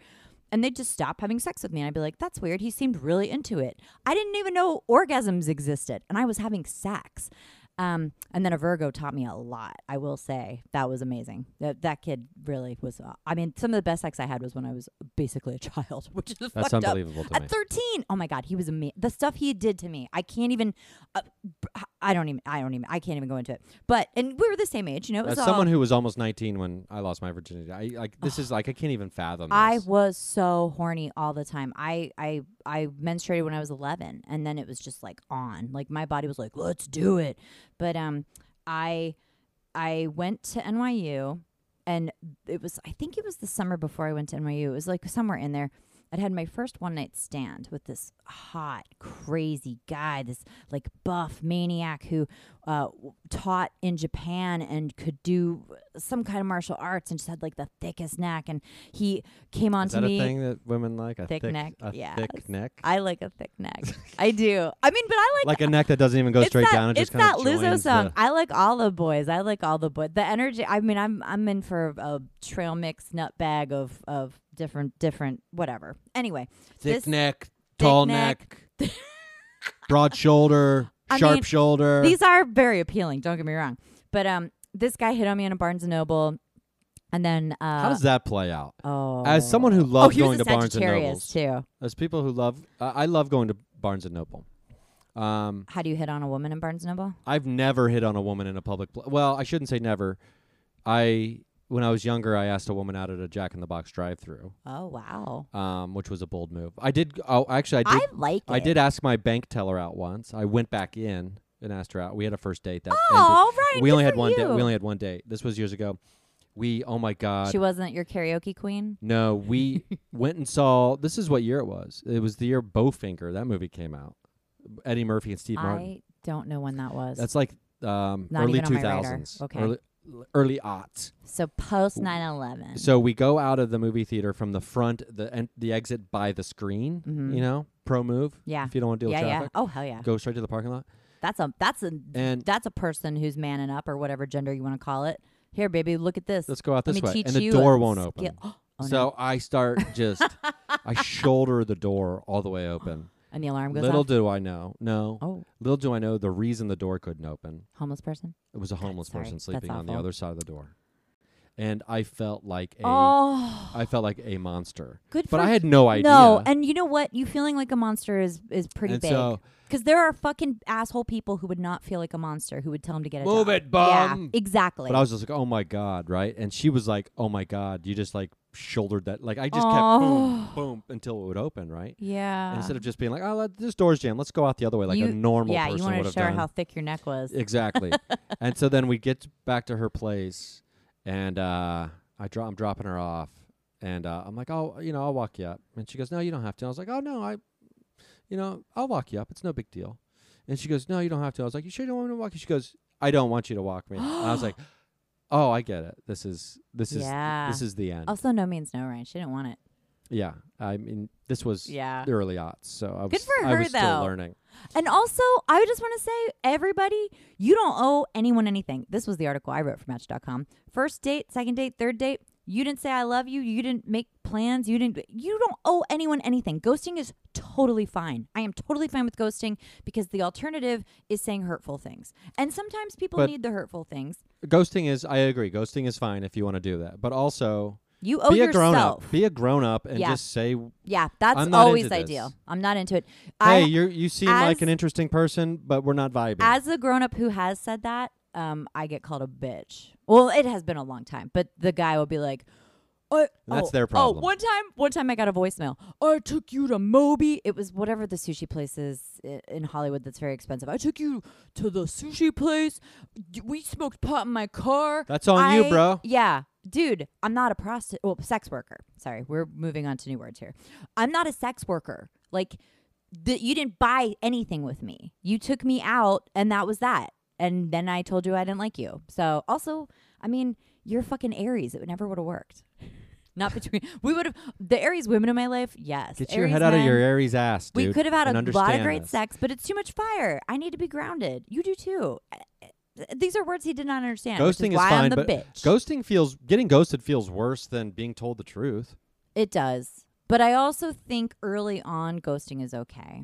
And 0.51 0.63
they'd 0.63 0.75
just 0.75 0.91
stop 0.91 1.21
having 1.21 1.39
sex 1.39 1.63
with 1.63 1.71
me. 1.71 1.79
And 1.81 1.87
I'd 1.87 1.93
be 1.93 2.01
like, 2.01 2.19
that's 2.19 2.41
weird. 2.41 2.59
He 2.59 2.71
seemed 2.71 3.01
really 3.01 3.29
into 3.29 3.59
it. 3.59 3.79
I 4.05 4.13
didn't 4.13 4.35
even 4.35 4.53
know 4.53 4.83
orgasms 4.89 5.47
existed. 5.47 6.03
And 6.09 6.17
I 6.17 6.25
was 6.25 6.39
having 6.39 6.65
sex. 6.65 7.29
Um, 7.77 8.11
and 8.33 8.45
then 8.45 8.53
a 8.53 8.57
Virgo 8.57 8.91
taught 8.91 9.13
me 9.13 9.25
a 9.25 9.33
lot. 9.33 9.75
I 9.89 9.97
will 9.97 10.17
say 10.17 10.63
that 10.71 10.87
was 10.87 11.01
amazing. 11.01 11.47
That 11.59 11.81
that 11.81 12.01
kid 12.01 12.27
really 12.43 12.77
was. 12.81 12.99
Uh, 12.99 13.13
I 13.25 13.33
mean, 13.33 13.53
some 13.57 13.71
of 13.71 13.75
the 13.75 13.81
best 13.81 14.01
sex 14.01 14.19
I 14.19 14.25
had 14.27 14.41
was 14.41 14.53
when 14.53 14.65
I 14.65 14.71
was 14.71 14.87
basically 15.15 15.55
a 15.55 15.59
child, 15.69 16.09
which 16.13 16.31
is 16.31 16.37
That's 16.37 16.53
fucked 16.53 16.73
up. 16.73 16.83
unbelievable 16.83 17.23
to 17.23 17.33
me. 17.33 17.45
At 17.45 17.49
13, 17.49 18.05
oh 18.09 18.15
my 18.15 18.27
god, 18.27 18.45
he 18.45 18.55
was 18.55 18.67
amazing. 18.67 18.93
The 18.97 19.09
stuff 19.09 19.35
he 19.35 19.53
did 19.53 19.79
to 19.79 19.89
me, 19.89 20.09
I 20.13 20.21
can't 20.21 20.51
even. 20.51 20.73
Uh, 21.15 21.21
I 22.01 22.13
don't 22.13 22.29
even. 22.29 22.41
I 22.45 22.61
don't 22.61 22.73
even. 22.73 22.85
I 22.89 22.99
can't 22.99 23.17
even 23.17 23.29
go 23.29 23.37
into 23.37 23.53
it. 23.53 23.61
But 23.87 24.09
and 24.15 24.39
we 24.39 24.49
were 24.49 24.55
the 24.55 24.65
same 24.65 24.87
age, 24.87 25.09
you 25.09 25.13
know. 25.13 25.21
It 25.21 25.27
was 25.27 25.31
As 25.33 25.39
all, 25.39 25.45
someone 25.45 25.67
who 25.67 25.79
was 25.79 25.91
almost 25.91 26.17
19 26.17 26.59
when 26.59 26.85
I 26.89 26.99
lost 26.99 27.21
my 27.21 27.31
virginity, 27.31 27.71
I 27.71 27.97
like 27.97 28.19
this 28.21 28.37
is 28.37 28.51
like 28.51 28.69
I 28.69 28.73
can't 28.73 28.91
even 28.91 29.09
fathom. 29.09 29.49
This. 29.49 29.55
I 29.55 29.79
was 29.79 30.17
so 30.17 30.73
horny 30.77 31.11
all 31.17 31.33
the 31.33 31.45
time. 31.45 31.73
I 31.75 32.11
I 32.17 32.41
I 32.65 32.87
menstruated 32.87 33.43
when 33.43 33.53
I 33.53 33.59
was 33.59 33.71
11 33.71 34.23
and 34.27 34.45
then 34.45 34.57
it 34.57 34.67
was 34.67 34.79
just 34.79 35.03
like 35.03 35.21
on. 35.29 35.69
Like 35.71 35.89
my 35.89 36.05
body 36.05 36.27
was 36.27 36.39
like, 36.39 36.55
"Let's 36.55 36.87
do 36.87 37.17
it." 37.17 37.37
But 37.77 37.95
um 37.95 38.25
I 38.67 39.15
I 39.73 40.07
went 40.13 40.43
to 40.43 40.61
NYU 40.61 41.41
and 41.85 42.11
it 42.47 42.61
was 42.61 42.79
I 42.85 42.91
think 42.91 43.17
it 43.17 43.25
was 43.25 43.37
the 43.37 43.47
summer 43.47 43.77
before 43.77 44.07
I 44.07 44.13
went 44.13 44.29
to 44.29 44.37
NYU. 44.37 44.67
It 44.67 44.69
was 44.69 44.87
like 44.87 45.07
somewhere 45.07 45.37
in 45.37 45.51
there. 45.51 45.71
I'd 46.13 46.19
had 46.19 46.33
my 46.33 46.45
first 46.45 46.81
one 46.81 46.95
night 46.95 47.15
stand 47.15 47.69
with 47.71 47.85
this 47.85 48.11
hot, 48.31 48.85
crazy 48.99 49.79
guy, 49.87 50.23
this 50.23 50.43
like 50.71 50.87
buff 51.03 51.43
maniac 51.43 52.05
who 52.05 52.27
uh, 52.65 52.87
taught 53.29 53.71
in 53.81 53.97
Japan 53.97 54.61
and 54.61 54.95
could 54.95 55.21
do 55.23 55.63
some 55.97 56.23
kind 56.23 56.39
of 56.39 56.45
martial 56.45 56.75
arts 56.79 57.11
and 57.11 57.19
just 57.19 57.29
had 57.29 57.41
like 57.41 57.55
the 57.55 57.67
thickest 57.79 58.17
neck. 58.19 58.45
And 58.47 58.61
he 58.91 59.23
came 59.51 59.75
on 59.75 59.87
Is 59.87 59.93
to 59.93 60.01
that 60.01 60.07
me. 60.07 60.19
a 60.19 60.21
thing 60.21 60.41
that 60.41 60.59
women 60.65 60.97
like? 60.97 61.19
A 61.19 61.27
Thick 61.27 61.43
neck, 61.43 61.73
A 61.81 61.91
yes. 61.93 62.17
thick 62.17 62.49
neck. 62.49 62.71
I 62.83 62.99
like 62.99 63.21
a 63.21 63.29
thick 63.29 63.51
neck. 63.57 63.83
I 64.19 64.31
do. 64.31 64.71
I 64.81 64.91
mean, 64.91 65.03
but 65.07 65.17
I 65.17 65.33
like 65.35 65.45
like 65.45 65.61
a 65.61 65.69
neck 65.69 65.87
that 65.87 65.97
doesn't 65.97 66.17
even 66.17 66.31
go 66.31 66.43
straight 66.43 66.67
that, 66.71 66.73
down. 66.73 66.89
It 66.91 66.97
it's 66.99 67.11
that 67.11 67.37
Lizzo 67.37 67.79
song. 67.79 68.13
I 68.15 68.29
like 68.29 68.53
all 68.53 68.77
the 68.77 68.91
boys. 68.91 69.27
I 69.27 69.41
like 69.41 69.63
all 69.63 69.77
the 69.77 69.89
boys. 69.89 70.09
The 70.13 70.25
energy. 70.25 70.65
I 70.65 70.79
mean, 70.79 70.97
I'm 70.97 71.21
I'm 71.23 71.47
in 71.47 71.61
for 71.61 71.93
a 71.97 72.21
trail 72.41 72.75
mix 72.75 73.13
nut 73.13 73.37
bag 73.37 73.71
of 73.71 74.03
of 74.07 74.39
different 74.55 74.97
different 74.99 75.41
whatever. 75.51 75.95
Anyway, 76.13 76.47
thick 76.79 77.07
neck, 77.07 77.49
tall 77.81 78.05
neck. 78.05 78.57
neck, 78.79 78.91
broad 79.89 80.15
shoulder, 80.15 80.91
I 81.09 81.17
sharp 81.17 81.33
mean, 81.35 81.43
shoulder. 81.43 82.01
these 82.01 82.21
are 82.21 82.45
very 82.45 82.79
appealing. 82.79 83.21
Don't 83.21 83.37
get 83.37 83.45
me 83.45 83.53
wrong. 83.53 83.77
But 84.11 84.27
um, 84.27 84.51
this 84.73 84.95
guy 84.95 85.13
hit 85.13 85.27
on 85.27 85.37
me 85.37 85.45
in 85.45 85.51
a 85.51 85.55
Barnes 85.55 85.83
and 85.83 85.89
Noble, 85.91 86.37
and 87.11 87.23
then 87.25 87.55
uh, 87.61 87.81
How 87.81 87.89
does 87.89 88.01
that 88.01 88.25
play 88.25 88.51
out? 88.51 88.73
oh 88.83 89.23
As 89.25 89.49
someone 89.49 89.71
who 89.71 89.81
oh, 89.81 89.85
loves 89.85 90.15
was 90.15 90.25
going 90.25 90.37
to 90.37 90.45
Barnes 90.45 90.75
and 90.75 90.85
Nobles, 90.85 91.27
too. 91.27 91.65
as 91.81 91.95
people 91.95 92.23
who 92.23 92.31
love, 92.31 92.61
uh, 92.79 92.91
I 92.95 93.05
love 93.05 93.29
going 93.29 93.47
to 93.49 93.55
Barnes 93.79 94.05
and 94.05 94.13
Noble. 94.13 94.45
Um, 95.15 95.65
How 95.67 95.81
do 95.81 95.89
you 95.89 95.95
hit 95.95 96.07
on 96.07 96.23
a 96.23 96.27
woman 96.27 96.51
in 96.53 96.59
Barnes 96.59 96.85
and 96.85 96.95
Noble? 96.95 97.13
I've 97.27 97.45
never 97.45 97.89
hit 97.89 98.03
on 98.03 98.15
a 98.15 98.21
woman 98.21 98.47
in 98.47 98.55
a 98.55 98.61
public. 98.61 98.93
Pl- 98.93 99.05
well, 99.07 99.35
I 99.35 99.43
shouldn't 99.43 99.69
say 99.69 99.79
never. 99.79 100.17
I 100.85 101.41
when 101.71 101.83
I 101.85 101.89
was 101.89 102.03
younger, 102.03 102.35
I 102.35 102.47
asked 102.47 102.67
a 102.69 102.73
woman 102.73 102.95
out 102.97 103.09
at 103.09 103.19
a 103.19 103.27
Jack 103.29 103.53
in 103.53 103.61
the 103.61 103.67
Box 103.67 103.91
drive-through, 103.91 104.53
Oh 104.65 104.87
wow, 104.87 105.47
um, 105.53 105.93
which 105.93 106.09
was 106.09 106.21
a 106.21 106.27
bold 106.27 106.51
move. 106.51 106.73
I 106.77 106.91
did. 106.91 107.19
Oh, 107.27 107.45
actually, 107.49 107.83
I 107.85 107.93
did. 107.93 108.01
I 108.01 108.13
like 108.13 108.43
it. 108.47 108.51
I 108.51 108.59
did 108.59 108.77
ask 108.77 109.01
my 109.01 109.15
bank 109.15 109.47
teller 109.47 109.79
out 109.79 109.95
once. 109.95 110.33
I 110.33 110.45
went 110.45 110.69
back 110.69 110.97
in 110.97 111.39
and 111.61 111.71
asked 111.71 111.93
her 111.93 112.01
out. 112.01 112.15
We 112.15 112.25
had 112.25 112.33
a 112.33 112.37
first 112.37 112.63
date 112.63 112.83
that 112.83 112.89
ended. 112.89 112.99
Oh 113.11 113.53
right, 113.73 113.81
we 113.81 113.91
only 113.91 114.03
had 114.03 114.17
one 114.17 114.33
date. 114.33 114.45
We 114.45 114.61
only 114.61 114.73
had 114.73 114.83
one 114.83 114.97
date. 114.97 115.23
This 115.25 115.43
was 115.43 115.57
years 115.57 115.71
ago. 115.71 115.97
We 116.55 116.83
oh 116.83 116.99
my 116.99 117.13
god. 117.13 117.51
She 117.51 117.57
wasn't 117.57 117.93
your 117.93 118.03
karaoke 118.03 118.53
queen. 118.53 118.97
no, 119.01 119.35
we 119.35 119.85
went 120.11 120.37
and 120.37 120.47
saw. 120.47 120.97
This 120.97 121.17
is 121.17 121.29
what 121.29 121.43
year 121.43 121.59
it 121.59 121.65
was. 121.65 122.03
It 122.05 122.19
was 122.19 122.35
the 122.35 122.47
year 122.47 122.61
Bowfinger. 122.61 123.33
That 123.33 123.45
movie 123.45 123.69
came 123.69 123.95
out. 123.95 124.15
Eddie 124.85 125.05
Murphy 125.05 125.31
and 125.31 125.39
Steve 125.39 125.55
Martin. 125.55 125.87
I 125.87 126.01
don't 126.25 126.47
know 126.47 126.59
when 126.59 126.77
that 126.77 126.93
was. 126.93 127.17
That's 127.17 127.33
like 127.35 127.51
um, 127.81 128.27
Not 128.29 128.43
early 128.43 128.59
even 128.59 128.65
on 128.65 128.67
two 128.67 128.73
my 128.73 128.81
radar. 128.81 129.03
thousands. 129.03 129.41
Okay. 129.41 129.59
Early, 129.59 129.77
early 130.33 130.59
aughts. 130.63 131.11
so 131.25 131.47
post 131.47 131.97
9/11. 131.97 132.77
So 132.79 132.99
we 132.99 133.13
go 133.13 133.39
out 133.39 133.59
of 133.59 133.69
the 133.69 133.79
movie 133.79 134.03
theater 134.03 134.33
from 134.33 134.51
the 134.51 134.61
front, 134.61 135.03
the 135.09 135.33
en- 135.33 135.49
the 135.57 135.71
exit 135.73 136.11
by 136.11 136.31
the 136.31 136.43
screen. 136.43 137.03
Mhm. 137.07 137.33
You 137.35 137.41
know, 137.41 137.65
pro 137.85 138.03
move. 138.03 138.39
yeah, 138.45 138.65
If 138.65 138.75
you 138.75 138.81
don't 138.81 138.89
want 138.89 138.99
to 138.99 139.05
deal 139.07 139.11
yeah, 139.11 139.19
with 139.21 139.27
yeah. 139.27 139.33
traffic, 139.39 139.51
Oh 139.55 139.65
hell 139.67 139.85
yeah. 139.85 140.01
go 140.03 140.17
straight 140.17 140.33
to 140.35 140.41
the 140.41 140.47
parking 140.47 140.71
lot. 140.71 140.85
That's 141.21 141.39
a 141.39 141.53
that's 141.59 141.83
a 141.83 141.91
And 142.15 142.41
that's 142.43 142.65
a 142.65 142.71
person 142.71 143.15
who's 143.15 143.37
manning 143.37 143.69
up 143.69 143.87
or 143.87 143.95
whatever 143.97 144.25
gender 144.25 144.51
you 144.53 144.63
want 144.63 144.79
to 144.79 144.83
call 144.83 145.05
it. 145.05 145.21
Here, 145.53 145.67
baby, 145.69 145.97
look 145.97 146.17
at 146.17 146.25
this. 146.27 146.47
let's 146.47 146.61
go 146.61 146.73
out 146.75 146.85
this 146.85 147.01
way. 147.01 147.23
And 147.25 147.35
the 147.35 147.49
door 147.51 147.77
won't 147.77 147.99
skill- 147.99 148.13
open. 148.17 148.37
Oh, 148.79 148.83
no. 148.85 148.87
so 148.87 149.15
I 149.15 149.37
start 149.37 149.77
just, 149.93 150.23
I 150.85 150.93
shoulder 151.03 151.63
the 151.63 151.75
door 151.75 152.23
all 152.25 152.41
the 152.41 152.49
way 152.49 152.67
open. 152.67 153.09
And 153.31 153.43
the 153.43 153.47
alarm 153.47 153.73
goes 153.73 153.83
Little 153.83 154.01
off. 154.01 154.07
do 154.07 154.27
I 154.27 154.39
know, 154.39 154.75
no, 154.79 155.17
oh, 155.21 155.45
little 155.59 155.77
do 155.77 155.93
I 155.93 155.99
know 155.99 156.17
the 156.17 156.31
reason 156.31 156.67
the 156.67 156.75
door 156.75 156.99
couldn't 156.99 157.25
open. 157.25 157.63
homeless 157.75 158.01
person. 158.01 158.33
It 158.53 158.57
was 158.59 158.71
a 158.71 158.75
homeless 158.77 159.07
sorry. 159.09 159.23
person 159.23 159.35
That's 159.35 159.45
sleeping 159.45 159.71
on 159.71 159.85
the 159.85 159.93
awful. 159.93 159.99
other 159.99 160.11
side 160.11 160.31
of 160.31 160.39
the 160.39 160.45
door, 160.45 160.75
and 161.57 161.83
I 161.87 162.03
felt 162.03 162.43
like 162.43 162.75
a, 162.79 162.83
oh, 162.85 163.71
I 163.75 163.85
felt 163.85 164.03
like 164.03 164.19
a 164.23 164.37
monster. 164.37 164.99
good 165.09 165.25
But 165.29 165.37
for 165.37 165.43
I 165.43 165.49
had 165.49 165.63
no 165.63 165.87
idea. 165.89 166.03
No, 166.11 166.41
and 166.45 166.65
you 166.65 166.73
know 166.73 166.85
what? 166.85 167.13
You 167.13 167.25
feeling 167.25 167.55
like 167.55 167.71
a 167.71 167.75
monster 167.75 168.19
is 168.19 168.41
is 168.49 168.67
pretty 168.67 168.95
And 168.95 169.01
big. 169.01 169.11
so 169.11 169.39
Because 169.67 169.83
there 169.83 169.99
are 169.99 170.11
fucking 170.13 170.59
asshole 170.67 171.05
people 171.05 171.37
who 171.37 171.47
would 171.47 171.59
not 171.59 171.83
feel 171.83 171.99
like 171.99 172.13
a 172.13 172.17
monster 172.17 172.61
who 172.61 172.71
would 172.71 172.83
tell 172.83 172.95
him 172.97 173.03
to 173.03 173.09
get 173.09 173.21
a 173.21 173.25
Move 173.25 173.47
job. 173.47 173.55
it, 173.55 173.71
bum. 173.71 174.29
Yeah, 174.33 174.37
exactly. 174.37 174.89
But 174.89 174.97
I 174.97 174.99
was 174.99 175.11
just 175.11 175.21
like, 175.23 175.37
oh 175.37 175.45
my 175.45 175.63
god, 175.63 176.09
right? 176.09 176.35
And 176.37 176.51
she 176.53 176.69
was 176.69 176.87
like, 176.87 177.09
oh 177.17 177.29
my 177.29 177.43
god, 177.45 177.85
you 177.85 177.95
just 177.95 178.13
like 178.15 178.31
shouldered 178.53 179.05
that. 179.05 179.23
Like 179.23 179.37
I 179.37 179.49
just 179.49 179.67
kept 179.67 179.99
boom, 179.99 180.49
boom 180.55 180.83
until 180.89 181.23
it 181.23 181.27
would 181.27 181.37
open, 181.37 181.71
right? 181.71 181.95
yeah. 181.99 182.55
Instead 182.55 182.75
of 182.75 182.81
just 182.83 182.97
being 182.97 183.11
like, 183.11 183.23
oh, 183.23 183.35
let, 183.35 183.57
this 183.57 183.75
door's 183.75 183.99
jammed, 183.99 184.17
let's 184.17 184.31
go 184.31 184.45
out 184.45 184.57
the 184.57 184.65
other 184.65 184.77
way, 184.77 184.85
like 184.85 184.97
You- 184.99 185.07
a 185.07 185.11
normal 185.13 185.53
yeah, 185.53 185.65
person 185.67 185.77
you 185.79 185.85
would 185.85 185.97
to 185.99 186.03
have 186.03 186.13
show 186.13 186.21
her 186.23 186.31
how 186.31 186.47
thick 186.47 186.75
your 186.75 186.83
neck 186.83 187.05
was. 187.05 187.31
exactly. 187.33 187.91
and 188.41 188.57
so 188.57 188.69
then 188.69 188.87
we 188.87 188.97
get 188.97 189.27
back 189.45 189.65
to 189.67 189.77
her 189.77 189.89
place, 189.89 190.61
and 191.05 191.39
uh, 191.39 191.87
I 192.19 192.27
dro- 192.27 192.45
I'm 192.45 192.55
dropping 192.55 192.85
her 192.87 192.97
off, 192.99 193.29
and 193.81 194.05
uh, 194.05 194.23
I'm 194.25 194.35
like, 194.35 194.49
oh, 194.49 194.77
you 194.79 194.93
know, 194.93 195.03
I'll 195.03 195.13
walk 195.13 195.39
you 195.39 195.45
up. 195.45 195.61
And 195.75 195.89
she 195.89 195.97
goes, 195.97 196.11
no, 196.11 196.19
you 196.19 196.31
don't 196.31 196.43
have 196.43 196.55
to. 196.57 196.65
I 196.65 196.67
was 196.67 196.77
like, 196.77 196.89
oh 196.89 196.99
no, 196.99 197.23
I, 197.23 197.37
you 198.29 198.37
know, 198.37 198.63
I'll 198.75 198.87
walk 198.87 199.11
you 199.11 199.19
up. 199.19 199.31
It's 199.31 199.43
no 199.43 199.53
big 199.53 199.69
deal. 199.71 199.97
And 200.47 200.59
she 200.59 200.67
goes, 200.67 200.89
no, 200.89 200.99
you 200.99 201.09
don't 201.09 201.23
have 201.23 201.33
to. 201.35 201.43
I 201.43 201.45
was 201.45 201.53
like, 201.53 201.63
you 201.65 201.71
sure 201.71 201.85
you 201.85 201.87
don't 201.87 201.97
want 201.97 202.09
me 202.09 202.13
to 202.15 202.19
walk 202.19 202.33
you? 202.33 202.39
She 202.39 202.45
goes, 202.45 202.75
I 202.99 203.11
don't 203.11 203.29
want 203.29 203.49
you 203.49 203.55
to 203.55 203.61
walk 203.61 203.89
me. 203.89 203.97
I 203.99 204.31
was 204.31 204.43
like, 204.47 204.55
oh, 205.31 205.49
I 205.51 205.61
get 205.61 205.83
it. 205.83 205.95
This 206.07 206.25
is 206.25 206.59
this 206.73 206.91
is 206.91 207.03
Yeah. 207.03 207.47
this 207.49 207.61
is 207.61 207.75
the 207.75 207.91
end. 207.91 208.05
also, 208.07 208.31
no 208.31 208.45
means 208.45 208.73
no, 208.73 208.85
right? 208.85 209.07
She 209.07 209.17
didn't 209.19 209.31
want 209.31 209.47
it. 209.47 209.57
yeah, 210.09 210.33
I 210.59 210.75
mean, 210.77 211.07
this 211.27 211.45
was 211.45 211.69
Yeah. 211.69 212.03
the 212.05 212.11
early 212.11 212.35
aughts, 212.35 212.65
so 212.65 212.87
I 212.99 213.03
was 213.03 213.11
Good 213.11 213.21
for 213.21 213.45
I 213.45 213.51
her, 213.53 213.59
was 213.59 213.69
still 213.69 213.81
though. 213.81 214.03
learning. 214.03 214.35
And 214.75 214.87
also, 214.89 215.23
I 215.47 215.63
just 215.65 215.79
want 215.81 215.93
to 215.97 216.03
say, 216.03 216.33
everybody, 216.43 217.07
you 217.37 217.55
don't 217.55 217.75
owe 217.77 218.05
anyone 218.13 218.45
anything. 218.47 218.85
This 218.89 219.07
was 219.07 219.15
the 219.15 219.27
article 219.27 219.53
I 219.53 219.61
wrote 219.61 219.79
for 219.79 219.89
Match.com. 219.89 220.47
First 220.71 221.01
date, 221.01 221.31
second 221.31 221.55
date, 221.55 221.75
third 221.79 221.97
date. 221.97 222.19
You 222.45 222.65
didn't 222.65 222.81
say 222.81 222.91
I 222.91 223.03
love 223.03 223.29
you. 223.29 223.39
You 223.39 223.63
didn't 223.63 223.87
make 223.87 224.07
plans. 224.23 224.67
You 224.67 224.77
didn't. 224.77 224.99
You 225.07 225.39
don't 225.39 225.55
owe 225.63 225.85
anyone 225.89 226.19
anything. 226.21 226.59
Ghosting 226.59 226.97
is 226.97 227.13
totally 227.33 227.85
fine. 227.85 228.27
I 228.35 228.41
am 228.41 228.53
totally 228.53 228.87
fine 228.87 229.05
with 229.05 229.15
ghosting 229.15 229.57
because 229.85 230.07
the 230.09 230.21
alternative 230.21 230.83
is 231.09 231.21
saying 231.21 231.43
hurtful 231.43 231.77
things. 231.77 232.13
And 232.37 232.53
sometimes 232.53 232.95
people 232.95 233.17
But- 233.17 233.29
need 233.29 233.43
the 233.43 233.51
hurtful 233.51 233.83
things. 233.83 234.23
Ghosting 234.45 234.87
is 234.87 235.05
I 235.05 235.17
agree. 235.17 235.51
Ghosting 235.51 235.87
is 235.87 235.97
fine 235.97 236.23
if 236.23 236.35
you 236.35 236.43
want 236.45 236.55
to 236.55 236.59
do 236.61 236.77
that, 236.79 236.99
but 237.01 237.11
also 237.13 237.79
You 238.01 238.19
owe 238.21 238.29
be 238.31 238.39
a 238.41 238.45
yourself. 238.45 238.53
grown 238.53 238.75
up. 238.75 239.11
Be 239.11 239.23
a 239.25 239.29
grown 239.29 239.63
up 239.63 239.85
and 239.85 239.99
Yeah. 239.99 240.09
just 240.09 240.31
say, 240.31 240.55
yeah, 240.83 241.09
that's 241.19 241.53
always 241.53 241.83
into 241.85 241.89
this. 241.95 242.03
ideal. 242.03 242.33
I'm 242.47 242.59
not 242.59 242.75
into 242.77 242.95
it. 242.97 243.05
"Hey, 243.41 243.65
you 243.65 243.83
you 243.87 244.09
seem 244.09 244.29
like 244.29 244.61
an 244.63 244.69
interesting 244.69 245.07
person, 245.09 245.59
but 245.63 245.83
we're 245.83 245.93
not 245.93 246.11
vibing." 246.11 246.37
as 246.39 246.67
a 246.67 246.77
grown 246.77 247.03
up 247.03 247.13
who 247.15 247.29
has 247.29 247.59
said 247.59 247.83
that, 247.83 248.11
um, 248.33 248.67
I 248.73 248.87
get 248.87 249.03
called 249.03 249.21
a 249.21 249.27
bitch. 249.27 249.91
Well, 250.07 250.29
it 250.29 250.45
has 250.45 250.63
been 250.63 250.77
a 250.77 250.83
long 250.83 251.05
time, 251.05 251.29
but 251.33 251.49
the 251.59 251.71
guy 251.71 251.97
will 251.97 252.05
be 252.07 252.17
like, 252.17 252.45
I, 253.11 253.23
oh, 253.23 253.27
That's 253.47 253.67
oh, 253.67 253.71
their 253.71 253.83
Oh, 253.83 253.87
problem. 253.87 254.17
Oh, 254.17 254.21
one 254.21 254.37
time, 254.37 254.63
one 254.75 254.91
time 254.91 255.09
I 255.09 255.15
got 255.15 255.27
a 255.27 255.33
voicemail. 255.33 255.75
I 256.01 256.19
took 256.19 256.53
you 256.53 256.67
to 256.67 256.77
Nobu. 256.79 257.39
It 257.43 257.55
was 257.55 257.73
whatever 257.73 258.07
the 258.07 258.15
sushi 258.15 258.49
place 258.49 258.77
is 258.77 259.19
i- 259.25 259.41
in 259.49 259.65
Hollywood 259.65 260.03
that's 260.03 260.19
very 260.19 260.33
expensive. 260.33 260.69
I 260.69 260.77
took 260.77 260.99
you 260.99 261.21
to 261.55 261.69
the 261.69 261.83
sushi 261.83 262.33
place. 262.35 262.79
D- 263.29 263.41
We 263.43 263.61
smoked 263.61 263.99
pot 264.01 264.25
in 264.27 264.31
my 264.31 264.47
car. 264.47 265.03
That's 265.07 265.27
on 265.27 265.55
you, 265.55 265.65
I- 265.65 265.69
bro. 265.69 265.99
Yeah. 266.03 266.43
Dude, 266.69 267.07
I'm 267.23 267.33
not 267.33 267.51
a 267.51 267.55
prostitute. 267.55 267.99
Well, 268.03 268.17
sex 268.21 268.49
worker. 268.51 268.81
Sorry, 268.97 269.23
we're 269.27 269.47
moving 269.53 269.85
on 269.87 269.97
to 269.97 270.09
new 270.09 270.19
words 270.19 270.39
here. 270.39 270.53
I'm 270.95 271.11
not 271.11 271.27
a 271.27 271.33
sex 271.33 271.67
worker. 271.67 272.09
Like, 272.31 272.55
the, 273.11 273.37
you 273.41 273.55
didn't 273.55 273.77
buy 273.79 274.13
anything 274.21 274.61
with 274.63 274.81
me. 274.83 275.11
You 275.21 275.37
took 275.39 275.65
me 275.65 275.81
out, 275.81 276.29
and 276.35 276.51
that 276.51 276.65
was 276.67 276.77
that. 276.79 277.13
And 277.39 277.71
then 277.71 277.89
I 277.89 278.03
told 278.03 278.25
you 278.27 278.35
I 278.35 278.43
didn't 278.45 278.59
like 278.59 278.77
you. 278.77 279.01
So, 279.09 279.43
also, 279.47 279.89
I 280.21 280.27
mean, 280.27 280.55
you're 280.83 281.01
fucking 281.01 281.35
Aries. 281.35 281.73
It 281.73 281.85
never 281.87 282.07
would 282.07 282.19
have 282.19 282.25
worked. 282.25 282.63
Not 283.35 283.53
between. 283.53 283.81
We 284.01 284.13
would 284.13 284.25
have. 284.25 284.35
The 284.59 284.81
Aries 284.81 285.07
women 285.07 285.29
in 285.29 285.35
my 285.35 285.47
life, 285.47 285.73
yes. 285.77 286.17
Get 286.19 286.31
your 286.31 286.41
Aries 286.41 286.51
head 286.53 286.63
out 286.63 286.73
of 286.73 286.81
your 286.83 286.97
Aries 286.97 287.33
ass, 287.35 287.71
dude. 287.71 287.87
we 287.87 287.93
could 287.93 288.05
have 288.05 288.13
had 288.13 288.27
a 288.27 288.51
lot 288.51 288.75
of 288.75 288.81
great 288.83 289.03
this. 289.03 289.11
sex, 289.11 289.37
but 289.39 289.51
it's 289.51 289.63
too 289.63 289.73
much 289.75 289.93
fire. 289.93 290.41
I 290.49 290.57
need 290.57 290.71
to 290.71 290.77
be 290.77 290.87
grounded. 290.87 291.45
You 291.47 291.63
do 291.63 291.75
too. 291.75 292.19
Uh, 292.31 292.67
These 293.15 293.35
are 293.37 293.43
words 293.43 293.63
he 293.63 293.73
did 293.73 293.87
not 293.87 294.03
understand. 294.03 294.41
Ghosting 294.41 294.69
is 294.69 294.73
is 294.73 294.77
why 294.77 294.89
fine, 294.89 295.03
I'm 295.05 295.09
the 295.11 295.15
but 295.15 295.27
bitch. 295.27 295.61
Ghosting 295.63 296.03
feels 296.05 296.35
getting 296.45 296.67
ghosted 296.67 297.01
feels 297.03 297.29
worse 297.29 297.67
than 297.67 297.91
being 297.91 298.13
told 298.13 298.37
the 298.37 298.43
truth. 298.43 298.95
It 299.33 299.49
does. 299.49 300.05
But 300.27 300.41
I 300.41 300.53
also 300.53 300.91
think 300.93 301.35
early 301.41 301.81
on 301.83 302.19
ghosting 302.19 302.61
is 302.63 302.73
okay. 302.73 303.23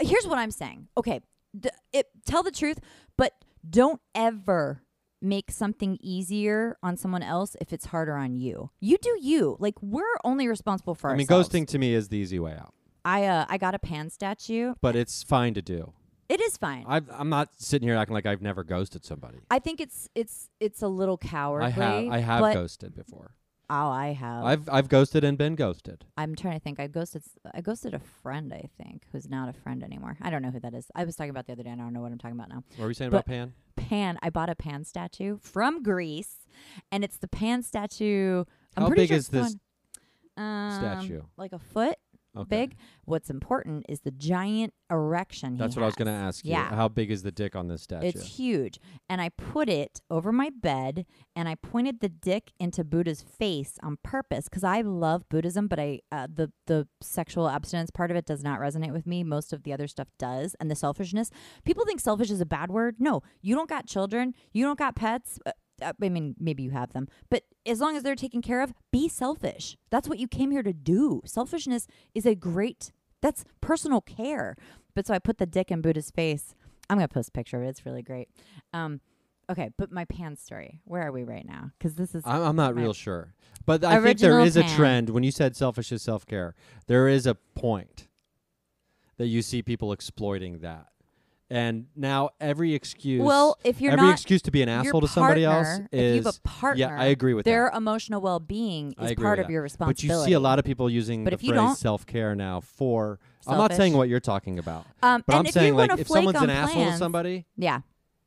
Here's 0.00 0.26
what 0.26 0.38
I'm 0.38 0.50
saying. 0.50 0.88
Okay, 0.96 1.20
d- 1.58 1.70
it, 1.92 2.06
tell 2.26 2.42
the 2.42 2.50
truth, 2.50 2.78
but 3.16 3.32
don't 3.68 4.00
ever 4.14 4.82
make 5.20 5.50
something 5.50 5.98
easier 6.00 6.76
on 6.82 6.96
someone 6.96 7.22
else 7.22 7.56
if 7.60 7.72
it's 7.72 7.86
harder 7.86 8.16
on 8.16 8.36
you. 8.36 8.70
You 8.80 8.98
do 9.00 9.16
you. 9.20 9.56
Like 9.58 9.74
we're 9.82 10.04
only 10.24 10.48
responsible 10.48 10.94
for 10.94 11.10
ourselves. 11.10 11.30
I 11.30 11.32
mean, 11.32 11.38
ourselves. 11.38 11.48
ghosting 11.48 11.66
to 11.68 11.78
me 11.78 11.94
is 11.94 12.08
the 12.08 12.18
easy 12.18 12.38
way 12.38 12.52
out, 12.52 12.74
I 13.04 13.26
uh 13.26 13.46
I 13.48 13.58
got 13.58 13.74
a 13.74 13.78
pan 13.78 14.10
statue. 14.10 14.74
but 14.80 14.96
it's 14.96 15.22
fine 15.22 15.54
to 15.54 15.62
do. 15.62 15.92
It 16.28 16.42
is 16.42 16.58
fine. 16.58 16.84
I, 16.86 17.00
I'm 17.10 17.30
not 17.30 17.48
sitting 17.56 17.88
here 17.88 17.96
acting 17.96 18.12
like 18.12 18.26
I've 18.26 18.42
never 18.42 18.62
ghosted 18.62 19.04
somebody. 19.04 19.38
I 19.50 19.58
think 19.58 19.80
it's 19.80 20.08
it's 20.14 20.50
it's 20.60 20.82
a 20.82 20.88
little 20.88 21.16
cowardly. 21.16 21.66
I 21.66 21.70
have 21.70 22.12
I 22.12 22.18
have 22.18 22.40
but, 22.40 22.54
ghosted 22.54 22.94
before. 22.94 23.34
Oh, 23.70 23.90
I 23.90 24.12
have. 24.14 24.44
I've 24.44 24.68
I've 24.70 24.88
ghosted 24.88 25.24
and 25.24 25.36
been 25.36 25.54
ghosted. 25.54 26.06
I'm 26.16 26.34
trying 26.34 26.54
to 26.54 26.60
think. 26.60 26.80
I 26.80 26.86
ghosted. 26.86 27.22
I 27.54 27.60
ghosted 27.60 27.92
a 27.92 27.98
friend. 27.98 28.52
I 28.54 28.68
think 28.82 29.02
who's 29.12 29.28
not 29.28 29.48
a 29.48 29.52
friend 29.52 29.82
anymore. 29.84 30.16
I 30.22 30.30
don't 30.30 30.40
know 30.40 30.50
who 30.50 30.60
that 30.60 30.72
is. 30.72 30.90
I 30.94 31.04
was 31.04 31.16
talking 31.16 31.30
about 31.30 31.46
the 31.46 31.52
other 31.52 31.62
day. 31.62 31.70
and 31.70 31.80
I 31.80 31.84
don't 31.84 31.92
know 31.92 32.00
what 32.00 32.10
I'm 32.10 32.18
talking 32.18 32.36
about 32.38 32.48
now. 32.48 32.62
What 32.76 32.84
were 32.84 32.88
we 32.88 32.94
saying 32.94 33.10
But- 33.10 33.18
about 33.18 33.26
Pan? 33.26 33.52
Pan. 33.76 34.18
I 34.22 34.30
bought 34.30 34.48
a 34.48 34.54
Pan 34.54 34.84
statue 34.84 35.36
from 35.38 35.82
Greece, 35.82 36.46
and 36.90 37.04
it's 37.04 37.18
the 37.18 37.28
Pan 37.28 37.62
statue. 37.62 38.44
I'm 38.76 38.82
How 38.84 38.86
pretty 38.88 39.02
big 39.02 39.08
sure 39.10 39.16
is 39.18 39.28
this 39.28 39.54
one- 40.36 40.44
um, 40.44 40.72
statue? 40.72 41.22
Like 41.36 41.52
a 41.52 41.58
foot. 41.58 41.96
Okay. 42.38 42.66
big. 42.66 42.76
What's 43.04 43.30
important 43.30 43.86
is 43.88 44.00
the 44.00 44.10
giant 44.10 44.74
erection. 44.90 45.56
That's 45.56 45.76
what 45.76 45.82
I 45.82 45.86
was 45.86 45.94
going 45.94 46.06
to 46.06 46.12
ask 46.12 46.44
you. 46.44 46.52
Yeah. 46.52 46.74
How 46.74 46.88
big 46.88 47.10
is 47.10 47.22
the 47.22 47.32
dick 47.32 47.54
on 47.54 47.68
this 47.68 47.82
statue? 47.82 48.06
It's 48.06 48.26
huge. 48.26 48.78
And 49.08 49.20
I 49.20 49.28
put 49.30 49.68
it 49.68 50.00
over 50.10 50.32
my 50.32 50.50
bed 50.50 51.06
and 51.36 51.48
I 51.48 51.54
pointed 51.54 52.00
the 52.00 52.08
dick 52.08 52.52
into 52.58 52.84
Buddha's 52.84 53.22
face 53.22 53.78
on 53.82 53.98
purpose 54.02 54.44
because 54.48 54.64
I 54.64 54.80
love 54.80 55.28
Buddhism, 55.28 55.68
but 55.68 55.78
I 55.78 56.00
uh, 56.10 56.26
the 56.32 56.52
the 56.66 56.88
sexual 57.00 57.48
abstinence 57.48 57.90
part 57.90 58.10
of 58.10 58.16
it 58.16 58.26
does 58.26 58.42
not 58.42 58.60
resonate 58.60 58.92
with 58.92 59.06
me. 59.06 59.24
Most 59.24 59.52
of 59.52 59.62
the 59.62 59.72
other 59.72 59.86
stuff 59.86 60.08
does. 60.18 60.54
And 60.60 60.70
the 60.70 60.76
selfishness. 60.76 61.30
People 61.64 61.84
think 61.84 62.00
selfish 62.00 62.30
is 62.30 62.40
a 62.40 62.46
bad 62.46 62.70
word. 62.70 62.96
No, 62.98 63.22
you 63.42 63.54
don't 63.54 63.68
got 63.68 63.86
children. 63.86 64.34
You 64.52 64.64
don't 64.64 64.78
got 64.78 64.96
pets. 64.96 65.38
Uh, 65.44 65.52
I 65.82 65.92
mean, 65.98 66.34
maybe 66.38 66.62
you 66.62 66.70
have 66.70 66.92
them, 66.92 67.08
but 67.30 67.44
as 67.66 67.80
long 67.80 67.96
as 67.96 68.02
they're 68.02 68.14
taken 68.14 68.42
care 68.42 68.62
of, 68.62 68.72
be 68.92 69.08
selfish. 69.08 69.76
That's 69.90 70.08
what 70.08 70.18
you 70.18 70.28
came 70.28 70.50
here 70.50 70.62
to 70.62 70.72
do. 70.72 71.22
Selfishness 71.24 71.86
is 72.14 72.26
a 72.26 72.34
great, 72.34 72.92
that's 73.20 73.44
personal 73.60 74.00
care. 74.00 74.56
But 74.94 75.06
so 75.06 75.14
I 75.14 75.18
put 75.18 75.38
the 75.38 75.46
dick 75.46 75.70
in 75.70 75.80
Buddha's 75.80 76.10
face. 76.10 76.54
I'm 76.90 76.98
going 76.98 77.06
to 77.06 77.12
post 77.12 77.28
a 77.28 77.32
picture 77.32 77.58
of 77.58 77.62
it. 77.64 77.68
It's 77.68 77.86
really 77.86 78.02
great. 78.02 78.28
Um, 78.72 79.00
okay, 79.50 79.70
but 79.76 79.92
my 79.92 80.04
pants 80.06 80.42
story. 80.42 80.80
Where 80.84 81.06
are 81.06 81.12
we 81.12 81.22
right 81.22 81.46
now? 81.46 81.72
Because 81.78 81.94
this 81.94 82.14
is. 82.14 82.22
I'm, 82.26 82.42
I'm 82.42 82.56
not 82.56 82.74
real 82.74 82.94
sure. 82.94 83.34
But 83.66 83.84
I 83.84 84.00
think 84.00 84.18
there 84.18 84.40
is 84.40 84.56
is 84.56 84.64
a 84.64 84.76
trend. 84.76 85.10
When 85.10 85.22
you 85.22 85.30
said 85.30 85.54
selfish 85.54 85.92
is 85.92 86.02
self 86.02 86.26
care, 86.26 86.54
there 86.86 87.06
is 87.06 87.26
a 87.26 87.34
point 87.34 88.08
that 89.18 89.26
you 89.26 89.42
see 89.42 89.62
people 89.62 89.92
exploiting 89.92 90.60
that. 90.60 90.86
And 91.50 91.86
now 91.96 92.30
every 92.40 92.74
excuse, 92.74 93.22
well, 93.22 93.56
if 93.64 93.80
you're 93.80 93.92
every 93.92 94.06
not. 94.06 94.12
excuse 94.12 94.42
to 94.42 94.50
be 94.50 94.60
an 94.60 94.68
asshole 94.68 95.00
to 95.00 95.08
somebody 95.08 95.44
else 95.44 95.66
partner, 95.66 95.88
is. 95.92 96.00
if 96.00 96.16
you 96.16 96.22
have 96.24 96.36
a 96.36 96.40
partner, 96.46 96.80
yeah, 96.80 97.00
I 97.00 97.06
agree 97.06 97.32
with 97.32 97.46
their 97.46 97.70
that. 97.72 97.76
emotional 97.78 98.20
well 98.20 98.38
being 98.38 98.94
is 99.00 99.14
part 99.14 99.38
of 99.38 99.46
that. 99.46 99.52
your 99.52 99.62
responsibility 99.62 100.08
But 100.08 100.14
you 100.20 100.24
see 100.26 100.34
a 100.34 100.40
lot 100.40 100.58
of 100.58 100.66
people 100.66 100.90
using 100.90 101.24
But 101.24 101.30
the 101.30 101.38
phrase 101.38 101.52
don't- 101.52 101.76
self 101.76 102.04
care 102.04 102.34
now 102.34 102.60
for. 102.60 103.18
I'm 103.46 103.56
not 103.56 103.72
saying 103.72 103.96
what 103.96 104.10
you're 104.10 104.20
talking 104.20 104.58
about, 104.58 104.84
Um, 105.02 105.24
but 105.26 105.36
I'm 105.36 105.46
if 105.46 105.52
saying 105.52 105.74
like 105.74 105.90
if 105.98 106.06
someone's 106.06 106.36
on 106.36 106.44
an 106.44 106.50
asshole 106.50 106.74
to 106.82 106.84
plans- 106.84 106.98
somebody, 106.98 107.46
Yeah. 107.56 107.80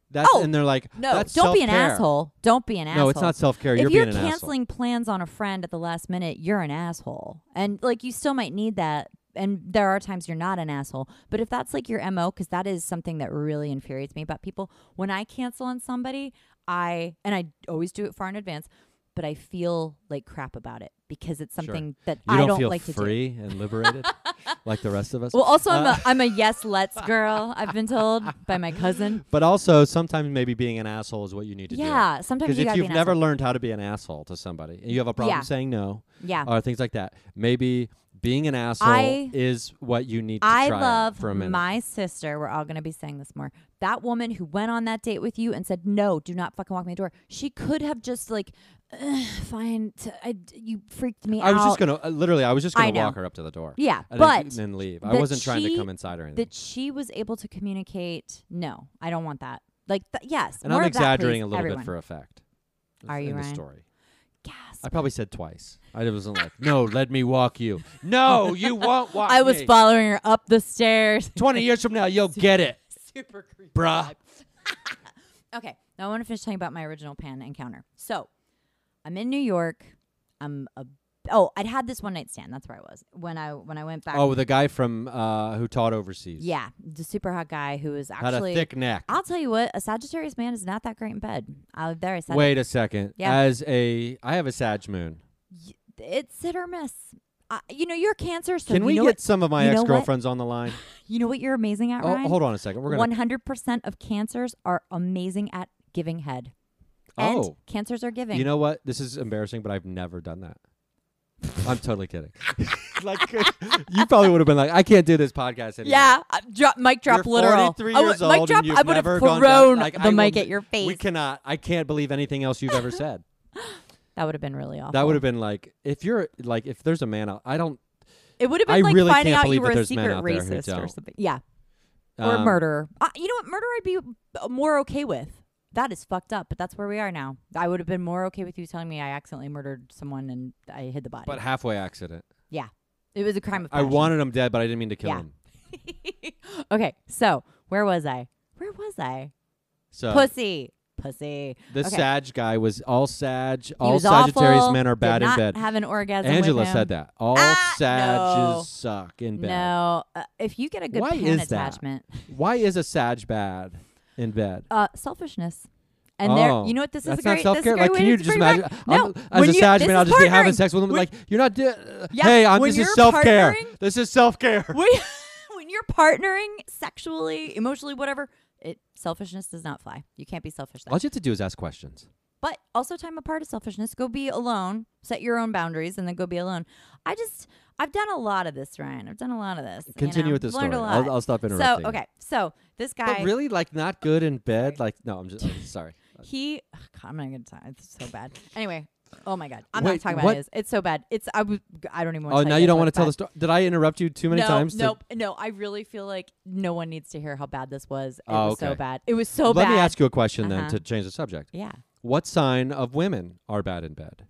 that's 0.10 0.28
Oh, 0.34 0.42
and 0.42 0.52
they're 0.56 0.64
like, 0.64 0.88
No, 0.98 1.22
don't 1.22 1.54
be 1.54 1.62
an 1.62 1.70
asshole. 1.70 2.34
Don't 2.42 2.66
be 2.66 2.80
an 2.80 2.88
asshole. 2.88 3.04
No, 3.06 3.10
it's 3.10 3.22
not 3.22 3.36
self 3.36 3.60
care. 3.60 3.76
if 3.76 3.82
You're 3.82 3.92
you're 3.92 4.06
being 4.06 4.16
an 4.18 4.26
asshole. 4.26 4.30
canceling 4.32 4.66
plans 4.66 5.08
on 5.08 5.22
a 5.22 5.28
friend 5.28 5.64
at 5.64 5.70
the 5.70 5.78
last 5.78 6.10
minute, 6.10 6.40
you're 6.40 6.62
an 6.62 6.72
asshole. 6.72 7.42
And 7.54 7.78
like 7.84 8.04
you 8.04 8.12
still 8.12 8.34
might 8.34 8.52
need 8.52 8.78
that. 8.78 9.12
And 9.36 9.62
there 9.66 9.90
are 9.90 10.00
times 10.00 10.28
you're 10.28 10.38
not 10.38 10.60
an 10.60 10.70
asshole. 10.70 11.08
But 11.30 11.40
if 11.40 11.50
that's 11.50 11.74
like 11.74 11.88
your 11.90 12.00
MO, 12.12 12.32
because 12.32 12.48
that 12.50 12.68
is 12.68 12.84
something 12.84 13.18
that 13.20 13.32
really 13.32 13.72
infuriates 13.72 14.16
me 14.16 14.22
about 14.22 14.42
people, 14.42 14.70
when 14.96 15.10
I 15.10 15.24
cancel 15.24 15.66
on 15.66 15.80
somebody, 15.80 16.34
I, 16.68 17.16
and 17.24 17.34
I 17.36 17.46
always 17.68 17.92
do 17.92 18.06
it 18.06 18.16
far 18.16 18.30
in 18.30 18.36
advance, 18.36 18.68
but 19.16 19.26
I 19.26 19.34
feel 19.34 19.98
like 20.10 20.26
crap 20.26 20.56
about 20.56 20.82
it 20.82 20.92
because 21.10 21.42
it's 21.42 21.54
Sure. 21.54 21.66
something 21.66 21.96
that 22.06 22.20
You 22.26 22.36
I 22.36 22.38
don't, 22.38 22.48
don't 22.48 22.58
feel 22.60 22.70
like 22.70 22.86
to 22.86 22.94
do. 22.94 23.02
free 23.02 23.36
and 23.42 23.56
liberated 23.60 24.06
like 24.66 24.82
the 24.82 24.90
rest 24.90 25.14
of 25.14 25.22
us. 25.22 25.34
Well, 25.34 25.44
also, 25.44 25.70
I'm, 25.70 25.86
Uh, 25.86 25.92
a, 25.98 26.02
I'm 26.06 26.22
a 26.22 26.26
yes, 26.26 26.64
let's 26.64 27.00
girl, 27.02 27.54
I've 27.58 27.74
been 27.74 27.88
told 27.88 28.24
by 28.46 28.58
my 28.58 28.72
cousin. 28.72 29.26
But 29.32 29.44
also, 29.44 29.84
sometimes 29.84 30.30
maybe 30.30 30.54
being 30.54 30.80
an 30.80 30.88
asshole 30.88 31.26
is 31.26 31.36
what 31.36 31.46
you 31.46 31.56
need 31.56 31.72
to 31.72 31.76
do. 31.76 31.82
Yeah, 31.82 32.22
sometimes 32.22 32.48
Because 32.56 32.64
you 32.64 32.70
if 32.70 32.78
you've 32.78 32.88
never 32.90 33.12
asshole. 33.12 33.20
learned 33.22 33.42
how 33.42 33.52
to 33.52 33.60
be 33.60 33.72
an 33.72 33.82
asshole 33.82 34.24
to 34.26 34.38
somebody 34.38 34.80
and 34.82 34.90
you 34.90 35.00
have 35.00 35.08
a 35.08 35.14
problem 35.14 35.38
Yeah. 35.40 35.42
saying 35.42 35.70
no 35.70 36.04
Yeah. 36.24 36.46
or 36.48 36.62
things 36.62 36.80
like 36.80 36.94
that, 36.94 37.14
maybe 37.36 37.90
being 38.22 38.48
an 38.48 38.56
asshole 38.56 38.88
I- 38.90 39.30
is 39.34 39.74
what 39.80 40.06
you 40.06 40.22
need 40.22 40.42
to 40.42 40.48
I 40.48 40.68
try 40.68 40.80
love 40.82 41.18
for 41.18 41.30
a 41.30 41.36
minute. 41.36 41.52
my 41.52 41.80
sister. 41.80 42.38
We're 42.40 42.48
all 42.50 42.66
going 42.66 42.76
to 42.76 42.82
be 42.82 42.92
saying 42.92 43.18
this 43.20 43.36
more. 43.36 43.52
That 43.80 44.04
woman 44.04 44.32
who 44.32 44.46
went 44.46 44.70
on 44.72 44.86
that 44.86 45.02
date 45.02 45.20
with 45.22 45.40
you 45.40 45.54
and 45.54 45.66
said, 45.66 45.86
"No, 45.86 46.20
do 46.20 46.34
not 46.34 46.56
fucking 46.56 46.74
walk 46.74 46.86
me 46.86 46.94
the 46.94 46.98
door." 46.98 47.12
She 47.28 47.50
could 47.50 47.82
have 47.82 48.02
just 48.02 48.30
like, 48.30 48.52
"Ugh, 48.94 49.26
"Fine, 49.44 49.94
t- 50.00 50.12
I 50.24 50.36
you 50.54 50.82
freaked 50.90 51.26
me 51.26 51.42
I 51.42 51.48
out." 51.50 51.54
I 51.54 51.58
was 51.58 51.66
just 51.66 51.80
gonna, 51.80 52.00
uh, 52.04 52.10
literally, 52.10 52.44
I 52.44 52.52
was 52.54 52.62
just 52.64 52.76
gonna 52.76 52.92
walk 52.92 53.16
her 53.16 53.26
up 53.26 53.34
to 53.36 53.42
the 53.44 53.50
door. 53.52 53.74
yeah, 53.78 54.04
and 54.12 54.20
but 54.20 54.50
then, 54.50 54.72
then 54.72 54.78
leave. 54.78 55.04
I 55.04 55.16
wasn't 55.16 55.42
trying 55.42 55.64
to 55.64 55.76
come 55.76 55.90
inside 55.90 56.20
or 56.20 56.24
anything. 56.24 56.36
that 56.46 56.54
she 56.54 56.92
was 56.92 57.10
able 57.16 57.36
to 57.38 57.48
communicate. 57.48 58.44
No, 58.50 58.88
I 59.02 59.10
don't 59.10 59.24
want 59.24 59.40
that. 59.40 59.62
Like, 59.88 60.04
th- 60.12 60.30
yes, 60.32 60.60
and 60.62 60.72
more 60.72 60.82
I'm 60.82 60.88
of 60.88 60.94
that, 60.94 61.00
exaggerating 61.00 61.42
please, 61.42 61.44
a 61.44 61.48
little 61.48 61.58
everyone. 61.60 61.80
bit 61.80 61.86
for 61.86 61.98
effect. 61.98 62.42
Are 63.10 63.18
in 63.20 63.24
you, 63.26 63.30
the 63.34 63.40
Ryan? 63.40 63.56
story? 63.56 63.82
Gasp. 64.44 64.84
I 64.86 64.90
probably 64.90 65.12
said 65.12 65.32
twice. 65.32 65.78
I 65.94 66.10
wasn't 66.10 66.38
like, 66.38 66.52
no, 66.60 66.84
let 66.86 67.12
me 67.12 67.24
walk 67.24 67.60
you. 67.60 67.82
No, 68.04 68.54
you 68.54 68.76
won't 68.76 69.14
walk 69.14 69.30
I 69.32 69.42
was 69.44 69.60
me. 69.60 69.66
following 69.66 70.12
her 70.12 70.22
up 70.24 70.46
the 70.48 70.60
stairs. 70.60 71.30
20 71.36 71.62
years 71.62 71.82
from 71.82 71.94
now, 71.94 72.06
you'll 72.06 72.28
get 72.30 72.60
it, 72.60 72.80
Super 73.14 73.44
creepy. 73.56 73.72
bruh. 73.74 74.14
Okay, 75.54 75.76
now 76.00 76.06
I 76.06 76.08
want 76.10 76.22
to 76.22 76.26
finish 76.26 76.40
talking 76.42 76.56
about 76.56 76.72
my 76.72 76.84
original 76.86 77.14
pan 77.14 77.42
encounter. 77.42 77.84
So, 77.98 78.30
I'm 79.04 79.18
in 79.18 79.30
New 79.30 79.40
York. 79.40 79.84
I'm 80.40 80.70
a 80.78 80.86
oh, 81.30 81.52
I'd 81.56 81.68
had 81.68 81.88
this 81.88 82.02
one 82.02 82.14
night 82.14 82.30
stand. 82.30 82.54
That's 82.54 82.68
where 82.68 82.78
I 82.78 82.82
was 82.82 83.04
when 83.12 83.38
I 83.38 83.54
when 83.54 83.78
I 83.78 83.84
went 83.84 84.04
back. 84.04 84.16
Oh, 84.18 84.34
the 84.34 84.46
guy 84.46 84.68
from 84.68 85.08
uh, 85.08 85.58
who 85.58 85.68
taught 85.68 85.94
overseas. 85.94 86.44
yeah, 86.44 86.70
the 86.80 87.04
super 87.04 87.34
hot 87.34 87.48
guy 87.48 87.78
who 87.78 87.92
was 87.92 88.10
Had 88.10 88.34
actually. 88.34 88.54
a 88.54 88.56
thick 88.56 88.76
neck. 88.76 89.04
I'll 89.10 89.24
tell 89.24 89.38
you 89.38 89.50
what, 89.50 89.72
a 89.74 89.82
Sagittarius 89.82 90.38
man 90.38 90.54
is 90.54 90.66
not 90.66 90.84
that 90.84 90.98
great 90.98 91.12
in 91.12 91.20
bed. 91.20 91.48
I 91.74 91.94
there 91.94 92.16
I 92.16 92.20
said 92.22 92.36
Wait 92.36 92.58
a 92.58 92.64
second. 92.64 93.14
Yeah. 93.18 93.34
As 93.34 93.64
a, 93.68 94.18
I 94.24 94.36
have 94.36 94.48
a 94.48 94.52
Sag 94.52 94.88
moon. 94.88 95.22
it. 95.68 95.76
it's 95.98 96.42
hit 96.42 96.56
or 96.56 96.68
miss. 96.68 96.94
Uh, 97.50 97.60
you 97.70 97.86
know 97.86 97.96
you're 97.96 98.14
Cancer, 98.14 98.58
so 98.60 98.74
Can 98.74 98.86
we 98.86 98.94
get 98.94 99.04
what, 99.04 99.20
some 99.20 99.44
of 99.44 99.52
my 99.52 99.68
ex 99.68 99.84
girlfriends 99.84 100.26
on 100.26 100.38
the 100.38 100.46
line? 100.46 100.72
you 101.08 101.20
know 101.20 101.28
what 101.28 101.42
you're 101.42 101.54
amazing 101.54 101.92
at, 101.92 102.04
oh, 102.06 102.14
Ryan. 102.14 102.30
hold 102.30 102.44
on 102.44 102.54
a 102.54 102.58
second. 102.58 102.82
We're 102.82 102.92
gonna. 102.92 103.00
One 103.00 103.12
hundred 103.12 103.44
percent 103.44 103.84
of 103.84 104.00
cancers 104.00 104.56
are 104.64 104.84
amazing 104.90 105.54
at 105.54 105.68
giving 105.92 106.20
head. 106.20 106.54
And 107.18 107.40
oh, 107.40 107.58
cancers 107.68 108.06
are 108.06 108.12
giving. 108.12 108.38
you 108.38 108.46
know 108.46 108.56
what? 108.56 108.80
This 108.86 109.02
is 109.02 109.18
embarrassing, 109.18 109.64
but 109.64 109.72
I've 109.72 109.84
never 109.84 110.22
done 110.22 110.40
that. 110.42 110.56
I'm 111.68 111.78
totally 111.78 112.08
kidding. 112.08 112.32
like 113.04 113.32
you 113.32 114.06
probably 114.08 114.30
would 114.30 114.42
have 114.42 114.46
been 114.46 114.58
like, 114.58 114.72
I 114.72 114.84
can't 114.84 115.06
do 115.06 115.18
this 115.18 115.32
podcast 115.32 115.80
anymore. 115.80 115.92
Yeah, 115.92 116.22
uh, 116.30 116.40
drop, 116.54 116.78
mic 116.78 117.02
drop 117.02 117.26
You're 117.26 117.34
literal. 117.36 117.74
43 117.74 117.94
I 117.96 118.00
would- 118.00 118.08
years 118.08 118.22
mic 118.22 118.40
old 118.40 118.48
drop. 118.48 118.58
and 118.60 118.68
you've 118.68 118.78
I 118.78 118.82
would 118.82 118.96
have 118.96 119.06
never 119.06 119.20
gone 119.20 119.40
thrown 119.40 119.76
down- 119.76 119.80
like, 119.80 119.94
the 119.94 120.02
I 120.02 120.06
will 120.06 120.12
mic 120.12 120.38
n- 120.38 120.42
at 120.44 120.48
your 120.48 120.62
face. 120.62 120.88
We 120.88 120.96
cannot. 120.96 121.42
I 121.46 121.58
can't 121.58 121.88
believe 121.88 122.12
anything 122.12 122.44
else 122.44 122.62
you've 122.62 122.74
ever 122.74 122.92
said. 122.92 123.24
that 124.16 124.26
would 124.26 124.36
have 124.36 124.42
been 124.42 124.56
really 124.56 124.80
awful. 124.80 124.92
That 124.94 125.06
would 125.06 125.16
have 125.16 125.22
been 125.22 125.40
like 125.40 125.74
if 125.84 126.04
you're 126.04 126.30
like 126.44 126.66
if 126.68 126.84
there's 126.84 127.02
a 127.02 127.08
man 127.08 127.30
out. 127.30 127.42
I 127.46 127.58
don't. 127.58 127.80
It 128.40 128.50
would 128.50 128.62
have 128.62 128.68
been 128.68 128.76
I 128.78 128.82
like 128.82 128.96
really 128.96 129.12
finding 129.12 129.34
can't 129.34 129.46
out 129.46 129.48
you 129.52 129.60
believe 129.60 129.62
were 129.64 129.72
a 129.72 129.76
there's 129.76 129.90
men 129.92 130.04
secret 130.06 130.18
out 130.18 130.24
there 130.24 130.34
who 130.34 130.50
racist 130.52 130.68
or 130.68 130.80
don't. 130.82 130.90
something. 130.92 131.14
Yeah, 131.18 131.40
or 132.18 132.26
um, 132.38 132.44
murderer. 132.44 132.90
Uh, 133.00 133.10
you 133.16 133.28
know 133.28 133.36
what? 133.36 133.48
Murder, 133.48 133.66
I'd 133.78 133.84
be 133.84 133.98
uh, 134.42 134.48
more 134.48 134.80
okay 134.80 135.06
with. 135.06 135.41
That 135.74 135.92
is 135.92 136.04
fucked 136.04 136.34
up, 136.34 136.48
but 136.50 136.58
that's 136.58 136.78
where 136.78 136.88
we 136.88 137.00
are 137.00 137.12
now. 137.12 137.38
I 137.56 137.68
would 137.68 137.80
have 137.80 137.88
been 137.88 138.02
more 138.02 138.26
okay 138.26 138.44
with 138.44 138.58
you 138.58 138.68
telling 138.68 138.90
me 138.90 139.00
I 139.00 139.10
accidentally 139.12 139.48
murdered 139.50 139.92
someone 139.92 140.30
and 140.30 140.54
I 140.74 140.84
hid 140.94 141.04
the 141.06 141.10
body. 141.10 141.24
But 141.28 141.40
halfway 141.40 141.78
accident. 141.78 142.26
Yeah. 142.50 142.68
It 143.16 143.24
was 143.24 143.36
a 143.38 143.42
crime 143.42 143.66
of 143.66 143.72
I 143.74 143.78
passion. 143.78 143.90
wanted 143.92 144.20
him 144.20 144.32
dead, 144.32 144.52
but 144.52 144.60
I 144.62 144.66
didn't 144.66 144.80
mean 144.80 144.90
to 144.90 144.96
kill 144.98 145.10
Yeah. 145.12 145.20
him. 145.20 145.34
okay, 146.72 146.94
so 147.08 147.44
where 147.70 147.86
was 147.86 148.06
I? 148.06 148.28
Where 148.58 148.72
was 148.74 149.00
I? 149.00 149.32
So 149.92 150.14
Pussy, 150.14 150.72
pussy. 151.02 151.56
the 151.74 151.82
okay. 151.82 151.90
Sag 151.90 152.34
guy 152.34 152.58
was 152.58 152.82
all 152.82 153.08
Sag. 153.08 153.72
All 153.80 153.94
was 153.94 154.04
Sagittarius 154.04 154.64
awful, 154.64 154.74
men 154.74 154.88
are 154.88 154.96
did 154.96 155.00
bad 155.00 155.22
in 155.22 155.28
not 155.30 155.38
bed. 155.38 155.58
Have 155.58 155.76
an 155.76 155.84
orgasm. 155.86 156.30
Angela 156.32 156.60
with 156.62 156.68
him. 156.68 156.74
said 156.74 156.88
that. 156.90 157.12
All 157.18 157.36
Ah, 157.38 157.74
Sages 157.78 158.58
no. 158.58 158.64
suck 158.66 159.22
in 159.22 159.38
bed. 159.38 159.48
No, 159.50 160.04
uh, 160.16 160.24
if 160.40 160.60
you 160.60 160.70
get 160.70 160.84
a 160.84 160.88
good 160.90 161.02
Why 161.02 161.12
pan 161.12 161.26
is 161.26 161.48
that? 161.48 161.70
attachment, 161.70 162.06
Why 162.36 162.56
is 162.56 162.76
a 162.78 162.84
Sag 162.84 163.26
bad 163.28 163.74
in 164.18 164.32
bed? 164.32 164.66
uh, 164.72 164.88
selfishness. 164.96 165.68
And 166.20 166.38
there, 166.38 166.52
Oh, 166.52 166.68
you 166.68 166.76
know 166.76 166.82
what? 166.82 166.92
This 166.92 167.08
is 167.08 167.18
a 167.18 167.22
great. 167.24 167.26
not 167.26 167.34
this 167.34 167.42
self 167.44 167.64
care. 167.64 167.74
is 167.74 167.74
a 167.74 167.78
great 167.88 167.92
Like, 167.92 167.98
can 167.98 168.06
you 168.08 168.18
just 168.18 168.30
imagine? 168.36 168.66
No, 168.86 168.94
I'm- 168.94 169.14
as 169.32 169.44
a 169.44 169.52
this 169.52 169.62
man, 169.88 169.96
I'll 169.96 170.04
is 170.04 170.10
just 170.10 170.20
be 170.20 170.28
having 170.28 170.54
sex 170.54 170.72
with 170.74 170.84
him. 170.84 170.92
Like, 170.92 171.10
you're 171.28 171.40
not. 171.40 171.56
Di- 171.56 171.74
Yeah, 172.12 172.24
hey, 172.24 172.46
I'm. 172.46 172.62
This 172.62 172.78
is 172.78 172.94
self 172.94 173.20
care. 173.24 173.56
This 173.80 173.98
is 173.98 174.12
self 174.12 174.38
care. 174.38 174.62
when, 174.72 174.88
when 175.56 175.70
you're 175.70 175.82
partnering 175.92 176.48
sexually, 176.68 177.56
emotionally, 177.58 177.96
whatever, 177.96 178.30
it 178.60 178.78
selfishness 178.96 179.48
does 179.48 179.64
not 179.64 179.82
fly. 179.82 180.04
You 180.16 180.28
can't 180.28 180.44
be 180.44 180.52
selfish. 180.52 180.84
Then. 180.84 180.92
All 180.92 180.98
you 180.98 181.08
have 181.08 181.12
to 181.14 181.20
do 181.20 181.32
is 181.32 181.42
ask 181.42 181.58
questions. 181.58 182.06
But 182.40 182.58
also 182.76 182.98
time 182.98 183.18
apart 183.18 183.42
of 183.42 183.48
selfishness. 183.48 183.96
Go 183.96 184.08
be 184.08 184.28
alone. 184.28 184.86
Set 185.04 185.24
your 185.24 185.40
own 185.40 185.52
boundaries, 185.52 185.98
and 185.98 186.08
then 186.08 186.14
go 186.16 186.28
be 186.28 186.38
alone. 186.38 186.66
I 187.06 187.16
just, 187.16 187.48
I've 187.82 187.92
done 187.92 188.12
a 188.12 188.18
lot 188.18 188.46
of 188.46 188.54
this, 188.54 188.78
Ryan. 188.78 189.08
I've 189.08 189.18
done 189.18 189.32
a 189.32 189.40
lot 189.40 189.58
of 189.58 189.66
this. 189.66 189.86
you 189.88 189.94
Continue 189.98 190.30
know? 190.30 190.34
with 190.34 190.44
the 190.44 190.52
story. 190.52 190.72
I'll, 190.72 191.10
I'll 191.10 191.22
stop 191.22 191.44
interrupting. 191.44 191.84
so 191.84 191.90
okay, 191.90 192.06
so 192.20 192.54
this 192.78 192.94
guy, 192.94 193.06
But 193.08 193.24
really, 193.24 193.50
like, 193.50 193.74
not 193.74 194.02
good 194.02 194.22
in 194.22 194.38
bed. 194.38 194.80
Like, 194.80 194.96
no, 195.04 195.18
I'm 195.18 195.30
just 195.30 195.44
I'm 195.46 195.64
sorry. 195.64 195.94
he, 196.22 196.62
ugh, 196.76 196.80
God, 197.02 197.10
I'm 197.10 197.18
not 197.18 197.24
gonna. 197.24 197.64
It's 197.70 197.98
so 198.00 198.06
bad. 198.12 198.34
Anyway, 198.56 198.88
oh 199.26 199.36
my 199.36 199.48
God, 199.48 199.66
I'm 199.74 199.84
Wait, 199.84 199.94
not 199.94 200.02
talking 200.02 200.16
what? 200.18 200.24
about 200.26 200.36
his. 200.38 200.50
It's 200.54 200.70
so 200.70 200.84
bad. 200.84 201.06
It's 201.10 201.28
I 201.34 201.42
was. 201.42 201.58
I 201.92 202.04
don't 202.04 202.14
even. 202.16 202.28
want 202.30 202.36
to. 202.46 202.46
Oh, 202.46 202.50
now 202.50 202.58
you 202.58 202.68
don't 202.68 202.78
want 202.78 202.90
to 202.90 202.92
tell 202.92 203.08
the 203.08 203.14
story. 203.14 203.32
Did 203.36 203.50
I 203.50 203.64
interrupt 203.66 204.00
you 204.00 204.12
too 204.12 204.30
many 204.30 204.42
no, 204.42 204.48
times? 204.48 204.74
to- 204.74 204.78
Nope, 204.84 205.04
no. 205.16 205.34
I 205.34 205.48
really 205.48 205.84
feel 205.84 206.06
like 206.06 206.32
no 206.46 206.74
one 206.74 206.90
needs 206.90 207.10
to 207.10 207.20
hear 207.20 207.36
how 207.36 207.48
bad 207.48 207.72
this 207.72 207.90
was. 207.90 208.20
It 208.20 208.24
Oh, 208.28 208.50
was 208.50 208.60
so 208.60 208.76
bad. 208.76 209.02
It 209.08 209.16
was 209.16 209.28
so 209.28 209.46
Let 209.48 209.56
bad. 209.56 209.62
Let 209.62 209.70
me 209.70 209.80
ask 209.80 210.00
you 210.00 210.06
a 210.06 210.10
question 210.12 210.50
then 210.50 210.60
Uh-huh. 210.62 210.70
to 210.70 210.80
change 210.80 211.06
the 211.06 211.12
subject. 211.12 211.50
Yeah, 211.52 211.72
What 212.02 212.28
sign 212.28 212.72
of 212.72 212.94
women 212.94 213.40
are 213.50 213.64
bad 213.64 213.84
in 213.84 213.96
bed? 213.96 214.28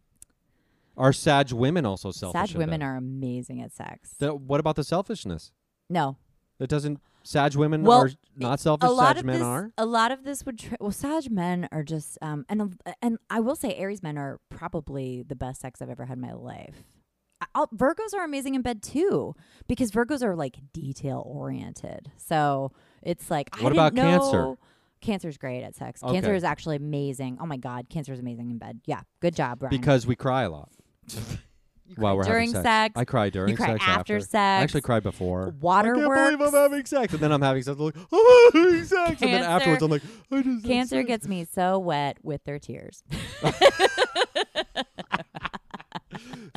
Are 1.02 1.12
Sag 1.14 1.52
women 1.52 1.86
also 1.86 2.12
selfish? 2.12 2.52
Sag 2.52 2.58
women 2.58 2.84
are 2.84 2.96
amazing 2.96 3.62
at 3.62 3.74
sex. 3.74 4.14
The- 4.20 4.36
what 4.36 4.60
about 4.60 4.76
the 4.76 4.84
selfishness? 4.84 5.52
no, 5.90 6.18
That 6.60 6.68
doesn't. 6.70 7.00
Sag 7.24 7.56
women 7.56 7.84
Well, 7.84 8.04
are 8.06 8.10
not 8.36 8.60
selfish. 8.60 8.88
a 8.88 8.92
lot 8.92 9.16
Sag 9.16 9.18
of 9.20 9.26
men 9.26 9.36
this, 9.40 9.44
are. 9.44 9.74
a 9.78 9.86
lot 9.86 10.12
of 10.12 10.24
this 10.24 10.46
would. 10.46 10.58
Tra- 10.60 10.78
well, 10.80 10.92
Sag 10.92 11.30
men 11.32 11.68
are 11.72 11.84
just, 11.84 12.18
um, 12.22 12.46
and 12.50 12.76
and 13.02 13.18
I 13.30 13.40
will 13.40 13.56
say 13.56 13.74
Aries 13.76 14.02
men 14.04 14.18
are 14.18 14.40
probably 14.50 15.24
the 15.24 15.36
best 15.36 15.62
sex 15.62 15.82
I've 15.82 15.90
ever 15.90 16.06
had 16.06 16.18
in 16.18 16.22
my 16.22 16.34
life. 16.34 16.84
I, 17.42 17.46
I'll, 17.56 17.68
Virgos 17.68 18.14
are 18.16 18.24
amazing 18.24 18.54
in 18.56 18.62
bed 18.62 18.82
too 18.84 19.36
because 19.68 19.90
Virgos 19.92 20.22
are 20.24 20.36
like 20.36 20.58
detail 20.74 21.24
oriented. 21.26 22.12
So 22.18 22.72
it's 23.02 23.30
like 23.32 23.50
I 23.54 23.64
What 23.64 23.74
didn't 23.74 23.88
about 23.88 23.96
Cancer? 23.96 24.38
know- 24.38 24.58
Cancer's 25.02 25.38
great 25.40 25.64
at 25.64 25.76
sex. 25.76 26.02
Cancer 26.02 26.36
is 26.36 26.44
actually 26.44 26.76
amazing. 26.76 27.40
Oh 27.42 27.48
my 27.48 27.58
god, 27.58 27.90
Cancer 27.90 28.14
is 28.14 28.20
amazing 28.20 28.52
in 28.52 28.60
bed. 28.60 28.82
Yeah, 28.86 29.02
good 29.20 29.36
job, 29.36 29.64
Ryan. 29.64 29.72
Because 29.72 30.06
we 30.06 30.16
cry 30.16 30.44
a 30.44 30.50
lot 30.52 30.70
while 31.96 32.16
we're 32.16 32.24
during 32.24 32.50
having 32.52 32.64
sex, 32.64 32.94
I 32.96 33.04
cry 33.06 33.30
during 33.30 33.50
you 33.52 33.58
cry 33.58 33.74
sex. 33.74 33.84
after, 33.86 34.20
sex. 34.20 34.34
I 34.36 34.64
actually 34.64 34.82
cry 34.82 35.00
before. 35.00 35.54
Water 35.60 35.94
I 35.94 35.98
can't 35.98 36.08
works. 36.08 36.22
believe 36.38 36.42
I'm 36.42 36.54
having 36.62 36.86
sex, 36.86 37.14
and 37.14 37.22
then 37.22 37.32
I'm 37.32 37.42
having 37.42 37.64
sex. 37.64 37.78
I'm 37.80 37.86
like, 37.86 37.96
I'm 37.98 38.52
having 38.54 38.84
sex, 38.86 39.22
and 39.22 39.34
then 39.34 39.42
Cancer- 39.44 39.50
afterwards 39.50 39.84
I'm 39.84 39.92
like, 39.92 40.02
I 40.32 40.42
just 40.42 40.48
had 40.66 40.72
Cancer 40.72 40.96
sex. 40.98 41.08
gets 41.08 41.28
me 41.28 41.46
so 41.52 41.80
wet 41.80 42.18
with 42.24 42.44
their 42.46 42.60
tears. 42.60 43.04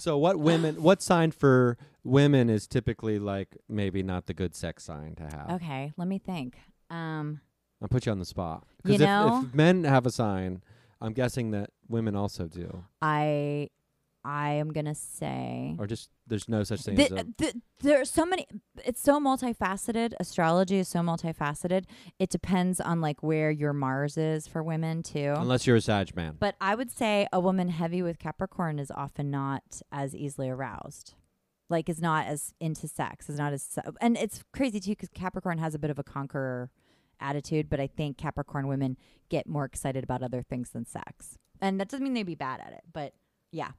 So 0.00 0.18
what 0.18 0.38
women? 0.38 0.82
What 0.82 1.00
sign 1.02 1.30
for 1.30 1.78
women 2.02 2.50
is 2.50 2.66
typically 2.66 3.18
like 3.20 3.56
maybe 3.68 4.02
not 4.02 4.26
the 4.26 4.34
good 4.34 4.54
sex 4.54 4.82
sign 4.84 5.14
to 5.14 5.22
have? 5.22 5.50
Okay, 5.52 5.92
let 5.96 6.08
me 6.08 6.18
think. 6.18 6.56
Um, 6.90 7.40
I'll 7.80 7.88
put 7.88 8.04
you 8.04 8.12
on 8.12 8.18
the 8.18 8.24
spot. 8.24 8.64
You 8.84 8.98
Because 8.98 9.00
if, 9.02 9.06
know- 9.06 9.44
if 9.48 9.54
men 9.54 9.84
have 9.84 10.04
a 10.04 10.10
sign, 10.10 10.62
I'm 11.00 11.12
guessing 11.12 11.52
that 11.52 11.70
women 11.88 12.16
also 12.16 12.48
do, 12.48 12.84
I, 13.00 13.70
I 14.24 14.52
am 14.52 14.72
gonna 14.72 14.94
say. 14.94 15.76
or 15.78 15.86
just 15.86 16.08
there's 16.26 16.48
no 16.48 16.64
such 16.64 16.80
thing 16.82 16.94
The, 16.96 17.04
as 17.04 17.10
a. 17.12 17.26
the, 17.36 17.62
there 17.80 18.00
are 18.00 18.04
so 18.06 18.24
many. 18.24 18.46
It's 18.84 19.00
so 19.02 19.20
multifaceted. 19.20 20.14
Astrology 20.18 20.78
is 20.78 20.88
so 20.88 21.00
multifaceted. 21.00 21.84
It 22.18 22.30
depends 22.30 22.80
on 22.80 23.00
like 23.00 23.22
where 23.22 23.50
your 23.50 23.72
Mars 23.72 24.16
is 24.16 24.46
for 24.48 24.62
women 24.62 25.02
too. 25.02 25.34
Unless 25.36 25.66
you're 25.66 25.76
a 25.76 25.80
Sag 25.80 26.16
man. 26.16 26.36
But 26.38 26.56
I 26.60 26.74
would 26.74 26.90
say 26.90 27.26
a 27.32 27.40
woman 27.40 27.68
heavy 27.68 28.00
with 28.02 28.18
Capricorn 28.18 28.78
is 28.78 28.90
often 28.90 29.30
not 29.30 29.82
as 29.92 30.16
easily 30.16 30.48
aroused. 30.48 31.14
Like 31.68 31.88
is 31.88 32.00
not 32.00 32.26
as 32.26 32.54
into 32.60 32.88
sex. 32.88 33.28
Is 33.28 33.38
not 33.38 33.52
as 33.52 33.62
se- 33.62 33.82
and 34.00 34.16
it's 34.16 34.42
crazy 34.52 34.80
too 34.80 34.92
because 34.92 35.10
Capricorn 35.14 35.58
has 35.58 35.74
a 35.74 35.78
bit 35.78 35.90
of 35.90 35.98
a 35.98 36.02
conqueror 36.04 36.70
attitude, 37.20 37.68
but 37.68 37.80
I 37.80 37.86
think 37.86 38.16
Capricorn 38.18 38.68
women 38.68 38.96
get 39.28 39.46
more 39.46 39.64
excited 39.64 40.02
about 40.04 40.22
other 40.22 40.42
things 40.42 40.70
than 40.70 40.84
sex. 40.86 41.36
And 41.60 41.80
that 41.80 41.88
doesn't 41.88 42.02
mean 42.04 42.12
they'd 42.14 42.22
be 42.24 42.34
bad 42.34 42.60
at 42.60 42.72
it, 42.72 42.82
but 42.92 43.12
yeah. 43.50 43.70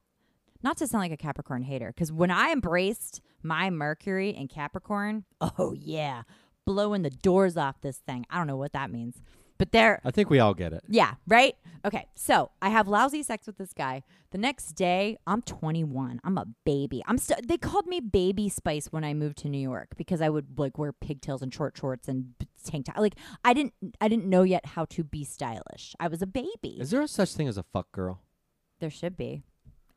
Not 0.66 0.78
to 0.78 0.88
sound 0.88 1.03
like 1.03 1.11
a 1.11 1.18
Capricorn 1.18 1.61
hater, 1.61 1.93
because 1.95 2.11
when 2.11 2.32
I 2.32 2.51
embraced 2.51 3.22
my 3.43 3.70
Mercury 3.70 4.32
in 4.32 4.47
Capricorn, 4.47 5.24
oh 5.41 5.76
yeah, 5.78 6.24
blowing 6.66 7.03
the 7.03 7.11
doors 7.11 7.55
off 7.55 7.82
this 7.82 7.97
thing. 7.99 8.26
I 8.32 8.39
don't 8.39 8.47
know 8.47 8.57
what 8.57 8.74
that 8.74 8.89
means, 8.89 9.22
but 9.59 9.72
there, 9.72 10.01
I 10.03 10.09
think 10.09 10.32
we 10.32 10.39
all 10.39 10.55
get 10.55 10.74
it. 10.74 10.84
yeah, 10.89 11.13
right? 11.28 11.53
Okay, 11.86 12.07
so 12.16 12.49
I 12.63 12.70
have 12.70 12.88
lousy 12.88 13.22
sex 13.22 13.45
with 13.45 13.59
this 13.59 13.74
guy. 13.74 14.01
The 14.32 14.39
next 14.39 14.72
day, 14.72 15.20
I'm 15.28 15.43
21. 15.43 16.20
I'm 16.24 16.38
a 16.39 16.47
baby. 16.66 17.03
I'm 17.05 17.20
st- 17.20 17.47
they 17.47 17.57
called 17.57 17.86
me 17.86 17.99
baby 17.99 18.49
spice 18.49 18.88
when 18.88 19.03
I 19.03 19.13
moved 19.13 19.38
to 19.39 19.49
New 19.49 19.59
York 19.59 19.89
because 19.97 20.20
I 20.20 20.30
would 20.30 20.57
like 20.57 20.80
wear 20.80 20.91
pigtails 20.91 21.43
and 21.43 21.53
short 21.53 21.78
shorts 21.78 22.07
and 22.07 22.34
tank 22.63 22.88
top. 22.88 22.97
Like 22.97 23.18
I 23.43 23.53
didn't 23.53 23.74
I 24.01 24.07
didn't 24.07 24.26
know 24.26 24.41
yet 24.41 24.66
how 24.66 24.86
to 24.86 25.03
be 25.03 25.24
stylish. 25.24 25.95
I 25.99 26.07
was 26.07 26.24
a 26.24 26.28
baby. 26.28 26.78
Is 26.80 26.89
there 26.89 27.03
a 27.03 27.07
such 27.07 27.36
thing 27.36 27.47
as 27.47 27.59
a 27.59 27.63
fuck 27.63 27.91
girl? 27.91 28.24
there 28.80 28.89
should 28.89 29.16
be. 29.16 29.43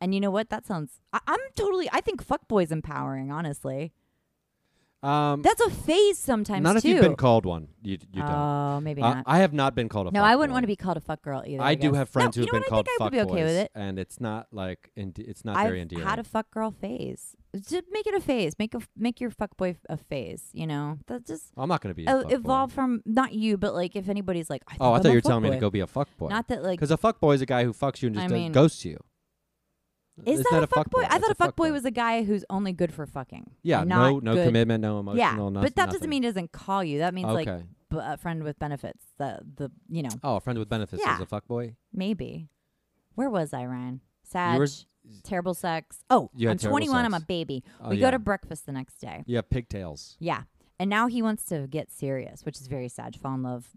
And 0.01 0.15
you 0.15 0.21
know 0.21 0.31
what? 0.31 0.49
That 0.51 0.67
sounds 0.67 1.01
I- 1.13 1.21
I'm 1.27 1.41
totally 1.57 1.89
I 1.93 2.01
think 2.01 2.25
fuckboy's 2.25 2.71
empowering, 2.73 3.31
honestly. 3.33 3.93
Um, 5.01 5.43
That's 5.43 5.61
a 5.61 5.71
phase 5.71 6.19
sometimes 6.19 6.65
not 6.65 6.75
if 6.75 6.85
you've 6.85 7.01
been 7.01 7.15
called 7.15 7.47
one. 7.47 7.69
You 7.85 7.99
you 8.13 8.21
don't. 8.21 8.29
Oh, 8.33 8.81
maybe 8.83 9.01
Uh, 9.01 9.15
not. 9.15 9.25
I 9.29 9.39
have 9.39 9.53
not 9.53 9.77
been 9.77 9.89
called 9.89 10.09
a. 10.09 10.11
Fuck. 10.11 10.15
No, 10.15 10.25
I 10.25 10.35
wouldn't 10.35 10.51
boy. 10.51 10.55
want 10.55 10.63
to 10.65 10.67
be 10.67 10.75
called 10.75 10.97
a 10.97 11.01
fuck 11.01 11.23
girl 11.23 11.45
either. 11.47 11.63
I, 11.63 11.77
do 11.77 11.93
have 11.93 12.09
friends 12.09 12.37
no, 12.37 12.41
who 12.43 12.47
you 12.49 12.53
have 12.53 12.55
know 12.55 12.59
been 12.59 12.63
what? 12.63 12.67
I 12.67 12.75
called 12.75 12.87
think 12.87 13.01
I 13.01 13.05
would 13.05 13.13
be 13.13 13.33
okay 13.33 13.45
with 13.45 13.57
it. 13.63 13.71
and 13.77 13.97
it's 13.97 14.21
not 14.21 14.49
like 14.51 14.91
it's 14.97 15.45
not 15.45 15.57
I've 15.57 15.69
very 15.69 15.83
endearing. 15.83 16.05
had 16.05 16.19
a 16.19 16.25
fuck 16.25 16.51
girl 16.51 16.73
phase. 16.73 17.37
Just 17.55 17.85
make 17.93 18.09
it 18.09 18.15
a 18.15 18.21
phase. 18.21 18.55
Make 18.59 18.75
a 18.75 18.81
make 18.97 19.21
your 19.21 19.31
fuck 19.31 19.57
boy 19.57 19.77
a 19.89 19.97
phase. 19.97 20.51
You 20.53 20.67
know 20.67 20.99
that 21.07 21.25
just 21.29 21.53
I'm 21.57 21.69
not 21.69 21.81
going 21.81 21.95
to 21.95 21.97
be. 21.97 22.07
A 22.07 22.19
evolve 22.35 22.73
from 22.73 23.01
not 23.07 23.33
you, 23.35 23.57
but 23.57 23.75
like 23.75 23.95
if 23.95 24.09
anybody's 24.09 24.51
like, 24.51 24.63
I 24.67 24.71
think 24.73 24.83
Oh, 24.83 24.93
I 24.93 24.97
I'm 24.97 25.03
thought 25.03 25.09
you 25.11 25.15
were 25.15 25.21
telling 25.21 25.45
me 25.45 25.51
to 25.51 25.59
go 25.59 25.71
be 25.71 25.79
a 25.79 25.87
fuck 25.87 26.09
boy. 26.19 26.27
Not 26.27 26.49
that 26.49 26.65
like 26.65 26.81
Because 26.81 26.91
a 26.91 26.97
fuck 26.97 27.21
boy 27.21 27.35
is 27.35 27.41
a 27.41 27.47
guy 27.47 27.63
who 27.63 27.73
fucks 27.73 28.03
you 28.03 28.09
and 28.09 28.17
just 28.17 28.25
I 28.29 28.35
mean- 28.35 28.51
ghosts 28.51 28.85
you. 28.85 28.99
Is 30.27 30.43
that 30.43 30.53
not 30.53 30.63
a 30.63 30.67
fuck 30.67 30.91
boy? 30.91 31.05
I 31.09 31.19
thought 31.19 31.31
a 31.31 31.35
fuck 31.35 31.57
boy 31.57 31.69
fuckboy. 31.69 31.73
was 31.73 31.85
a 31.85 31.91
guy 31.91 32.23
who's 32.25 32.45
only 32.51 32.73
good 32.73 32.93
for 32.93 33.07
fucking. 33.07 33.51
Yeah, 33.63 33.85
no, 33.85 34.19
no 34.19 34.35
good- 34.35 34.47
commitment, 34.47 34.83
no 34.83 35.01
emotional. 35.01 35.19
Yeah, 35.19 35.33
nothing, 35.37 35.55
but 35.55 35.75
that 35.77 35.77
nothing. 35.77 35.93
doesn't 35.93 36.11
mean 36.11 36.23
he 36.23 36.29
doesn't 36.29 36.53
call 36.53 36.83
you. 36.85 36.99
That 36.99 37.15
means 37.15 37.29
okay. 37.29 37.51
like 37.51 37.63
b- 37.91 37.99
a 38.01 38.17
friend 38.17 38.43
with 38.43 38.59
benefits. 38.59 39.05
The 39.19 39.41
the 39.57 39.71
you 39.89 40.03
know 40.03 40.11
oh, 40.23 40.37
a 40.37 40.41
friend 40.41 40.59
with 40.59 40.69
benefits 40.69 41.03
Yeah. 41.05 41.17
is 41.17 41.23
a 41.23 41.27
fuck 41.27 41.47
boy. 41.47 41.77
maybe. 41.93 42.49
Where 43.15 43.31
was 43.31 43.53
I, 43.53 43.65
Ryan? 43.65 44.01
Sad. 44.23 44.59
Were- 44.59 44.69
terrible 45.25 45.55
sex. 45.55 46.05
Oh, 46.11 46.31
I'm 46.35 46.59
terrible 46.59 46.79
21. 46.79 47.05
I'm 47.05 47.15
a 47.15 47.21
baby. 47.21 47.65
Oh, 47.81 47.91
we 47.91 47.97
yeah. 47.97 48.07
go 48.07 48.11
to 48.13 48.19
breakfast 48.19 48.67
the 48.67 48.73
next 48.73 48.97
day. 49.01 49.25
You 49.27 49.37
have 49.37 49.49
pigtails. 49.51 50.17
Yeah. 50.21 50.43
And 50.79 50.89
now 50.89 51.07
he 51.09 51.23
wants 51.23 51.45
to 51.47 51.67
get 51.67 51.91
serious, 51.91 52.45
which 52.45 52.61
is 52.61 52.67
very 52.67 52.89
sad. 52.89 53.17
Fall 53.17 53.35
in 53.35 53.43
love. 53.43 53.69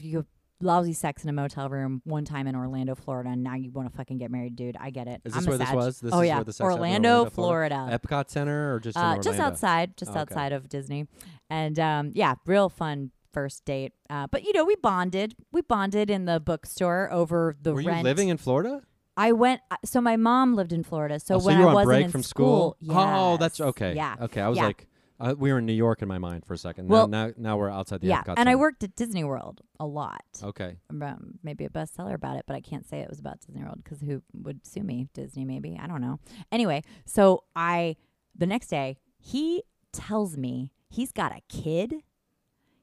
You 0.00 0.16
have 0.18 0.26
lousy 0.60 0.92
sex 0.92 1.22
in 1.22 1.30
a 1.30 1.32
motel 1.32 1.68
room 1.68 2.00
one 2.04 2.24
time 2.24 2.46
in 2.46 2.56
Orlando, 2.56 2.94
Florida, 2.94 3.30
and 3.30 3.42
now 3.42 3.54
you 3.54 3.70
want 3.70 3.90
to 3.90 3.96
fucking 3.96 4.18
get 4.18 4.30
married, 4.30 4.56
dude. 4.56 4.76
I 4.80 4.90
get 4.90 5.06
it. 5.08 5.20
Is 5.24 5.34
I'm 5.34 5.40
this 5.40 5.46
a 5.46 5.50
where 5.50 5.58
this 5.58 5.72
was? 5.72 6.00
This 6.00 6.14
oh 6.14 6.20
is 6.20 6.28
yeah, 6.28 6.36
where 6.36 6.44
the 6.44 6.52
sex 6.52 6.64
Orlando, 6.64 7.08
Orlando, 7.10 7.30
Florida. 7.30 7.88
Epcot 7.92 8.30
Center 8.30 8.74
or 8.74 8.80
just 8.80 8.96
in 8.96 9.02
Uh, 9.02 9.18
just 9.22 9.38
outside, 9.40 9.96
just 9.96 10.10
Okay. 10.12 10.20
outside 10.20 10.52
of 10.52 10.68
Disney, 10.68 11.06
and 11.50 11.78
um, 11.78 12.10
yeah, 12.14 12.34
real 12.46 12.68
fun 12.68 13.10
first 13.32 13.64
date. 13.66 13.92
Uh, 14.08 14.26
but 14.30 14.44
you 14.44 14.52
know, 14.54 14.64
we 14.64 14.76
bonded. 14.76 15.34
We 15.52 15.60
bonded 15.60 16.08
in 16.10 16.24
the 16.24 16.40
bookstore 16.40 17.10
over 17.12 17.56
the 17.60 17.74
Were 17.74 17.82
rent. 17.82 17.98
you 17.98 18.04
living 18.04 18.28
in 18.28 18.38
Florida? 18.38 18.82
I 19.18 19.32
went. 19.32 19.60
uh, 19.70 19.76
So 19.84 20.00
my 20.00 20.16
mom 20.16 20.54
lived 20.54 20.72
in 20.72 20.82
Florida. 20.82 21.20
So 21.20 21.34
oh, 21.34 21.38
when 21.38 21.54
so 21.56 21.58
you 21.60 21.64
were 21.64 21.70
I 21.70 21.74
wasn't 21.74 21.86
break 21.88 22.04
in 22.06 22.10
from 22.10 22.22
school. 22.22 22.76
school, 22.82 22.96
Oh, 22.98 23.36
that's 23.36 23.60
okay. 23.60 23.94
Yeah, 23.94 24.16
Okay, 24.22 24.40
I 24.40 24.48
was 24.48 24.56
Yeah. 24.56 24.66
like, 24.66 24.86
uh, 25.18 25.34
we 25.36 25.52
were 25.52 25.58
in 25.58 25.66
New 25.66 25.72
York 25.72 26.02
in 26.02 26.08
my 26.08 26.18
mind 26.18 26.44
for 26.44 26.54
a 26.54 26.58
second. 26.58 26.88
Well, 26.88 27.08
now, 27.08 27.26
now, 27.28 27.32
now 27.38 27.56
we're 27.56 27.70
outside 27.70 28.00
the 28.00 28.08
yeah. 28.08 28.22
Epcot 28.22 28.34
And 28.36 28.48
I 28.48 28.56
worked 28.56 28.82
at 28.84 28.94
Disney 28.96 29.24
World 29.24 29.62
a 29.80 29.86
lot. 29.86 30.24
Okay. 30.42 30.76
um, 30.90 31.38
maybe 31.42 31.64
a 31.64 31.68
bestseller 31.68 32.14
about 32.14 32.36
it, 32.36 32.44
but 32.46 32.54
I 32.54 32.60
can't 32.60 32.86
say 32.86 33.00
it 33.00 33.08
was 33.08 33.18
about 33.18 33.40
Disney 33.40 33.62
World 33.62 33.82
because 33.82 34.00
who 34.00 34.22
would 34.34 34.66
sue 34.66 34.82
me? 34.82 35.08
Disney, 35.14 35.44
maybe. 35.44 35.78
I 35.80 35.86
don't 35.86 36.00
know. 36.00 36.20
Anyway, 36.52 36.82
so 37.04 37.44
I, 37.54 37.96
the 38.36 38.46
next 38.46 38.68
day, 38.68 38.98
he 39.18 39.62
tells 39.92 40.36
me 40.36 40.72
he's 40.88 41.12
got 41.12 41.32
a 41.32 41.40
kid. 41.48 41.94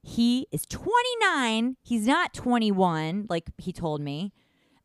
He 0.02 0.48
is 0.52 0.66
29. 0.66 1.78
He's 1.82 2.08
not 2.08 2.34
21, 2.34 3.28
like 3.30 3.50
he 3.58 3.72
told 3.72 4.02
me. 4.02 4.34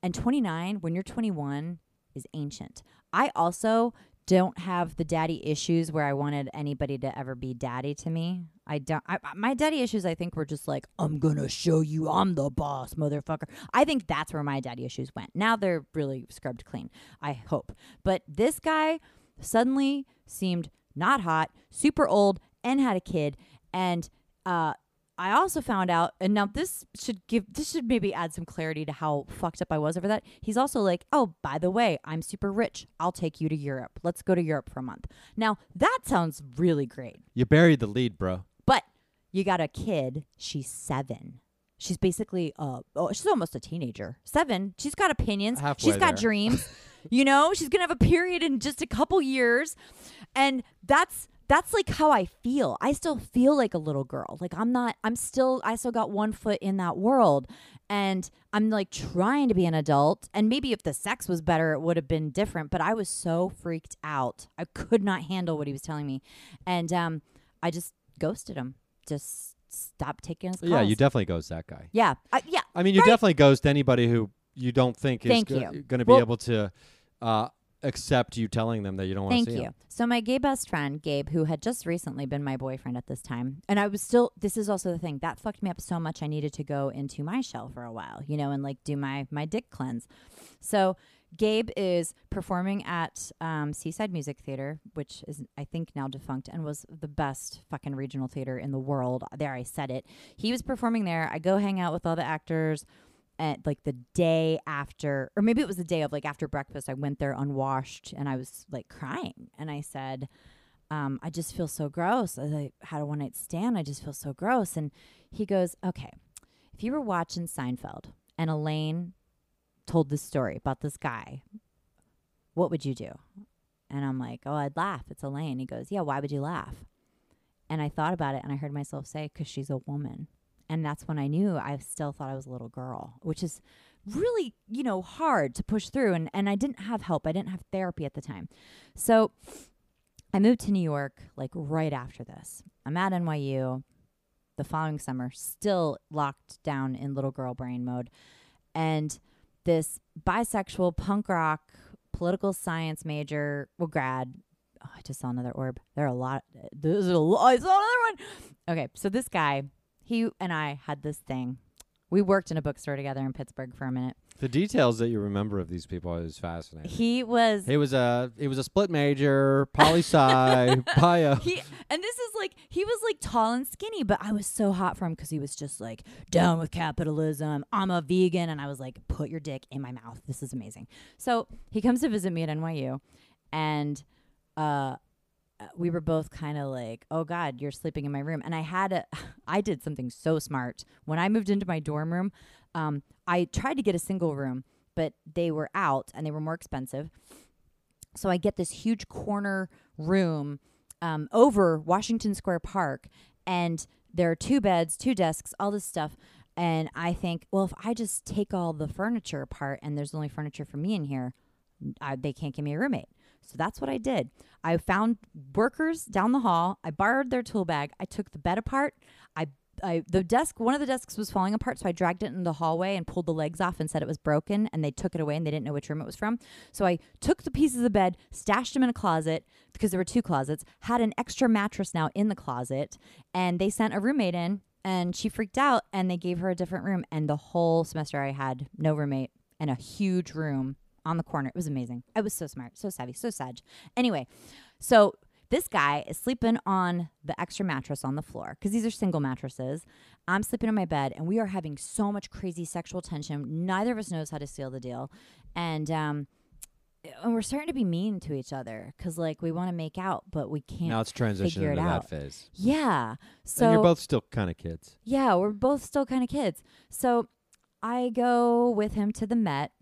And 0.03 0.14
29, 0.14 0.76
when 0.76 0.94
you're 0.94 1.03
21, 1.03 1.78
is 2.14 2.26
ancient. 2.34 2.82
I 3.12 3.30
also 3.34 3.94
don't 4.29 4.59
have 4.59 4.95
the 4.97 5.05
daddy 5.05 5.41
issues 5.43 5.91
where 5.91 6.05
I 6.05 6.12
wanted 6.12 6.51
anybody 6.53 6.99
to 6.99 7.18
ever 7.18 7.35
be 7.35 7.55
daddy 7.55 7.95
to 7.95 8.11
me. 8.11 8.45
I 8.66 8.79
don't. 8.79 9.03
I, 9.09 9.16
my 9.35 9.55
daddy 9.55 9.81
issues, 9.81 10.05
I 10.05 10.14
think, 10.14 10.37
were 10.37 10.45
just 10.45 10.68
like, 10.68 10.87
I'm 10.99 11.18
gonna 11.18 11.49
show 11.49 11.81
you 11.81 12.11
I'm 12.11 12.35
the 12.35 12.51
boss, 12.51 12.93
motherfucker. 12.93 13.49
I 13.72 13.85
think 13.85 14.07
that's 14.07 14.35
where 14.35 14.43
my 14.43 14.61
daddy 14.61 14.85
issues 14.85 15.09
went. 15.16 15.31
Now 15.35 15.57
they're 15.57 15.87
really 15.95 16.26
scrubbed 16.29 16.66
clean. 16.66 16.91
I 17.22 17.33
hope. 17.33 17.72
But 18.05 18.22
this 18.29 18.61
guy 18.61 19.01
suddenly 19.41 20.07
seemed 20.26 20.68
not 20.95 21.22
hot, 21.22 21.51
super 21.70 22.07
old, 22.07 22.39
and 22.62 22.81
had 22.81 22.99
a 22.99 23.01
kid. 23.01 23.39
And 23.72 24.11
uh, 24.45 24.74
I 25.18 25.32
also 25.32 25.60
found 25.60 25.90
out, 25.90 26.12
and 26.20 26.32
now 26.32 26.46
this 26.46 26.84
should 26.98 27.26
give, 27.26 27.44
this 27.52 27.72
should 27.72 27.88
maybe 27.88 28.14
add 28.14 28.32
some 28.32 28.44
clarity 28.44 28.84
to 28.84 28.92
how 28.92 29.26
fucked 29.28 29.60
up 29.60 29.72
I 29.72 29.78
was 29.78 29.96
over 29.96 30.06
that. 30.08 30.22
He's 30.40 30.56
also 30.56 30.80
like, 30.80 31.04
oh, 31.12 31.34
by 31.42 31.58
the 31.58 31.70
way, 31.70 31.98
I'm 32.04 32.22
super 32.22 32.52
rich. 32.52 32.86
I'll 33.00 33.12
take 33.12 33.40
you 33.40 33.48
to 33.48 33.56
Europe. 33.56 33.98
Let's 34.04 34.22
go 34.22 34.34
to 34.34 34.42
Europe 34.42 34.70
for 34.72 34.80
a 34.80 34.82
month. 34.84 35.06
Now 35.36 35.58
that 35.74 35.98
sounds 36.04 36.42
really 36.56 36.86
great, 36.86 37.16
You 37.34 37.44
buried 37.46 37.80
the 37.80 37.86
lead, 37.88 38.16
bro. 38.16 38.44
but 38.64 38.84
you 39.32 39.42
got 39.44 39.60
a 39.60 39.68
kid. 39.68 40.24
She's 40.36 40.68
seven. 40.68 41.40
She's 41.80 41.96
basically, 41.96 42.52
uh, 42.58 42.80
oh, 42.96 43.12
she's 43.12 43.26
almost 43.26 43.54
a 43.54 43.60
teenager. 43.60 44.18
Seven. 44.24 44.74
She's 44.78 44.94
got 44.94 45.10
opinions. 45.10 45.60
Halfway 45.60 45.90
she's 45.92 45.96
got 45.96 46.16
there. 46.16 46.22
dreams. 46.22 46.68
you 47.10 47.24
know, 47.24 47.52
she's 47.54 47.68
gonna 47.68 47.82
have 47.84 47.90
a 47.90 47.96
period 47.96 48.42
in 48.42 48.58
just 48.58 48.82
a 48.82 48.86
couple 48.86 49.20
years, 49.22 49.76
and 50.34 50.62
that's 50.84 51.28
that's 51.49 51.72
like 51.72 51.88
how 51.88 52.11
I 52.11 52.26
feel. 52.26 52.76
I 52.80 52.92
still 52.92 53.16
feel 53.16 53.57
like 53.57 53.74
a 53.74 53.78
little 53.78 54.05
girl. 54.05 54.36
Like 54.40 54.55
I'm 54.57 54.70
not. 54.72 54.96
I'm 55.03 55.16
still. 55.16 55.61
I 55.64 55.76
still 55.76 55.92
got 55.92 56.11
one 56.11 56.32
foot 56.32 56.59
in 56.61 56.76
that 56.76 56.96
world, 56.96 57.46
and 57.88 58.28
I'm 58.53 58.68
like 58.70 58.90
trying 58.90 59.49
to 59.49 59.55
be 59.55 59.64
an 59.66 59.74
adult. 59.74 60.28
And 60.34 60.49
maybe 60.49 60.72
if 60.72 60.82
the 60.82 60.92
sex 60.92 61.28
was 61.28 61.40
better, 61.40 61.72
it 61.72 61.80
would 61.80 61.96
have 61.96 62.09
been 62.09 62.30
different. 62.30 62.70
But 62.70 62.80
I 62.80 62.94
was 62.94 63.09
so 63.09 63.49
freaked 63.49 63.96
out. 64.05 64.49
I 64.59 64.64
could 64.74 65.03
not 65.03 65.22
handle 65.24 65.57
what 65.59 65.66
he 65.66 65.72
was 65.72 65.82
telling 65.82 66.07
me, 66.07 66.22
and 66.66 66.92
um, 66.92 67.22
I 67.62 67.70
just 67.70 67.92
ghosted 68.18 68.57
him. 68.57 68.74
Just 69.09 69.55
stopped 69.70 70.24
taking 70.24 70.51
his 70.51 70.61
calls. 70.61 70.70
Yeah, 70.70 70.80
you 70.82 70.96
definitely 70.96 71.24
ghost 71.26 71.49
that 71.49 71.66
guy. 71.66 71.88
Yeah, 71.92 72.14
I, 72.32 72.42
yeah. 72.46 72.61
I 72.74 72.82
mean, 72.82 72.94
you 72.94 73.01
Right. 73.01 73.07
definitely 73.07 73.34
ghost 73.34 73.66
anybody 73.66 74.09
who 74.09 74.30
you 74.55 74.72
don't 74.72 74.96
think 74.96 75.24
is 75.24 75.44
go- 75.44 75.59
going 75.59 75.99
to 76.01 76.05
be 76.05 76.12
Well- 76.12 76.20
able 76.20 76.36
to 76.38 76.70
uh, 77.22 77.49
accept 77.83 78.37
you 78.37 78.49
telling 78.49 78.83
them 78.83 78.97
that 78.97 79.07
you 79.07 79.14
don't 79.14 79.24
want 79.24 79.33
to 79.33 79.37
Thank 79.37 79.49
see 79.49 79.57
you. 79.57 79.62
them. 79.62 79.74
So 79.89 80.07
my 80.07 80.20
gay 80.20 80.39
best 80.39 80.68
friend, 80.68 81.01
Gabe, 81.01 81.31
who 81.31 81.45
had 81.45 81.62
just 81.62 81.87
recently 81.87 82.26
been 82.26 82.45
my 82.45 82.57
boyfriend 82.57 82.97
at 82.97 83.07
this 83.07 83.22
time, 83.22 83.62
and 83.68 83.81
I 83.81 83.89
was 83.89 84.03
still 84.03 84.33
this 84.39 84.57
is 84.57 84.68
also 84.68 84.93
the 84.93 84.99
thing, 84.99 85.18
that 85.22 85.39
fucked 85.39 85.62
me 85.62 85.70
up 85.70 85.81
so 85.81 85.99
much 85.99 86.22
I 86.22 86.26
needed 86.26 86.53
to 86.55 86.64
go 86.64 86.89
into 86.89 87.22
my 87.22 87.41
shell 87.41 87.68
for 87.68 87.85
a 87.85 87.93
while, 87.93 88.22
you 88.26 88.37
know, 88.37 88.51
and 88.51 88.62
like 88.62 88.79
do 88.85 88.97
my 88.97 89.26
my 89.31 89.45
dick 89.45 89.70
cleanse. 89.70 90.07
So 90.61 90.97
Gabe 91.37 91.70
is 91.76 92.14
performing 92.31 92.85
at 92.87 93.31
um, 93.41 93.72
Seaside 93.72 94.12
Music 94.12 94.39
Theater, 94.39 94.81
which 94.95 95.24
is 95.29 95.43
I 95.57 95.64
think 95.64 95.91
now 95.95 96.09
defunct 96.09 96.49
and 96.49 96.64
was 96.64 96.87
the 96.89 97.09
best 97.09 97.62
fucking 97.70 97.95
regional 97.95 98.29
theater 98.29 98.59
in 98.59 98.70
the 98.70 98.79
world. 98.79 99.24
There, 99.37 99.53
I 99.53 99.62
said 99.62 99.91
it. 99.91 100.07
He 100.37 100.53
was 100.53 100.62
performing 100.62 101.05
there. 101.05 101.29
I 101.33 101.39
go 101.39 101.59
hang 101.59 101.81
out 101.81 101.93
with 101.93 102.07
all 102.07 102.16
the 102.16 102.24
actors 102.24 102.85
at 103.39 103.66
like 103.66 103.84
the 103.84 103.95
day 104.14 104.59
after, 104.66 105.30
or 105.36 105.43
maybe 105.43 105.61
it 105.61 105.66
was 105.66 105.76
the 105.76 105.84
day 105.84 106.03
of 106.03 106.12
like 106.12 106.24
after 106.24 106.49
breakfast. 106.49 106.89
I 106.89 106.95
went 106.95 107.18
there 107.18 107.32
unwashed 107.32 108.12
and 108.16 108.28
I 108.28 108.36
was 108.36 108.66
like 108.70 108.89
crying, 108.89 109.51
and 109.59 109.70
I 109.70 109.80
said, 109.80 110.28
um, 110.91 111.18
"I 111.22 111.30
just 111.30 111.55
feel 111.55 111.68
so 111.68 111.89
gross. 111.89 112.39
I 112.39 112.72
had 112.82 113.03
a 113.03 113.07
one 113.07 113.18
night 113.18 113.36
stand. 113.36 113.78
I 113.78 113.82
just 113.82 114.03
feel 114.03 114.12
so 114.12 114.32
gross." 114.32 114.76
And 114.76 114.91
he 115.30 115.47
goes, 115.47 115.76
"Okay, 115.84 116.12
if 116.74 116.82
you 116.82 116.93
were 116.93 117.01
watching 117.01 117.47
Seinfeld 117.47 118.07
and 118.36 118.51
Elaine." 118.51 119.12
told 119.89 120.11
this 120.11 120.22
story 120.22 120.57
about 120.57 120.80
this 120.80 120.97
guy, 120.97 121.43
what 122.55 122.70
would 122.70 122.84
you 122.84 122.95
do? 122.95 123.11
And 123.91 124.05
I'm 124.05 124.18
like, 124.18 124.43
oh, 124.47 124.55
I'd 124.55 124.76
laugh. 124.76 125.05
It's 125.11 125.22
Elaine. 125.22 125.59
He 125.59 125.66
goes, 125.66 125.86
yeah, 125.91 126.03
why 126.03 126.20
would 126.20 126.30
you 126.30 126.43
laugh? 126.43 126.84
And 127.70 127.82
I 127.82 127.89
thought 127.89 128.14
about 128.14 128.34
it 128.34 128.43
and 128.45 128.53
I 128.53 128.57
heard 128.57 128.72
myself 128.72 129.07
say, 129.07 129.30
because 129.32 129.49
she's 129.49 129.70
a 129.70 129.78
woman. 129.78 130.28
And 130.68 130.84
that's 130.84 131.08
when 131.08 131.18
I 131.18 131.26
knew 131.26 131.56
I 131.56 131.78
still 131.78 132.12
thought 132.12 132.30
I 132.30 132.34
was 132.34 132.46
a 132.46 132.50
little 132.50 132.68
girl, 132.68 133.14
which 133.22 133.42
is 133.42 133.60
really, 134.06 134.54
you 134.68 134.82
know, 134.82 135.02
hard 135.02 135.54
to 135.56 135.64
push 135.64 135.88
through. 135.88 136.14
And, 136.14 136.30
and 136.34 136.48
I 136.48 136.56
didn't 136.56 136.80
have 136.80 137.02
help. 137.02 137.26
I 137.26 137.32
didn't 137.32 137.48
have 137.50 137.62
therapy 137.72 138.04
at 138.04 138.14
the 138.14 138.20
time. 138.20 138.48
So 138.94 139.32
I 140.32 140.38
moved 140.38 140.60
to 140.60 140.72
New 140.72 140.82
York 140.82 141.22
like 141.36 141.50
right 141.54 141.92
after 141.92 142.24
this. 142.24 142.62
I'm 142.84 142.96
at 142.96 143.12
NYU 143.12 143.82
the 144.56 144.64
following 144.64 144.98
summer, 144.98 145.30
still 145.32 145.98
locked 146.10 146.62
down 146.62 146.94
in 146.94 147.14
little 147.14 147.30
girl 147.30 147.54
brain 147.54 147.84
mode. 147.84 148.10
And 148.74 149.18
this 149.64 150.00
bisexual 150.26 150.96
punk 150.96 151.28
rock 151.28 151.72
political 152.12 152.52
science 152.52 153.04
major, 153.04 153.68
well, 153.78 153.86
grad. 153.86 154.34
Oh, 154.84 154.90
I 154.96 155.00
just 155.02 155.20
saw 155.20 155.30
another 155.30 155.52
orb. 155.52 155.80
There 155.94 156.04
are 156.04 156.08
a 156.08 156.14
lot. 156.14 156.44
There's 156.72 157.08
a 157.08 157.18
lot. 157.18 157.44
I 157.44 157.56
saw 157.56 157.64
another 157.64 157.84
one. 158.10 158.78
Okay, 158.78 158.88
so 158.94 159.08
this 159.08 159.28
guy, 159.28 159.62
he 160.09 160.30
and 160.40 160.54
I 160.54 160.80
had 160.86 161.02
this 161.02 161.18
thing. 161.18 161.59
We 162.11 162.22
worked 162.22 162.50
in 162.50 162.56
a 162.56 162.62
bookstore 162.62 162.96
together 162.96 163.20
in 163.20 163.34
Pittsburgh 163.34 163.74
for 163.74 163.84
a 163.84 163.92
minute. 163.92 164.16
The 164.38 164.48
details 164.48 164.98
that 165.00 165.09
you 165.09 165.20
remember 165.20 165.59
of 165.59 165.68
these 165.68 165.84
people 165.84 166.16
is 166.16 166.38
fascinating. 166.38 166.90
He 166.90 167.22
was. 167.22 167.66
He 167.66 167.76
was 167.76 167.92
a 167.92 168.32
he 168.38 168.48
was 168.48 168.56
a 168.56 168.64
split 168.64 168.88
major, 168.88 169.66
poli 169.74 169.98
sci, 169.98 170.76
bio. 170.96 171.34
He 171.34 171.61
and 171.90 172.02
this 172.02 172.16
is 172.16 172.30
like 172.38 172.52
he 172.70 172.86
was 172.86 172.98
like 173.04 173.16
tall 173.20 173.52
and 173.52 173.66
skinny, 173.66 174.02
but 174.02 174.16
I 174.22 174.32
was 174.32 174.46
so 174.46 174.72
hot 174.72 174.96
for 174.96 175.04
him 175.04 175.12
because 175.12 175.28
he 175.28 175.38
was 175.38 175.54
just 175.54 175.78
like 175.78 176.02
down 176.30 176.59
with 176.59 176.70
capitalism. 176.70 177.66
I'm 177.70 177.90
a 177.90 178.00
vegan, 178.00 178.48
and 178.48 178.62
I 178.62 178.66
was 178.66 178.80
like, 178.80 179.06
put 179.09 179.28
your 179.28 179.40
dick 179.40 179.66
in 179.70 179.82
my 179.82 179.92
mouth. 179.92 180.22
This 180.26 180.42
is 180.42 180.54
amazing. 180.54 180.86
So 181.18 181.48
he 181.70 181.82
comes 181.82 182.00
to 182.00 182.09
visit 182.09 182.32
me 182.32 182.44
at 182.44 182.48
NYU, 182.48 183.00
and 183.52 184.02
uh, 184.56 184.96
we 185.76 185.90
were 185.90 186.00
both 186.00 186.30
kind 186.30 186.59
of 186.59 186.68
like, 186.68 187.04
oh 187.11 187.24
God, 187.24 187.61
you're 187.61 187.70
sleeping 187.70 188.04
in 188.04 188.12
my 188.12 188.20
room. 188.20 188.42
And 188.44 188.54
I 188.54 188.61
had 188.61 188.92
a, 188.92 189.04
I 189.46 189.61
did 189.61 189.82
something 189.82 190.11
so 190.11 190.38
smart. 190.38 190.84
When 191.04 191.18
I 191.18 191.28
moved 191.28 191.50
into 191.50 191.66
my 191.66 191.80
dorm 191.80 192.12
room, 192.12 192.32
um, 192.74 193.02
I 193.26 193.44
tried 193.44 193.76
to 193.76 193.82
get 193.82 193.94
a 193.94 193.98
single 193.98 194.36
room, 194.36 194.64
but 194.94 195.14
they 195.32 195.50
were 195.50 195.70
out 195.74 196.11
and 196.14 196.26
they 196.26 196.30
were 196.30 196.40
more 196.40 196.54
expensive. 196.54 197.11
So 198.16 198.30
I 198.30 198.36
get 198.36 198.56
this 198.56 198.70
huge 198.70 199.09
corner 199.09 199.68
room 199.96 200.61
um, 201.00 201.28
over 201.32 201.78
Washington 201.78 202.34
Square 202.34 202.61
Park, 202.61 203.09
and 203.46 203.86
there 204.12 204.30
are 204.30 204.36
two 204.36 204.61
beds, 204.61 204.96
two 204.96 205.14
desks, 205.14 205.54
all 205.61 205.70
this 205.70 205.84
stuff. 205.84 206.16
And 206.56 206.90
I 206.94 207.12
think, 207.12 207.46
well, 207.52 207.64
if 207.64 207.72
I 207.84 207.94
just 207.94 208.24
take 208.24 208.52
all 208.52 208.72
the 208.72 208.88
furniture 208.88 209.42
apart 209.42 209.78
and 209.82 209.96
there's 209.96 210.12
only 210.12 210.28
furniture 210.28 210.64
for 210.64 210.76
me 210.76 210.94
in 210.94 211.04
here, 211.04 211.32
I, 212.00 212.16
they 212.16 212.32
can't 212.32 212.54
give 212.54 212.64
me 212.64 212.74
a 212.74 212.78
roommate. 212.78 213.09
So 213.49 213.57
that's 213.57 213.80
what 213.80 213.90
I 213.90 213.99
did. 213.99 214.30
I 214.62 214.76
found 214.76 215.18
workers 215.55 216.05
down 216.05 216.32
the 216.32 216.40
hall. 216.40 216.78
I 216.84 216.90
borrowed 216.90 217.30
their 217.30 217.42
tool 217.42 217.64
bag. 217.64 217.92
I 217.99 218.05
took 218.05 218.30
the 218.30 218.38
bed 218.38 218.59
apart. 218.59 218.94
I 219.36 219.46
I 219.82 220.03
the 220.11 220.24
desk 220.24 220.59
one 220.59 220.74
of 220.74 220.80
the 220.80 220.86
desks 220.86 221.16
was 221.16 221.30
falling 221.30 221.55
apart, 221.55 221.78
so 221.78 221.88
I 221.88 221.92
dragged 221.92 222.22
it 222.22 222.32
in 222.32 222.42
the 222.42 222.55
hallway 222.55 222.96
and 222.96 223.07
pulled 223.07 223.26
the 223.26 223.32
legs 223.32 223.61
off 223.61 223.78
and 223.78 223.90
said 223.90 224.03
it 224.03 224.09
was 224.09 224.18
broken, 224.18 224.68
and 224.72 224.82
they 224.82 224.90
took 224.90 225.14
it 225.14 225.20
away 225.20 225.36
and 225.36 225.46
they 225.46 225.51
didn't 225.51 225.64
know 225.64 225.72
which 225.72 225.88
room 225.88 226.01
it 226.01 226.07
was 226.07 226.16
from. 226.16 226.38
So 226.72 226.84
I 226.84 226.99
took 227.20 227.44
the 227.44 227.51
pieces 227.51 227.82
of 227.82 227.92
bed, 227.92 228.16
stashed 228.32 228.74
them 228.74 228.82
in 228.82 228.90
a 228.90 228.94
closet 228.94 229.44
because 229.72 229.90
there 229.90 230.01
were 230.01 230.05
two 230.05 230.22
closets, 230.22 230.64
had 230.80 231.01
an 231.01 231.14
extra 231.16 231.49
mattress 231.49 231.94
now 231.94 232.11
in 232.14 232.28
the 232.28 232.34
closet, 232.34 232.99
and 233.32 233.59
they 233.59 233.70
sent 233.70 233.94
a 233.94 234.01
roommate 234.01 234.34
in 234.34 234.62
and 234.84 235.14
she 235.14 235.28
freaked 235.28 235.59
out 235.59 235.82
and 235.92 236.11
they 236.11 236.16
gave 236.16 236.38
her 236.38 236.51
a 236.51 236.55
different 236.55 236.84
room 236.84 237.05
and 237.11 237.28
the 237.28 237.36
whole 237.36 237.84
semester 237.84 238.20
I 238.20 238.30
had 238.30 238.68
no 238.76 238.94
roommate 238.94 239.30
and 239.61 239.70
a 239.70 239.74
huge 239.74 240.34
room 240.34 240.76
on 241.05 241.16
the 241.16 241.22
corner. 241.22 241.49
It 241.49 241.57
was 241.57 241.66
amazing. 241.66 242.03
I 242.14 242.20
was 242.20 242.34
so 242.34 242.46
smart, 242.46 242.76
so 242.76 242.90
savvy, 242.90 243.12
so 243.12 243.30
sage. 243.30 243.62
Anyway, 243.96 244.26
so 244.78 245.14
this 245.51 245.68
guy 245.68 246.05
is 246.07 246.18
sleeping 246.18 246.59
on 246.66 247.09
the 247.24 247.38
extra 247.40 247.64
mattress 247.64 248.05
on 248.05 248.16
the 248.16 248.22
floor 248.22 248.57
because 248.59 248.72
these 248.72 248.84
are 248.84 248.90
single 248.90 249.20
mattresses. 249.20 249.86
I'm 250.26 250.42
sleeping 250.42 250.68
on 250.68 250.74
my 250.74 250.84
bed, 250.84 251.12
and 251.16 251.26
we 251.26 251.38
are 251.38 251.46
having 251.46 251.78
so 251.78 252.12
much 252.12 252.30
crazy 252.30 252.64
sexual 252.64 253.01
tension. 253.01 253.66
Neither 253.66 253.92
of 253.92 253.99
us 253.99 254.11
knows 254.11 254.30
how 254.30 254.38
to 254.38 254.46
seal 254.46 254.70
the 254.70 254.80
deal, 254.80 255.11
and 255.57 255.90
um, 255.90 256.26
and 257.22 257.32
we're 257.32 257.42
starting 257.42 257.68
to 257.68 257.74
be 257.74 257.84
mean 257.84 258.20
to 258.20 258.34
each 258.34 258.53
other 258.53 258.92
because 258.96 259.18
like 259.18 259.40
we 259.40 259.53
want 259.53 259.68
to 259.68 259.74
make 259.74 259.99
out, 259.99 260.24
but 260.30 260.51
we 260.51 260.61
can't. 260.61 260.90
Now 260.90 261.01
it's 261.01 261.12
transitioning 261.12 261.62
it 261.62 261.70
into 261.70 261.80
out. 261.80 262.03
that 262.03 262.11
phase. 262.11 262.51
Yeah. 262.55 263.16
So 263.44 263.66
and 263.66 263.74
you're 263.74 263.82
both 263.82 264.01
still 264.01 264.24
kind 264.30 264.51
of 264.51 264.57
kids. 264.57 264.96
yeah, 265.05 265.34
we're 265.34 265.51
both 265.51 265.82
still 265.82 266.07
kind 266.07 266.22
of 266.22 266.28
kids. 266.28 266.62
So 266.90 267.28
I 267.82 268.11
go 268.11 268.70
with 268.70 268.94
him 268.94 269.12
to 269.12 269.26
the 269.26 269.36
Met 269.36 269.72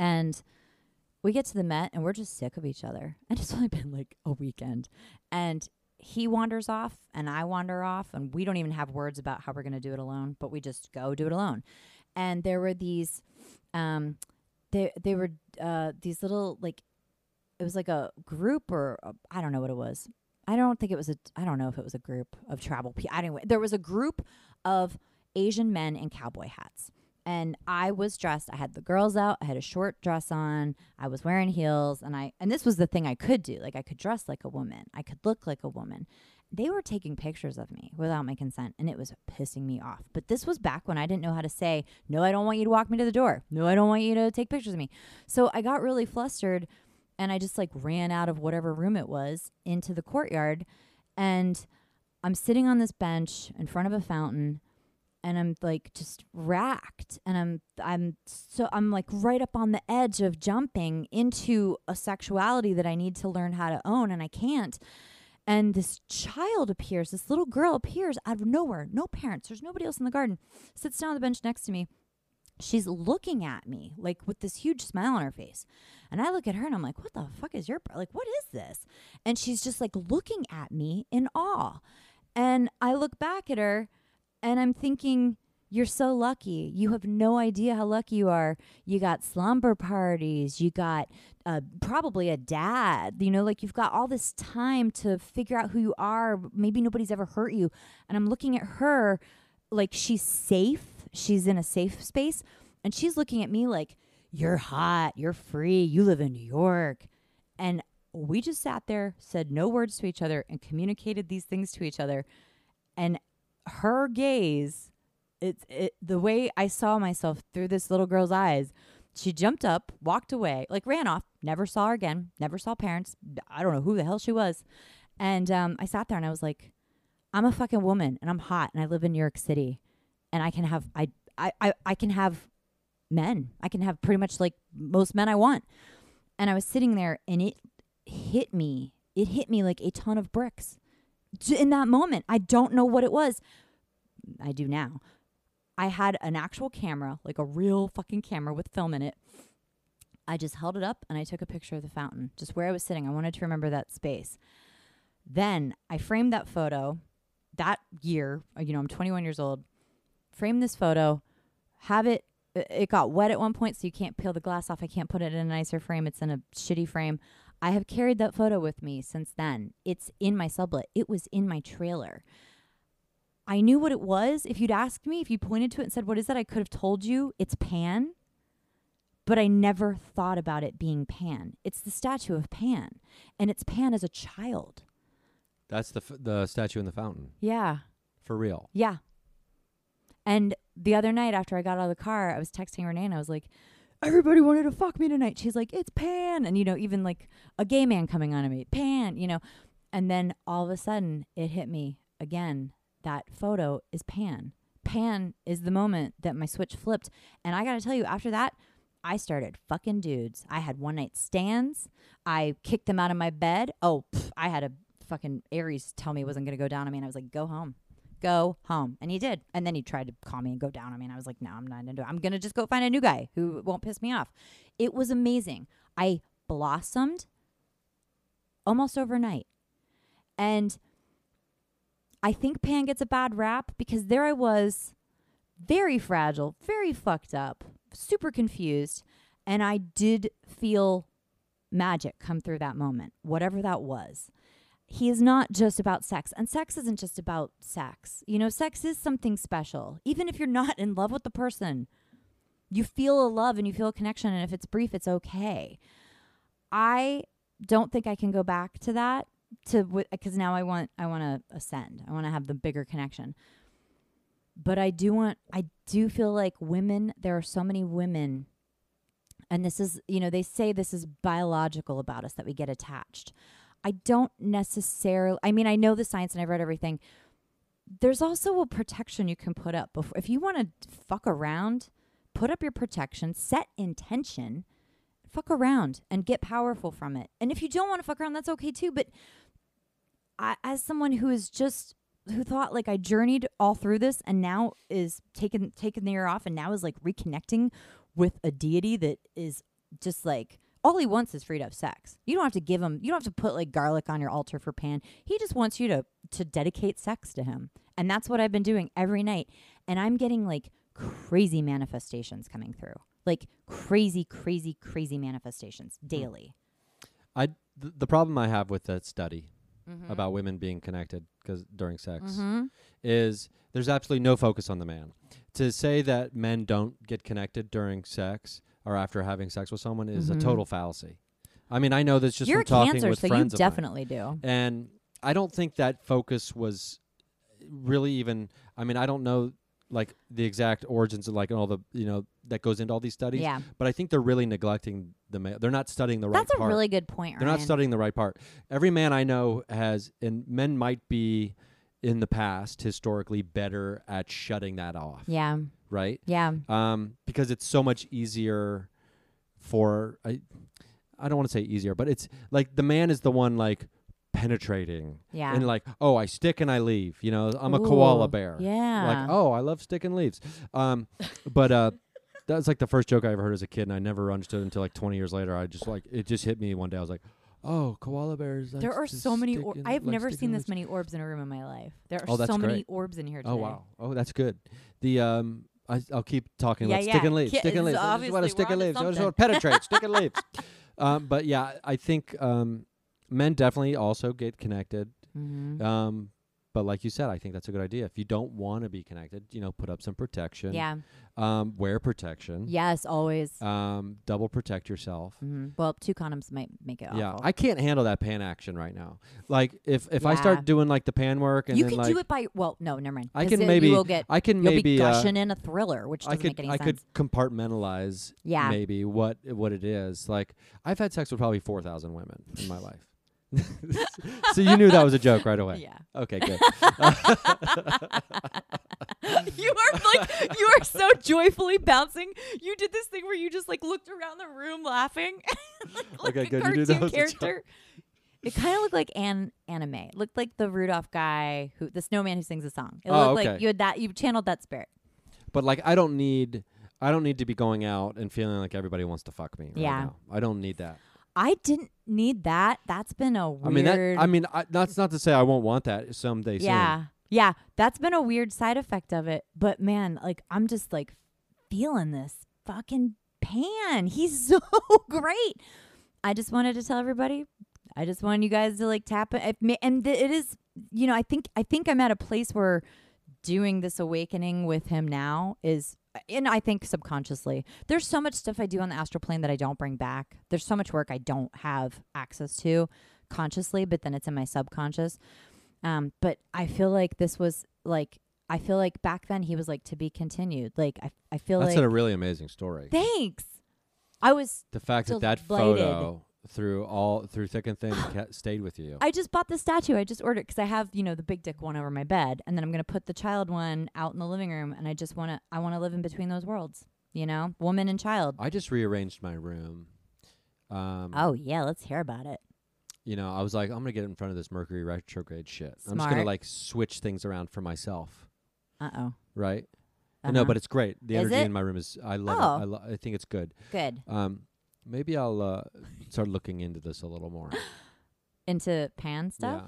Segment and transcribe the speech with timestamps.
[0.00, 0.42] and
[1.22, 3.16] we get to the Met and we're just sick of each other.
[3.28, 4.88] And it's only been like a weekend.
[5.30, 9.42] And he wanders off and I wander off and we don't even have words about
[9.42, 11.62] how we're going to do it alone, but we just go do it alone.
[12.16, 13.22] And there were these
[13.74, 14.16] um
[14.72, 15.30] they they were
[15.60, 16.82] uh these little like
[17.58, 20.08] it was like a group or I I don't know what it was.
[20.48, 22.62] I don't think it was a I don't know if it was a group of
[22.62, 23.16] travel people.
[23.16, 24.26] Anyway, there was a group
[24.64, 24.96] of
[25.36, 26.90] Asian men in cowboy hats.
[27.26, 28.48] And I was dressed.
[28.52, 29.38] I had the girls out.
[29.42, 30.74] I had a short dress on.
[30.98, 33.58] I was wearing heels and I and this was the thing I could do.
[33.60, 34.84] Like I could dress like a woman.
[34.94, 36.06] I could look like a woman.
[36.52, 40.02] They were taking pictures of me without my consent and it was pissing me off.
[40.12, 42.58] But this was back when I didn't know how to say, "No, I don't want
[42.58, 43.44] you to walk me to the door.
[43.50, 44.90] No, I don't want you to take pictures of me."
[45.26, 46.66] So I got really flustered
[47.18, 50.64] and I just like ran out of whatever room it was into the courtyard
[51.16, 51.66] and
[52.22, 54.60] I'm sitting on this bench in front of a fountain
[55.22, 59.82] and I'm like just racked and I'm I'm so I'm like right up on the
[59.88, 64.22] edge of jumping into a sexuality that I need to learn how to own and
[64.22, 64.78] I can't.
[65.46, 69.84] And this child appears, this little girl appears out of nowhere, no parents, there's nobody
[69.84, 70.38] else in the garden,
[70.74, 71.88] sits down on the bench next to me.
[72.60, 75.64] She's looking at me like with this huge smile on her face.
[76.10, 78.28] And I look at her and I'm like, what the fuck is your, like, what
[78.28, 78.84] is this?
[79.24, 81.80] And she's just like looking at me in awe.
[82.36, 83.88] And I look back at her
[84.42, 85.36] and I'm thinking,
[85.72, 86.72] you're so lucky.
[86.74, 88.56] You have no idea how lucky you are.
[88.84, 90.60] You got slumber parties.
[90.60, 91.08] You got
[91.46, 93.16] uh, probably a dad.
[93.20, 96.40] You know, like you've got all this time to figure out who you are.
[96.52, 97.70] Maybe nobody's ever hurt you.
[98.08, 99.20] And I'm looking at her
[99.70, 101.06] like she's safe.
[101.12, 102.42] She's in a safe space.
[102.82, 103.96] And she's looking at me like,
[104.32, 105.12] you're hot.
[105.16, 105.82] You're free.
[105.82, 107.06] You live in New York.
[107.58, 107.80] And
[108.12, 111.84] we just sat there, said no words to each other, and communicated these things to
[111.84, 112.24] each other.
[112.96, 113.20] And
[113.68, 114.90] her gaze
[115.40, 118.72] it's it the way I saw myself through this little girl's eyes
[119.14, 123.16] She jumped up, walked away, like ran off, never saw her again, never saw parents.
[123.48, 124.62] I don't know who the hell she was.
[125.18, 126.72] And um, I sat there and I was like,
[127.32, 129.80] I'm a fucking woman and I'm hot and I live in New York City
[130.32, 131.08] and I can have I
[131.38, 132.46] I, I, I can have
[133.10, 133.50] men.
[133.60, 135.64] I can have pretty much like most men I want.
[136.38, 137.54] And I was sitting there and it
[138.04, 138.92] hit me.
[139.16, 140.79] It hit me like a ton of bricks.
[141.50, 143.40] In that moment, I don't know what it was.
[144.42, 145.00] I do now.
[145.78, 149.14] I had an actual camera, like a real fucking camera with film in it.
[150.28, 152.68] I just held it up and I took a picture of the fountain, just where
[152.68, 153.06] I was sitting.
[153.06, 154.36] I wanted to remember that space.
[155.26, 156.98] Then I framed that photo
[157.56, 158.42] that year.
[158.56, 159.64] uh, You know, I'm 21 years old.
[160.34, 161.22] Frame this photo,
[161.80, 162.24] have it.
[162.54, 164.82] It got wet at one point, so you can't peel the glass off.
[164.82, 166.06] I can't put it in a nicer frame.
[166.06, 167.20] It's in a shitty frame.
[167.62, 169.74] I have carried that photo with me since then.
[169.84, 170.86] It's in my sublet.
[170.94, 172.22] It was in my trailer.
[173.46, 174.46] I knew what it was.
[174.46, 176.36] If you'd asked me, if you pointed to it and said, What is that?
[176.36, 178.12] I could have told you it's Pan.
[179.26, 181.56] But I never thought about it being Pan.
[181.62, 183.00] It's the statue of Pan.
[183.38, 184.82] And it's Pan as a child.
[185.68, 187.78] That's the f- the statue in the fountain Yeah.
[188.24, 188.70] for real.
[188.72, 188.96] Yeah.
[190.26, 193.04] And the other night after I got out of the car, I was texting Renee
[193.04, 193.44] and I was like,
[194.02, 195.38] Everybody wanted to fuck me tonight.
[195.38, 196.46] She's like, It's Pan.
[196.46, 197.28] And, you know, even like
[197.58, 199.40] a gay man coming on to me, Pan, you know.
[199.92, 202.72] And then all of a sudden it hit me again
[203.02, 204.52] that photo is Pan.
[204.84, 207.10] Pan is the moment that my switch flipped.
[207.44, 208.54] And I got to tell you, after that,
[209.04, 210.46] I started fucking dudes.
[210.48, 211.88] I had one night stands.
[212.24, 213.72] I kicked them out of my bed.
[213.82, 214.72] Oh, pff, I had a
[215.08, 216.98] fucking Aries tell me it wasn't going to go down on me.
[216.98, 217.74] And I was like, go home.
[218.20, 218.98] Go home.
[219.00, 219.40] And he did.
[219.54, 221.06] And then he tried to call me and go down on me.
[221.06, 222.08] And I was like, no, I'm not into it.
[222.08, 224.32] I'm going to just go find a new guy who won't piss me off.
[224.78, 225.66] It was amazing.
[225.96, 227.26] I blossomed
[228.66, 229.46] almost overnight.
[230.36, 230.76] And
[232.22, 234.94] I think Pan gets a bad rap because there I was,
[235.64, 239.02] very fragile, very fucked up, super confused.
[239.46, 241.06] And I did feel
[241.72, 244.30] magic come through that moment, whatever that was.
[244.92, 248.24] He is not just about sex, and sex isn't just about sex.
[248.26, 250.00] You know, sex is something special.
[250.04, 251.86] Even if you're not in love with the person,
[252.70, 255.78] you feel a love and you feel a connection, and if it's brief, it's okay.
[256.72, 257.22] I
[257.64, 259.28] don't think I can go back to that
[259.66, 262.02] to because now I want I want to ascend.
[262.08, 263.34] I want to have the bigger connection.
[264.60, 268.46] But I do want I do feel like women there are so many women
[269.50, 272.68] and this is you know they say this is biological about us that we get
[272.68, 273.32] attached.
[273.84, 276.98] I don't necessarily I mean I know the science and I've read everything.
[278.00, 281.88] There's also a protection you can put up before if you want to fuck around,
[282.34, 284.64] put up your protection, set intention,
[285.32, 287.30] fuck around and get powerful from it.
[287.40, 288.92] And if you don't want to fuck around, that's okay too.
[288.92, 289.08] But
[290.38, 291.94] I, as someone who is just
[292.28, 296.26] who thought like I journeyed all through this and now is taking taking the year
[296.26, 297.70] off and now is like reconnecting
[298.14, 299.62] with a deity that is
[300.00, 302.16] just like all he wants is free to have sex.
[302.26, 302.98] You don't have to give him.
[303.02, 305.02] You don't have to put like garlic on your altar for Pan.
[305.24, 308.62] He just wants you to to dedicate sex to him, and that's what I've been
[308.62, 309.48] doing every night.
[309.88, 312.94] And I'm getting like crazy manifestations coming through,
[313.26, 316.54] like crazy, crazy, crazy manifestations daily.
[317.36, 317.46] I
[317.80, 319.46] th- the problem I have with that study
[319.88, 320.12] Mm-hmm.
[320.12, 322.66] about women being connected 'cause during sex hmm
[323.02, 325.14] is there's absolutely no focus on the man.
[325.54, 330.08] To say that men don't get connected during sex or after having sex with someone
[330.08, 330.36] is Mhm.
[330.36, 331.18] a total fallacy.
[331.70, 333.54] I mean, I know this just You're from a talking cancer, with so you friends
[333.54, 333.70] of mine.
[333.70, 334.40] definitely do.
[334.42, 334.88] And
[335.22, 336.98] I don't think that focus was
[337.68, 338.48] really even.
[338.76, 339.52] I mean, I don't know
[339.92, 343.12] like the exact origins of like all the you know that goes into all these
[343.14, 343.40] studies.
[343.42, 345.58] Yeah, But I think they're really neglecting the male.
[345.60, 346.46] They're not studying the right part.
[346.48, 346.68] that's a part.
[346.68, 347.38] really good point.
[347.38, 347.64] They're not Ryan.
[347.64, 348.38] studying the right part.
[348.70, 351.54] Every man I know has, and men might be
[352.02, 355.58] in the past historically better at shutting that off, Yeah,
[355.90, 356.20] right?
[356.24, 358.88] yeah, Um, because it's so much easier
[359.58, 360.40] for I,
[361.18, 363.86] I don't want to say easier, but it's like the man is the one like
[364.32, 365.52] penetrating yeah.
[365.54, 367.18] and like oh I stick and I leave.
[367.20, 368.56] You know I'm a koala bear.
[368.58, 369.06] Yeah.
[369.06, 370.40] Like oh I love sticking leaves.
[370.74, 371.06] Um,
[371.50, 371.90] but uh.
[372.46, 374.32] That was like the first joke I ever heard as a kid, and I never
[374.32, 375.56] understood until like 20 years later.
[375.56, 376.96] I just like it just hit me one day.
[376.96, 377.20] I was like,
[377.64, 379.56] "Oh, koala bears." there are so many.
[379.56, 381.92] Or- in- I've like never seen this many orbs in a room in my life.
[382.08, 382.84] There are Oh, so many great.
[382.88, 383.50] orbs in here today.
[383.52, 383.84] Oh wow!
[383.98, 384.58] Oh, that's good.
[385.00, 387.12] The um, I, I'll keep talking Yeah, about yeah.
[387.14, 387.98] sticking leaves, Yeah, sticking it's leaves.
[387.98, 388.96] I just want to stick and leaves.
[388.96, 390.40] I just want to penetrate, sticking leaves.
[390.98, 392.84] Um, but yeah, I think um,
[393.30, 395.10] men definitely also get connected.
[395.36, 395.80] Mhm.
[395.82, 396.30] Um,
[396.72, 398.04] but like you said, I think that's a good idea.
[398.04, 400.72] If you don't want to be connected, you know, put up some protection.
[400.72, 400.96] Yeah.
[401.36, 402.66] Um, wear protection.
[402.68, 403.60] Yes, always.
[403.62, 405.34] Um, double protect yourself.
[405.36, 405.68] Mm-hmm.
[405.76, 407.40] Well, two condoms might make it Yeah, awful.
[407.46, 409.18] I can't handle that pan action right now.
[409.48, 412.12] Like if if I start doing like the pan work and you then can like
[412.12, 413.30] do it by well, no, never mind.
[413.34, 415.54] I can maybe you will get I can you'll maybe be uh, gushing in a
[415.56, 417.00] thriller, which doesn't could make any I sense.
[417.14, 418.68] could compartmentalize Yeah.
[418.68, 420.28] maybe what what it is.
[420.28, 420.54] Like
[420.84, 423.00] I've had sex with probably four thousand women in my life.
[424.52, 425.78] So you knew that was a joke right away.
[425.78, 425.96] Yeah.
[426.14, 426.58] Okay, good.
[429.56, 432.32] you are like you are so joyfully bouncing.
[432.60, 435.38] You did this thing where you just like looked around the room laughing,
[436.22, 436.64] like Okay, a good.
[436.64, 437.40] You knew that cartoon was a joke.
[437.40, 437.64] character.
[438.42, 439.94] It kind of looked like an anime.
[439.94, 443.00] It looked like the Rudolph guy who the snowman who sings a song.
[443.04, 443.60] It Oh, looked like okay.
[443.60, 444.88] you had that you channeled that spirit.
[445.52, 446.64] But like I don't need
[447.02, 449.66] I don't need to be going out and feeling like everybody wants to fuck me.
[449.66, 450.00] Right Yeah.
[450.04, 450.16] now.
[450.30, 450.98] I don't need that.
[451.36, 452.80] I didn't need that.
[452.86, 455.42] That's been a weird I mean that I mean I, that's not to say I
[455.42, 456.66] won't want that someday soon.
[456.66, 457.04] Yeah.
[457.28, 457.52] Yeah.
[457.76, 459.44] That's been a weird side effect of it.
[459.56, 461.14] But man, like I'm just like
[461.70, 462.34] feeling this
[462.66, 464.06] fucking pan.
[464.08, 464.58] He's so
[465.10, 465.54] great.
[466.22, 467.46] I just wanted to tell everybody.
[467.96, 469.56] I just wanted you guys to like tap it.
[469.82, 470.56] And it is,
[470.92, 472.82] you know, I think I think I'm at a place where
[473.42, 475.96] doing this awakening with him now is
[476.28, 477.64] and I think subconsciously.
[477.86, 480.38] There's so much stuff I do on the astral plane that I don't bring back.
[480.48, 482.88] There's so much work I don't have access to
[483.28, 485.18] consciously, but then it's in my subconscious.
[485.82, 489.68] Um, but I feel like this was like I feel like back then he was
[489.68, 490.72] like to be continued.
[490.76, 492.88] Like I I feel like That's like a really amazing story.
[492.90, 493.44] thanks.
[494.22, 495.78] I was the fact that that delighted.
[495.78, 498.96] photo through all through thick and thin ca- stayed with you.
[499.00, 499.96] I just bought the statue.
[499.96, 502.40] I just ordered because I have you know the big dick one over my bed,
[502.46, 504.94] and then I'm gonna put the child one out in the living room, and I
[504.94, 506.84] just wanna I wanna live in between those worlds.
[507.12, 508.36] You know, woman and child.
[508.38, 509.86] I just rearranged my room.
[510.70, 512.40] Um, Oh yeah, let's hear about it.
[513.04, 515.74] you know, I was like, I'm gonna get in front of this Mercury retrograde shit.
[515.80, 515.92] Smart.
[515.92, 518.28] I'm just gonna like switch things around for myself,
[518.80, 519.12] Uh oh.
[519.34, 519.64] right?
[520.22, 520.98] No, but it's great.
[521.00, 521.46] The Is energy it?
[521.46, 521.96] in my room is.
[522.04, 522.56] I love Oh.
[522.56, 522.60] it.
[522.60, 523.54] I, lo- I think it's good.
[523.72, 524.40] good Um,
[524.86, 525.62] maybe I'll uh,
[526.08, 527.50] start looking into this a little more.
[528.46, 529.62] into pan stuff.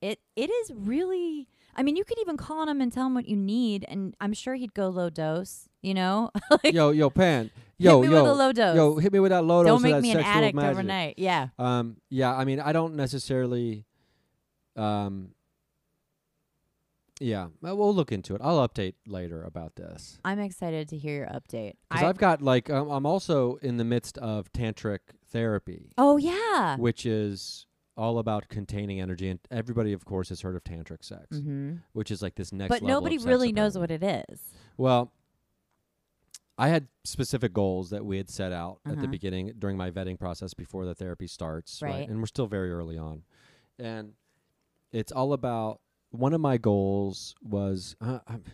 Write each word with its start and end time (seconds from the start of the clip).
Yeah. 0.00 0.10
It 0.10 0.20
it 0.36 0.50
is 0.50 0.72
really. 0.74 1.48
I 1.74 1.82
mean, 1.82 1.96
you 1.96 2.04
could 2.04 2.18
even 2.20 2.36
call 2.36 2.60
on 2.60 2.68
him 2.68 2.80
and 2.80 2.92
tell 2.92 3.06
him 3.06 3.14
what 3.14 3.28
you 3.28 3.36
need, 3.36 3.84
and 3.88 4.14
I'm 4.20 4.32
sure 4.32 4.54
he'd 4.54 4.74
go 4.74 4.88
low 4.88 5.10
dose. 5.10 5.68
You 5.82 5.94
know, 5.94 6.30
like 6.50 6.72
yo, 6.72 6.90
yo, 6.90 7.10
Pan. 7.10 7.50
Yo, 7.78 8.00
hit 8.02 8.10
me 8.10 8.16
yo, 8.16 8.22
with 8.22 8.30
a 8.30 8.34
low 8.34 8.52
dose. 8.52 8.76
yo, 8.76 8.96
hit 8.96 9.12
me 9.12 9.20
with 9.20 9.30
that 9.30 9.44
low 9.44 9.62
dose 9.62 9.70
Don't 9.70 9.82
make 9.82 10.00
me 10.02 10.12
an 10.12 10.18
addict 10.18 10.54
magic. 10.54 10.70
overnight. 10.70 11.14
Yeah. 11.18 11.48
Um, 11.58 11.96
yeah, 12.10 12.34
I 12.34 12.44
mean, 12.44 12.60
I 12.60 12.72
don't 12.72 12.94
necessarily. 12.94 13.86
Um. 14.76 15.30
Yeah, 17.20 17.48
well, 17.60 17.76
we'll 17.76 17.94
look 17.94 18.12
into 18.12 18.34
it. 18.36 18.40
I'll 18.44 18.66
update 18.68 18.94
later 19.06 19.42
about 19.42 19.74
this 19.76 20.18
I'm 20.24 20.38
excited 20.38 20.88
to 20.90 20.96
hear 20.96 21.16
your 21.16 21.26
update. 21.26 21.74
because 21.90 22.04
I've 22.04 22.18
got 22.18 22.42
like 22.42 22.70
um, 22.70 22.90
I'm 22.90 23.06
also 23.06 23.56
in 23.56 23.76
the 23.76 23.84
midst 23.84 24.18
of 24.18 24.52
tantric 24.52 24.98
therapy, 25.30 25.90
oh 25.98 26.16
yeah. 26.16 26.76
which 26.76 27.04
is 27.06 27.66
all 27.96 28.18
about 28.20 28.48
containing 28.48 29.00
energy, 29.00 29.28
and 29.28 29.40
everybody, 29.50 29.92
of 29.92 30.04
course, 30.04 30.28
has 30.28 30.40
heard 30.42 30.54
of 30.54 30.62
tantric 30.62 31.02
sex, 31.04 31.26
Mm-hmm. 31.36 31.76
which 31.92 32.12
is 32.12 32.22
like 32.22 32.36
this 32.36 32.52
next. 32.52 32.68
But 32.68 32.82
level 32.82 32.88
nobody 33.00 33.18
really 33.18 33.50
knows 33.50 33.76
what 33.76 33.90
it 33.90 34.02
is. 34.04 34.40
Well, 34.76 35.12
I 36.56 36.68
had 36.68 36.86
specific 37.04 37.52
goals 37.52 37.90
that 37.90 38.04
we 38.04 38.16
had 38.16 38.28
set 38.30 38.52
out 38.52 38.78
at 38.86 38.92
the 38.92 38.98
Uh-huh. 39.02 39.06
beginning 39.10 39.52
during 39.58 39.76
my 39.76 39.90
vetting 39.90 40.18
process 40.18 40.54
before 40.54 40.84
the 40.86 40.94
therapy 40.94 41.26
starts, 41.26 41.82
Right. 41.82 42.08
And 42.08 42.20
we're 42.20 42.26
still 42.26 42.46
very 42.46 42.70
early 42.72 42.96
on. 42.98 43.22
And 43.78 44.12
it's 44.92 45.10
all 45.12 45.32
about 45.32 45.80
one 46.10 46.32
of 46.32 46.40
my 46.40 46.56
goals 46.58 47.34
was 47.42 47.96
uh, 48.00 48.20
I'm- 48.26 48.44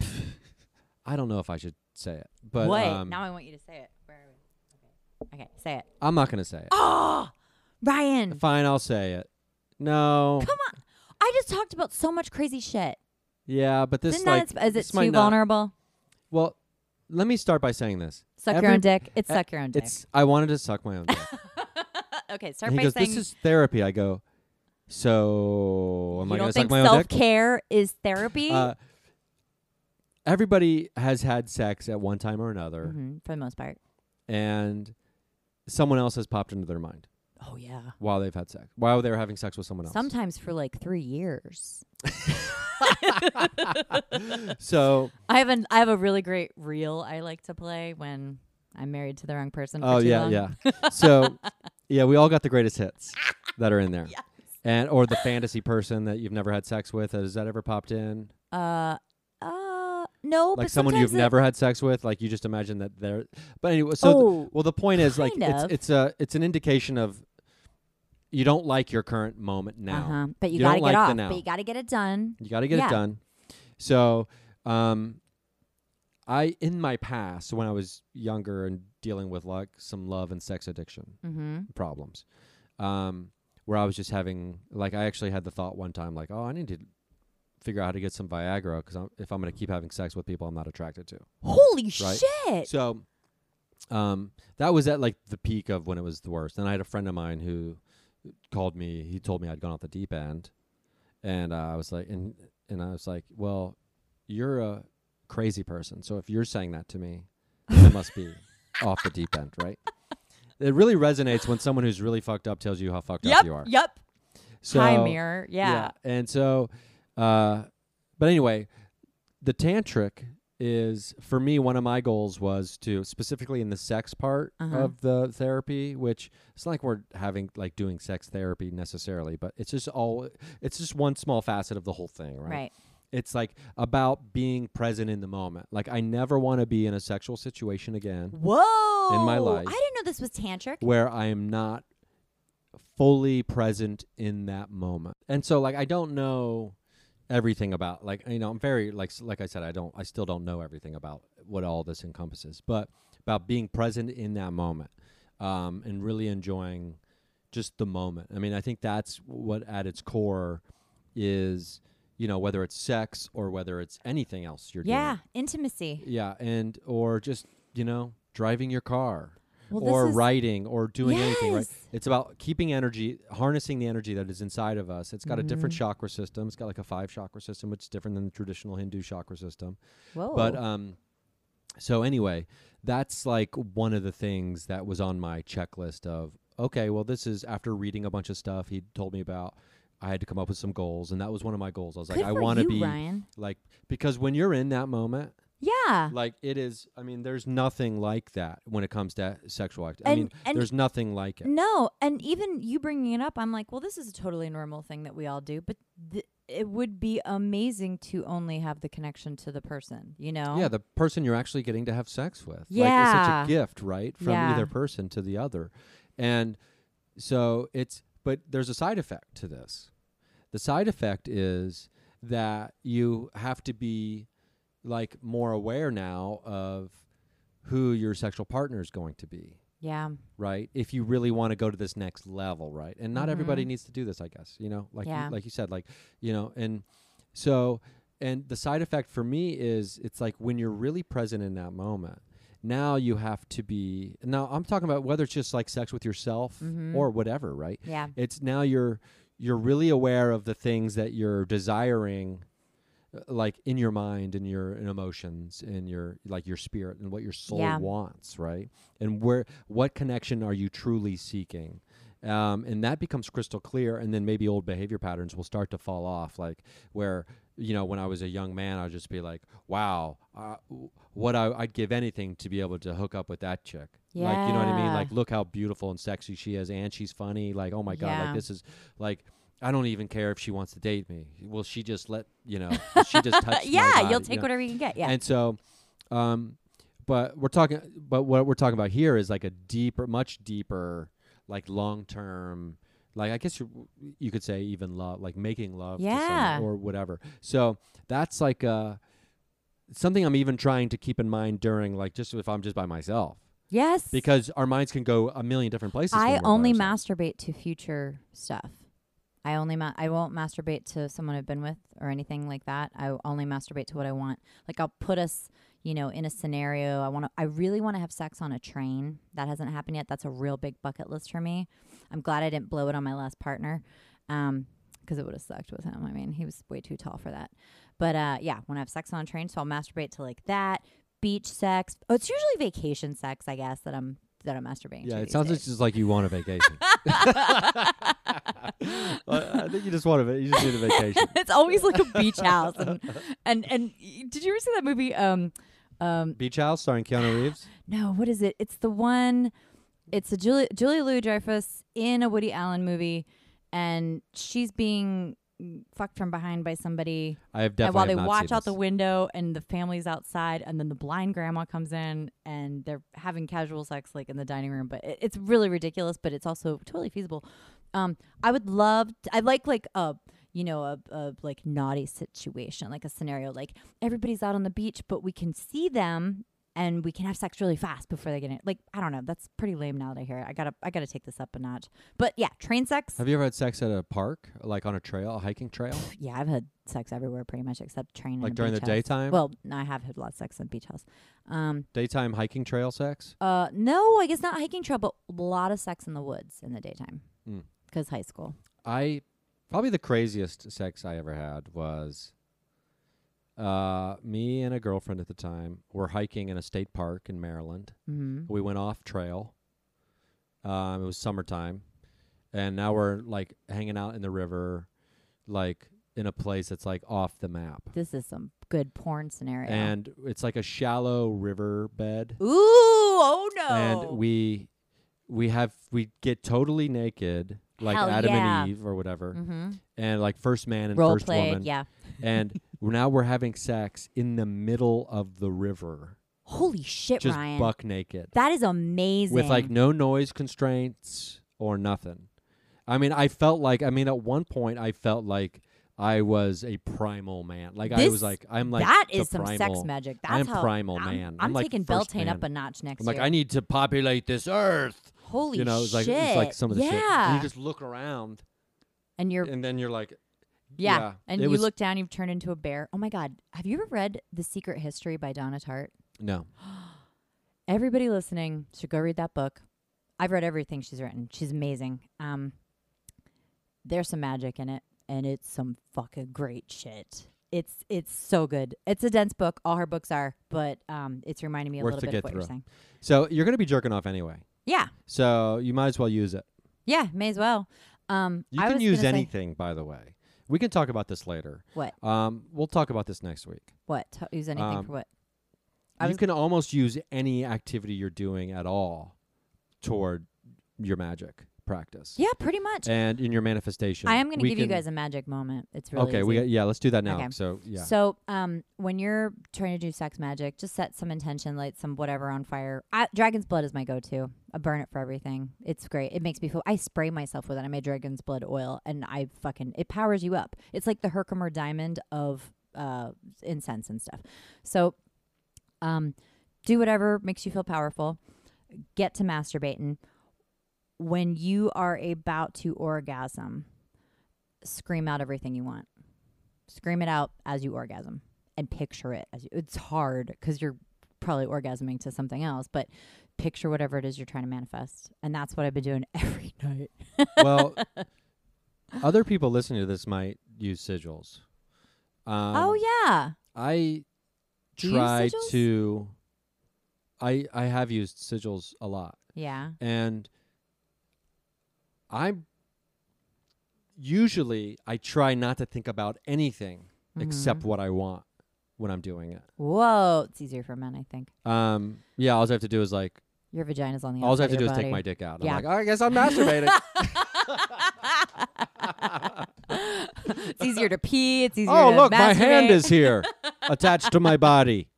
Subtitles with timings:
[1.16, 3.58] don't know if I should say it, but Wait, um, now I want you to
[3.58, 3.90] say it.
[4.06, 5.26] Where are we?
[5.26, 5.42] Okay.
[5.44, 5.84] Okay, say it.
[6.02, 6.68] I'm not going to say it.
[6.70, 7.30] Oh,
[7.82, 9.28] Ryan, Fine, I'll say it.
[9.78, 10.42] No.
[10.46, 10.82] come on.
[11.20, 12.96] I just talked about so much crazy shit.
[13.46, 15.72] Yeah, but this Isn't like that, is it too not- vulnerable?
[16.30, 16.56] Well,
[17.10, 18.24] let me start by saying this.
[18.36, 19.10] Suck every- your own dick.
[19.14, 19.84] It's e- suck your own dick.
[19.84, 21.18] It's I wanted to suck my own dick.
[22.30, 24.22] okay, start and he by goes, saying "This is therapy." I go,
[24.88, 27.92] "So am you I don't going to suck think my own self dick?" care is
[28.02, 28.50] therapy?
[28.50, 28.74] Uh,
[30.26, 33.78] everybody has had sex at one time or another, Mhm, for the most part.
[34.28, 34.94] and
[35.66, 37.06] someone else has popped into their mind
[37.46, 37.90] Oh yeah.
[37.98, 39.92] while they've had sex, while they were having sex with someone else.
[39.92, 41.84] Sometimes for like three years.
[44.58, 48.38] so, I have an I have a really great reel I like to play when
[48.76, 49.80] I'm married to the wrong person.
[49.82, 50.32] For oh too yeah, long.
[50.32, 50.48] yeah.
[50.90, 51.38] So,
[51.88, 53.12] yeah, we all got the greatest hits
[53.58, 54.20] that are in there, Yes.
[54.64, 57.12] And or the fantasy person that you've never had sex with.
[57.12, 58.30] Has that ever popped in?
[58.52, 58.96] Uh,
[59.42, 60.54] uh, no.
[60.56, 63.24] like someone you've never had sex with, like you just imagine that they're.
[63.60, 65.72] But anyway, so th- oh, well, the point is like it's of.
[65.72, 67.22] it's a it's an indication of
[68.30, 69.96] you don't like your current moment now.
[69.98, 70.26] uh-huh.
[70.40, 71.16] But you, You gotta get like off.
[71.16, 72.36] But you gotta get it done.
[72.40, 72.86] You got to get Yeah.
[72.88, 73.18] it done.
[73.78, 74.26] So,
[74.66, 75.20] um,
[76.26, 80.42] I in my past when I was younger and dealing with like some love and
[80.42, 81.58] sex addiction Mm-hmm.
[81.74, 82.24] problems,
[82.78, 83.30] um,
[83.64, 86.44] where I was just having like I actually had the thought one time like, oh,
[86.44, 86.78] I need to
[87.62, 90.14] figure out how to get some Viagra because if I'm going to keep having sex
[90.14, 91.18] with people I'm not attracted to.
[91.42, 92.22] Holy Right.
[92.46, 92.68] shit!
[92.68, 93.04] So,
[93.90, 96.58] um, that was at like the peak of when it was the worst.
[96.58, 97.76] And I had a friend of mine who
[98.52, 99.04] called me.
[99.04, 100.50] He told me I'd gone off the deep end,
[101.22, 102.34] and uh, I was like, and
[102.68, 103.76] and I was like, well,
[104.26, 104.84] you're a
[105.28, 106.02] crazy person.
[106.02, 107.24] So if you're saying that to me,
[107.68, 108.32] I must be
[108.82, 109.78] off the deep end, right?
[110.60, 113.38] It really resonates when someone who's really fucked up tells you how fucked yep.
[113.40, 113.64] up you are.
[113.66, 113.98] Yep.
[114.62, 115.46] So Hi, mirror.
[115.50, 115.72] Yeah.
[115.72, 115.90] yeah.
[116.04, 116.70] and so
[117.16, 117.64] Uh,
[118.18, 118.66] but anyway,
[119.42, 120.24] the tantric
[120.60, 124.76] is for me one of my goals was to specifically in the sex part Uh-huh.
[124.78, 129.52] of the therapy which it's not like we're having like doing sex therapy necessarily but
[129.56, 130.28] it's just all
[130.62, 132.72] it's just one small facet of the whole thing right, Right.
[133.14, 136.94] It's like about being present in the moment like i never want to be in
[136.94, 138.94] a sexual situation again Whoa.
[139.12, 139.66] In my life.
[139.68, 140.76] I didn't know this was tantric.
[140.80, 141.84] where I am not
[142.96, 145.16] fully present in that moment.
[145.28, 146.74] And so like I don't know
[147.30, 150.26] everything about like you know I'm very like like I said I don't I still
[150.26, 152.88] don't know everything about what all this encompasses, but
[153.20, 154.90] about being present in that moment
[155.40, 156.96] um and really enjoying
[157.52, 158.30] just the moment.
[158.34, 160.62] I mean, I think that's what at its core
[161.14, 161.80] is
[162.16, 165.20] you know whether it's sex or whether it's anything else you're Yeah, doing.
[165.34, 166.02] Yeah, intimacy.
[166.06, 169.32] Yeah, and or just, you know, driving your car
[169.70, 171.66] Well, or writing or doing anything, right?
[171.92, 175.12] It's about keeping energy, harnessing the energy that is inside of us.
[175.12, 175.78] It's got a different Mhm.
[175.78, 176.46] chakra system.
[176.46, 179.36] It's got like a five chakra system, which is different than the traditional Hindu chakra
[179.36, 179.76] system.
[180.14, 180.34] Whoa.
[180.34, 180.96] But um,
[181.78, 182.46] so anyway,
[182.82, 187.26] that's like one of the things that was on my checklist of okay, well, this
[187.26, 189.54] is after reading a bunch of stuff he told me about.
[190.04, 191.96] I had to come up with some goals, and that was one of my goals.
[191.96, 193.26] I was Good like, I for want to you, be Ryan.
[193.36, 196.10] like because when you're in that moment, Yeah.
[196.12, 196.86] like it is.
[196.96, 200.02] I mean, there's nothing like that when it comes to sexual act.
[200.04, 201.46] I And- mean, and there's nothing like it.
[201.46, 204.82] No, and even you bringing it up, I'm like, well, this is a totally normal
[204.82, 205.76] thing that we all do, but
[206.12, 210.56] th- it would be amazing to only have the connection to the person, you know?
[210.58, 212.58] Yeah, the person you're actually getting to have sex with.
[212.58, 213.42] Like, it's Yeah.
[213.42, 214.14] such a gift, right?
[214.18, 214.52] From Yeah.
[214.52, 215.70] either person to the other.
[216.18, 216.58] And
[217.16, 219.90] so it's, but there's a side effect to this.
[220.54, 221.88] The side effect is
[222.22, 224.28] that you have to be
[224.84, 226.90] like more aware now of
[227.64, 229.58] who your sexual partner is going to be.
[229.80, 230.08] yeah.
[230.38, 230.70] right?
[230.72, 232.96] If you really want to go to this next level, right?
[233.00, 233.68] And not everybody Mhm.
[233.68, 234.56] needs to do this, I guess.
[234.58, 235.26] You know, like Yeah.
[235.26, 235.86] you, like you said, like
[236.20, 236.84] you know, and
[237.34, 237.80] so
[238.20, 241.72] and the side effect for me is it's like when you're really present in that
[241.72, 242.22] moment.
[242.62, 244.16] Now you have to be.
[244.22, 246.94] Now I'm talking about whether it's just like sex with yourself Mhm.
[246.94, 247.78] or whatever, right?
[247.84, 248.06] Yeah.
[248.16, 249.00] It's now you're
[249.38, 252.44] you're really aware of the things that you're desiring
[253.16, 257.10] uh, like in your mind and your and emotions and your like your spirit and
[257.10, 257.78] what your soul Yeah.
[257.78, 258.68] wants right
[259.00, 261.80] and where what connection are you truly seeking
[262.22, 265.78] um, and that becomes crystal clear and then maybe old behavior patterns will start to
[265.78, 266.58] fall off like
[266.92, 267.26] where
[267.56, 270.56] you know when i was a young man i'd just be like wow uh,
[271.12, 274.24] what I, i'd give anything to be able to hook up with that chick Yeah.
[274.24, 276.92] like you know what i mean like look how beautiful and sexy she is and
[276.92, 278.24] she's funny like oh my god Yeah.
[278.26, 278.62] like this is
[278.98, 279.24] like
[279.62, 281.24] I don't even care if she wants to date me.
[281.40, 282.70] Will she just let you know?
[283.08, 283.64] she just touch.
[283.64, 284.42] yeah, body, you'll you take know?
[284.42, 284.96] whatever you can get.
[284.98, 285.08] Yeah.
[285.08, 285.56] And so,
[286.10, 286.58] um,
[287.06, 287.80] but we're talking.
[287.96, 291.08] But what we're talking about here is like a deeper, much deeper,
[291.48, 292.76] like long term.
[293.14, 293.88] Like I guess you
[294.18, 296.60] you could say even love, like making love, to Yeah.
[296.60, 297.20] or whatever.
[297.40, 298.94] So that's like uh
[299.92, 302.86] something I'm even trying to keep in mind during like just if I'm just by
[302.86, 303.38] myself
[303.68, 304.08] yes.
[304.10, 306.14] because our minds can go a million different places.
[306.14, 308.70] I only masturbate to future stuff.
[309.44, 312.92] I only ma- I won't masturbate to someone I've been with or anything like that.
[312.96, 314.38] I only masturbate to what I want.
[314.66, 315.50] Like I'll put us,
[315.84, 317.02] you know, in a scenario.
[317.02, 317.30] I want to.
[317.38, 319.18] I really want to have sex on a train.
[319.34, 320.08] That hasn't happened yet.
[320.08, 321.68] That's a real big bucket list for me.
[322.10, 323.82] I'm glad I didn't blow it on my last partner,
[324.28, 324.66] um,
[325.00, 326.04] because it would have sucked with him.
[326.04, 327.50] I mean, he was way too tall for that.
[327.98, 330.44] But uh, yeah, when I have sex on a train, so I'll masturbate to like
[330.46, 330.82] that
[331.20, 331.96] beach sex.
[332.08, 335.06] Oh, it's usually vacation sex, I guess that I'm that I'm masturbating.
[335.06, 335.64] Yeah, it sounds days.
[335.64, 336.78] just like you want a vacation.
[338.86, 341.28] I I think you just want a you just need a vacation.
[341.36, 343.00] it's always like a beach house and,
[343.44, 343.92] and and
[344.30, 345.52] did you ever see that movie um
[346.04, 347.66] um Beach House starring Keanu Reeves.
[347.88, 349.50] no what is it it's the one
[350.12, 353.24] it's a Julie Julia Louis Dreyfus in a Woody Allen movie
[353.72, 355.36] and she's being
[355.96, 357.86] fucked from behind by somebody I have definitely.
[357.86, 360.78] and while they have not watch seen out the window and the family's outside and
[360.80, 364.72] then the blind grandma comes in and they're having casual sex like in the dining
[364.72, 367.44] room but it, it's really ridiculous but it's also totally feasible
[367.94, 370.14] um i would love t- i like like a
[370.54, 374.70] you know a, a like naughty situation like a scenario like everybody's out on the
[374.70, 376.44] beach but we can see them
[376.76, 379.20] and we can have sex really fast before they get in like i don't know
[379.24, 381.50] that's pretty lame now that i hear it i gotta i gotta take this up
[381.54, 381.86] a notch
[382.18, 385.00] but yeah train sex Have you ever had sex at a park, like on a
[385.00, 388.72] trail, a hiking trail, yeah i've had sex everywhere pretty much except train like during
[388.72, 388.86] the house.
[388.86, 389.30] daytime?
[389.30, 391.04] Well, no, I have had a lot of sex in beach house.
[391.50, 393.36] Um, daytime hiking trail sex.
[393.40, 396.58] uh, no, I guess not hiking trail, but a lot of sex in the woods
[396.62, 397.22] in the daytime.
[397.48, 397.62] Mm.
[397.92, 398.54] Cause high school.
[398.84, 399.22] I
[399.70, 402.32] probably the craziest sex I ever had was
[403.56, 407.40] uh me and a girlfriend at the time were hiking in a state park in
[407.40, 407.92] Maryland.
[408.10, 408.52] Mm-hmm.
[408.52, 409.54] We went off trail.
[410.64, 411.82] Um, it was summertime,
[412.52, 414.88] and now we're like hanging out in the river,
[415.46, 417.82] like in a place that's like off the map.
[417.92, 419.70] This is some good porn scenario.
[419.70, 422.36] And it's like a shallow river bed.
[422.40, 423.68] ooh, oh no.
[423.68, 424.68] And we
[425.28, 428.62] we have we get totally naked like Hell Adam yeah.
[428.62, 429.34] and Eve or whatever.
[429.34, 429.70] mm-hmm.
[429.96, 431.50] And like first man and role first played.
[431.50, 431.62] woman.
[431.64, 431.84] Yeah.
[432.22, 436.16] And now we're having sex in the middle of the river.
[436.46, 437.58] Holy shit, just Ryan.
[437.58, 438.28] buck naked.
[438.34, 439.34] that is amazing.
[439.34, 442.28] with like no noise constraints or nothing.
[442.86, 445.62] I mean, I felt like I mean at one point I felt like
[445.96, 447.72] I was a primal man.
[447.74, 450.18] Like I was like I'm like that is some sex magic.
[450.22, 451.36] That's I'm how primal I'm, man.
[451.38, 453.18] I'm, I'm like taking Beltane up a notch next I'm like.
[453.18, 455.13] I need to populate this earth.
[455.34, 456.16] Holy you know, it's like shit.
[456.16, 456.90] it's like some of the yeah.
[456.90, 457.02] shit.
[457.02, 458.42] And you just look around
[459.18, 460.14] and you're and then you're like
[460.76, 462.88] yeah, yeah, and it you was- look down, you've turned into a bear.
[462.92, 465.88] Oh my god, have you ever read The Secret History by Donna Tartt?
[466.20, 466.46] no.
[467.66, 469.62] Everybody listening should go read that book.
[470.18, 471.30] I've read everything she's written.
[471.32, 472.00] She's amazing.
[472.20, 472.52] Um,
[473.86, 477.26] there's some magic in it, and it's some fucking great shit.
[477.50, 478.74] It's it's so good.
[478.86, 479.60] It's a dense book.
[479.64, 482.18] All her books are, but um, it's reminding me a Worth little to bit get
[482.18, 482.48] of what you're through.
[482.48, 482.64] saying.
[483.00, 484.36] So you're gonna be jerking off anyway.
[484.66, 486.44] Yeah, So you might as well use it.
[486.86, 487.68] yeah, may as well.
[488.08, 490.14] Um, You I can was use gonna say- anything, by the way.
[490.48, 491.64] We can talk about this later.
[491.74, 491.94] what?
[492.02, 493.74] Um, we'll talk about this next week.
[493.86, 494.06] What?
[494.12, 495.08] T- use anything Um, for what?
[495.98, 499.16] I you was- can almost use any activity you're doing at all
[499.80, 500.26] toward
[500.78, 502.14] your magic practice.
[502.16, 502.88] Yeah, pretty much.
[502.88, 504.08] And in your manifestation.
[504.08, 505.68] I am going to we give you guys a magic moment.
[505.72, 506.44] It's really Okay, we easy.
[506.44, 507.16] got, yeah, let's do that now.
[507.16, 507.28] Okay.
[507.30, 507.82] So yeah.
[507.82, 511.96] So, um, when you're trying to do sex magic, just set some intention, light some
[511.96, 512.84] whatever on fire.
[512.92, 514.30] I, dragon's blood is my go-to.
[514.52, 515.50] I burn it for everything.
[515.64, 516.12] It's great.
[516.12, 516.62] It makes me feel.
[516.66, 517.62] I spray myself with it.
[517.62, 520.56] I made dragon's blood oil, and I fucking it powers you up.
[520.72, 523.10] It's like the Herkimer diamond of uh
[523.42, 524.20] incense and stuff.
[524.62, 524.94] So,
[525.82, 526.14] um,
[526.66, 528.18] do whatever makes you feel powerful.
[528.96, 529.98] Get to masturbating.
[530.98, 533.64] When you are about to orgasm,
[534.64, 535.88] scream out everything you want.
[536.68, 538.22] Scream it out as you orgasm
[538.56, 540.76] and picture it as you, it's hard because you're
[541.20, 542.86] probably orgasming to something else but
[543.38, 545.10] picture whatever it is you're trying to manifest.
[545.22, 546.90] And that's what i've been doing every night.
[547.36, 547.74] Well,
[549.02, 551.40] other people listening to this might use sigils.
[552.26, 553.30] Um, oh yeah.
[553.54, 554.04] I
[554.76, 556.08] Do try to.
[557.20, 559.70] I I have used sigils a lot, yeah.
[559.80, 560.28] And
[562.10, 562.46] I'm
[563.96, 566.86] usually I try not to think about anything
[567.18, 567.64] except Mhm.
[567.64, 568.24] what I want
[568.76, 569.40] when I'm doing it.
[569.56, 572.92] whoa it's easier for men i think Um, yeah, all I have to do is
[572.92, 573.20] like,
[573.52, 575.44] your vagina's on the all I have to do your is take my dick out.
[575.44, 575.58] Yeah.
[575.58, 576.68] I'm like, oh, I guess I'm masturbating.
[580.50, 583.24] it's easier to pee it's easier to oh, look, my hand is here,
[583.68, 584.88] attached to my body.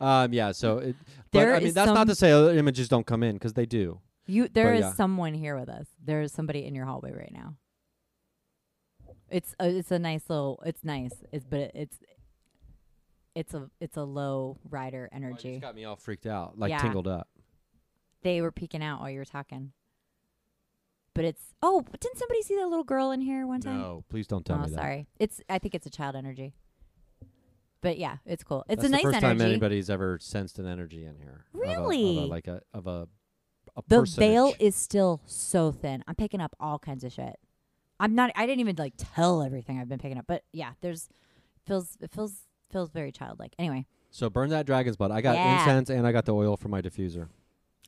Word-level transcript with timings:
Um, 0.00 0.32
yeah, 0.32 0.52
so 0.52 0.78
it, 0.78 0.96
but 1.32 1.48
I 1.48 1.60
mean, 1.60 1.74
that's 1.74 1.92
not 1.92 2.06
to 2.06 2.14
say 2.14 2.30
images 2.56 2.88
don't 2.88 3.06
come 3.06 3.22
in 3.22 3.34
because 3.34 3.54
they 3.54 3.66
do. 3.66 4.00
You 4.26 4.48
there 4.48 4.66
But 4.72 4.74
is 4.74 4.80
yeah. 4.80 4.92
someone 4.94 5.34
here 5.34 5.56
with 5.58 5.68
us. 5.68 5.86
There 6.04 6.20
is 6.20 6.32
somebody 6.32 6.64
in 6.66 6.74
your 6.74 6.84
hallway 6.84 7.12
right 7.12 7.32
now. 7.32 7.54
It's 9.30 9.54
a, 9.60 9.68
it's 9.68 9.90
a 9.90 9.98
nice 9.98 10.22
little. 10.28 10.62
It's 10.66 10.84
nice. 10.84 11.12
It's 11.32 11.44
but 11.44 11.72
it's 11.74 11.98
it's 13.34 13.54
a 13.54 13.70
it's 13.80 13.96
a 13.96 14.02
low 14.04 14.58
rider 14.68 15.08
Oh, 15.12 15.16
energy. 15.16 15.52
just 15.54 15.62
got 15.62 15.74
me 15.74 15.84
all 15.84 15.96
freaked 15.96 16.26
out, 16.26 16.58
like 16.58 16.70
Yeah. 16.70 16.78
tingled 16.78 17.08
up. 17.08 17.28
they 18.22 18.40
were 18.40 18.50
peeking 18.52 18.82
out 18.82 19.00
while 19.00 19.10
you 19.10 19.18
were 19.18 19.24
talking. 19.24 19.72
But 21.14 21.24
it's 21.24 21.54
oh, 21.62 21.82
didn't 22.00 22.18
somebody 22.18 22.42
see 22.42 22.56
that 22.56 22.66
little 22.68 22.84
girl 22.84 23.10
in 23.10 23.20
here 23.20 23.46
one 23.46 23.60
time? 23.60 23.78
No, 23.80 24.04
please 24.08 24.26
don't 24.26 24.44
tell 24.44 24.56
oh, 24.56 24.62
me 24.62 24.70
that. 24.70 24.72
I'm 24.78 24.82
sorry. 24.82 25.06
It's 25.18 25.40
I 25.48 25.58
think 25.58 25.74
it's 25.74 25.86
a 25.86 25.90
child 25.90 26.14
energy. 26.16 26.54
But 27.80 27.98
yeah, 27.98 28.16
it's 28.26 28.42
cool. 28.42 28.64
It's 28.68 28.80
That's 28.82 28.88
a 28.88 28.92
nice 28.92 29.02
the 29.02 29.08
first 29.12 29.20
time 29.20 29.30
energy. 29.32 29.44
anybody's 29.50 29.88
ever 29.90 30.18
sensed 30.20 30.58
an 30.58 30.66
energy 30.66 31.04
in 31.04 31.16
here. 31.16 31.44
Of 31.54 31.60
a- 31.60 31.62
Of 31.62 31.68
a, 31.68 31.80
Really? 31.88 32.26
like 32.26 32.48
a 32.48 32.60
of 32.74 32.86
a 32.86 33.08
a 33.76 33.82
the 33.88 34.00
personage. 34.00 34.16
veil 34.30 34.54
is 34.58 34.74
still 34.74 35.20
so 35.26 35.72
thin. 35.72 36.02
I'm 36.06 36.14
picking 36.14 36.40
up 36.40 36.54
all 36.60 36.78
kinds 36.78 37.04
of 37.04 37.12
shit. 37.12 37.36
I'm 38.00 38.14
not. 38.14 38.30
I 38.36 38.46
didn't 38.46 38.60
even 38.60 38.76
like 38.76 38.94
tell 38.96 39.42
everything 39.42 39.78
I've 39.80 39.88
been 39.88 39.98
picking 39.98 40.18
up, 40.18 40.26
but 40.26 40.42
yeah, 40.52 40.72
there's 40.80 41.08
feels 41.66 41.96
it 42.00 42.10
feels 42.10 42.42
feels 42.70 42.90
very 42.90 43.12
childlike. 43.12 43.54
Anyway. 43.58 43.86
So 44.10 44.30
burn 44.30 44.50
that 44.50 44.66
dragon's 44.66 44.96
blood. 44.96 45.10
I 45.10 45.20
got 45.20 45.34
Yeah. 45.34 45.58
incense 45.60 45.90
and 45.90 46.06
I 46.06 46.12
got 46.12 46.24
the 46.24 46.34
oil 46.34 46.56
for 46.56 46.68
my 46.68 46.80
diffuser. 46.80 47.28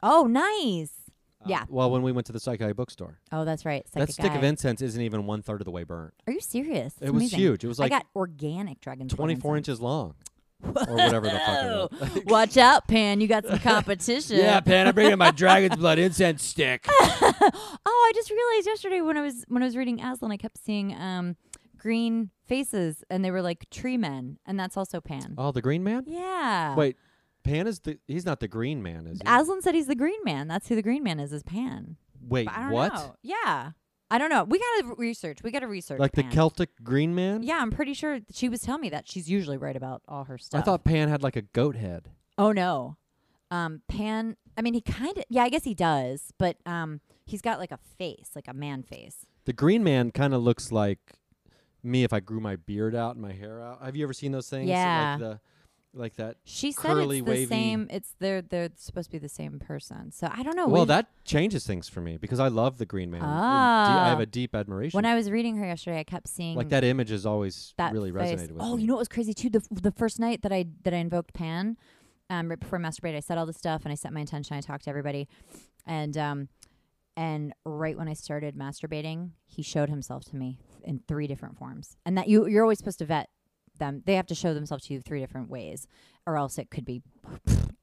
Oh, 0.03 0.27
nice. 0.27 0.93
Uh, 1.41 1.47
Yeah. 1.49 1.65
Well, 1.69 1.91
when 1.91 2.03
we 2.03 2.13
went 2.13 2.27
to 2.27 2.33
the 2.33 2.39
Psychi 2.39 2.75
bookstore, 2.77 3.19
Oh, 3.33 3.45
that's 3.45 3.65
right. 3.65 3.85
that 3.93 3.93
Psychic 4.09 4.13
stick 4.15 4.35
of 4.35 4.43
Eye. 4.43 4.47
incense 4.47 4.83
isn't 4.83 5.01
even 5.01 5.27
one 5.27 5.41
third 5.43 5.61
of 5.61 5.65
the 5.65 5.71
way 5.71 5.85
burnt. 5.85 6.13
Are 6.27 6.33
you 6.33 6.41
serious? 6.41 6.95
it 6.95 7.01
That's 7.01 7.13
was 7.13 7.23
amazing. 7.23 7.39
huge. 7.39 7.65
It 7.65 7.69
was 7.69 7.79
like 7.79 7.93
I 7.93 7.99
got 7.99 8.07
organic 8.15 8.81
dragon's 8.81 9.15
blood 9.15 9.27
24 9.27 9.57
inches 9.57 9.81
long, 9.81 10.15
or 10.63 10.95
whatever 10.95 11.27
the 11.27 11.39
fuck 11.39 11.65
it 11.65 12.15
was. 12.17 12.25
Watch 12.27 12.57
out, 12.57 12.89
Pan. 12.89 13.21
You 13.21 13.29
got 13.29 13.47
some 13.47 13.59
competition. 13.59 14.39
Yeah, 14.39 14.61
Pan, 14.61 14.89
I'm 14.89 14.95
bringing 14.95 15.19
my 15.19 15.31
dragon's 15.33 15.77
blood 15.77 15.99
incense 15.99 16.43
stick. 16.43 16.85
oh, 16.89 17.53
I 17.87 18.13
just 18.15 18.31
realized 18.31 18.67
yesterday 18.67 19.01
when 19.01 19.17
I 19.17 19.23
was 19.23 19.45
when 19.49 19.63
I 19.63 19.67
was 19.67 19.77
reading 19.77 20.01
Aslan, 20.01 20.33
I 20.33 20.37
kept 20.37 20.59
seeing 20.59 20.95
um 20.95 21.37
green 21.77 22.31
faces, 22.47 23.05
and 23.11 23.25
they 23.25 23.31
were 23.31 23.43
like 23.43 23.69
tree 23.71 23.97
men, 23.97 24.39
and 24.47 24.59
that's 24.59 24.77
also 24.77 25.01
Pan. 25.01 25.35
Oh, 25.39 25.53
the 25.53 25.63
green 25.63 25.85
man? 25.85 26.05
Yeah. 26.07 26.75
Wait, 26.75 26.97
Pan 27.45 27.67
is 27.67 27.81
the 27.81 27.99
he's 28.07 28.27
not 28.27 28.41
the 28.41 28.49
green 28.49 28.83
man, 28.83 29.07
is 29.07 29.19
he? 29.19 29.25
Aslan 29.27 29.63
said 29.63 29.75
he's 29.75 29.87
the 29.87 29.95
green 29.95 30.21
man. 30.25 30.49
That's 30.49 30.69
who 30.69 30.75
the 30.75 30.83
green 30.83 31.03
man 31.03 31.21
is, 31.21 31.33
is 31.33 31.43
Pan. 31.43 31.97
Wait, 32.21 32.47
But 32.47 32.57
I 32.57 32.61
don't 32.63 32.73
what? 32.73 32.95
know. 32.95 33.15
Yeah. 33.23 33.71
I 34.11 34.19
don't 34.19 34.31
know. 34.31 34.45
We 34.45 34.59
gotta 34.59 34.95
research. 34.97 35.43
We 35.43 35.51
gotta 35.51 35.69
research. 35.69 36.01
Like 36.01 36.13
the 36.13 36.23
Celtic 36.23 36.71
green 36.83 37.15
man? 37.15 37.43
Yeah, 37.43 37.59
I'm 37.61 37.71
pretty 37.71 37.95
sure 37.95 38.21
she 38.33 38.49
was 38.49 38.63
telling 38.63 38.81
me 38.81 38.89
that 38.91 39.09
she's 39.09 39.29
usually 39.29 39.59
right 39.59 39.77
about 39.77 40.03
all 40.09 40.25
her 40.25 40.39
stuff. 40.39 40.61
I 40.61 40.65
thought 40.65 40.85
Pan 40.85 41.09
had 41.09 41.23
like 41.23 41.37
a 41.37 41.43
goat 41.43 41.77
head. 41.77 42.11
Oh 42.39 42.53
no. 42.53 42.97
Um 43.51 43.83
Pan 43.89 44.37
I 44.57 44.63
mean 44.63 44.75
he 44.75 44.81
kinda 44.81 45.23
yeah, 45.29 45.43
I 45.43 45.49
guess 45.51 45.65
he 45.65 45.75
does, 45.75 46.33
but 46.39 46.57
um 46.65 47.01
he's 47.27 47.43
got 47.43 47.59
like 47.59 47.73
a 47.73 47.79
face, 47.99 48.31
like 48.35 48.49
a 48.49 48.55
man 48.55 48.83
face. 48.83 49.27
The 49.45 49.53
green 49.53 49.85
man 49.85 50.11
kind 50.11 50.33
of 50.33 50.43
looks 50.43 50.73
like 50.73 51.15
me 51.83 52.05
if 52.05 52.13
I 52.13 52.21
grew 52.21 52.41
my 52.41 52.57
beard 52.57 52.95
out 52.95 53.13
and 53.17 53.23
my 53.23 53.33
hair 53.33 53.63
out. 53.63 53.83
Have 53.83 53.97
you 53.97 54.05
ever 54.05 54.13
seen 54.13 54.33
those 54.33 54.49
things? 54.49 54.69
Yeah. 54.69 55.17
Like 55.19 55.21
the 55.21 55.41
like 55.99 56.17
that. 56.17 56.37
She 56.45 56.73
said 56.73 56.81
Curly, 56.83 57.19
it's 57.19 57.25
the 57.27 57.31
wavy- 57.31 57.47
same 57.47 57.87
it's 57.91 58.15
they're 58.19 58.43
they're 58.43 58.71
supposed 58.77 59.09
to 59.09 59.13
be 59.13 59.19
the 59.19 59.29
same 59.29 59.59
person. 59.59 60.11
So 60.13 60.29
I 60.33 60.43
don't 60.43 60.57
know. 60.57 60.67
well, 60.69 60.83
we- 60.83 60.89
that 60.89 61.09
changes 61.25 61.67
things 61.67 61.89
for 61.89 62.01
me 62.01 62.17
because 62.17 62.41
I 62.41 62.49
love 62.49 62.79
the 62.79 62.87
green 62.87 63.11
man. 63.11 63.21
and 63.23 63.29
de- 63.29 63.35
Ah. 63.35 64.07
I 64.07 64.09
have 64.09 64.21
a 64.21 64.27
deep 64.27 64.55
admiration. 64.55 64.97
when 64.97 65.05
I 65.07 65.15
was 65.15 65.31
reading 65.31 65.57
her 65.57 65.67
yesterday 65.67 65.99
I 66.01 66.05
kept 66.05 66.29
seeing 66.29 66.57
like 66.57 66.69
that 66.71 66.85
image 66.85 67.11
has 67.11 67.27
always 67.27 67.75
that 67.77 67.93
really 67.93 68.13
face. 68.13 68.41
resonated 68.41 68.53
with 68.53 68.63
oh, 68.63 68.77
me. 68.77 68.83
you 68.83 68.89
know 68.89 68.95
what 68.95 69.01
was 69.01 69.09
crazy 69.09 69.35
too? 69.35 69.51
The 69.51 69.59
f- 69.71 69.83
the 69.83 69.93
first 69.93 70.19
night 70.21 70.43
that 70.43 70.53
I 70.53 70.67
that 70.85 70.95
I 70.95 70.99
invoked 70.99 71.35
Pan, 71.35 71.77
um, 72.31 72.49
right 72.49 72.59
before 72.61 72.79
I 72.79 72.83
masturbate, 72.83 73.17
I 73.17 73.21
said 73.21 73.39
all 73.39 73.47
this 73.47 73.57
stuff 73.57 73.83
and 73.85 73.93
I 73.93 73.95
set 73.95 74.13
my 74.13 74.21
intention. 74.21 74.57
I 74.57 74.61
talked 74.61 74.85
to 74.85 74.91
everybody, 74.91 75.29
and 75.87 76.17
um, 76.17 76.49
and 77.17 77.53
right 77.65 77.97
when 77.99 78.09
I 78.09 78.13
started 78.15 78.57
masturbating, 78.57 79.31
he 79.47 79.63
showed 79.63 79.89
himself 79.89 80.25
to 80.27 80.37
me 80.37 80.59
in 80.85 81.01
three 81.09 81.27
different 81.27 81.59
forms, 81.59 81.97
and 82.07 82.17
that 82.17 82.29
you 82.29 82.47
you're 82.47 82.63
always 82.63 82.79
supposed 82.79 82.99
to 83.01 83.05
vet 83.07 83.29
them. 83.79 84.03
They 84.07 84.15
have 84.15 84.27
to 84.27 84.35
show 84.35 84.55
themselves 84.55 84.85
to 84.87 84.95
you 84.95 85.01
three 85.01 85.21
different 85.21 85.49
ways, 85.51 85.87
or 86.27 86.37
else 86.37 86.59
it 86.59 86.71
could 86.71 86.85
be 86.85 87.03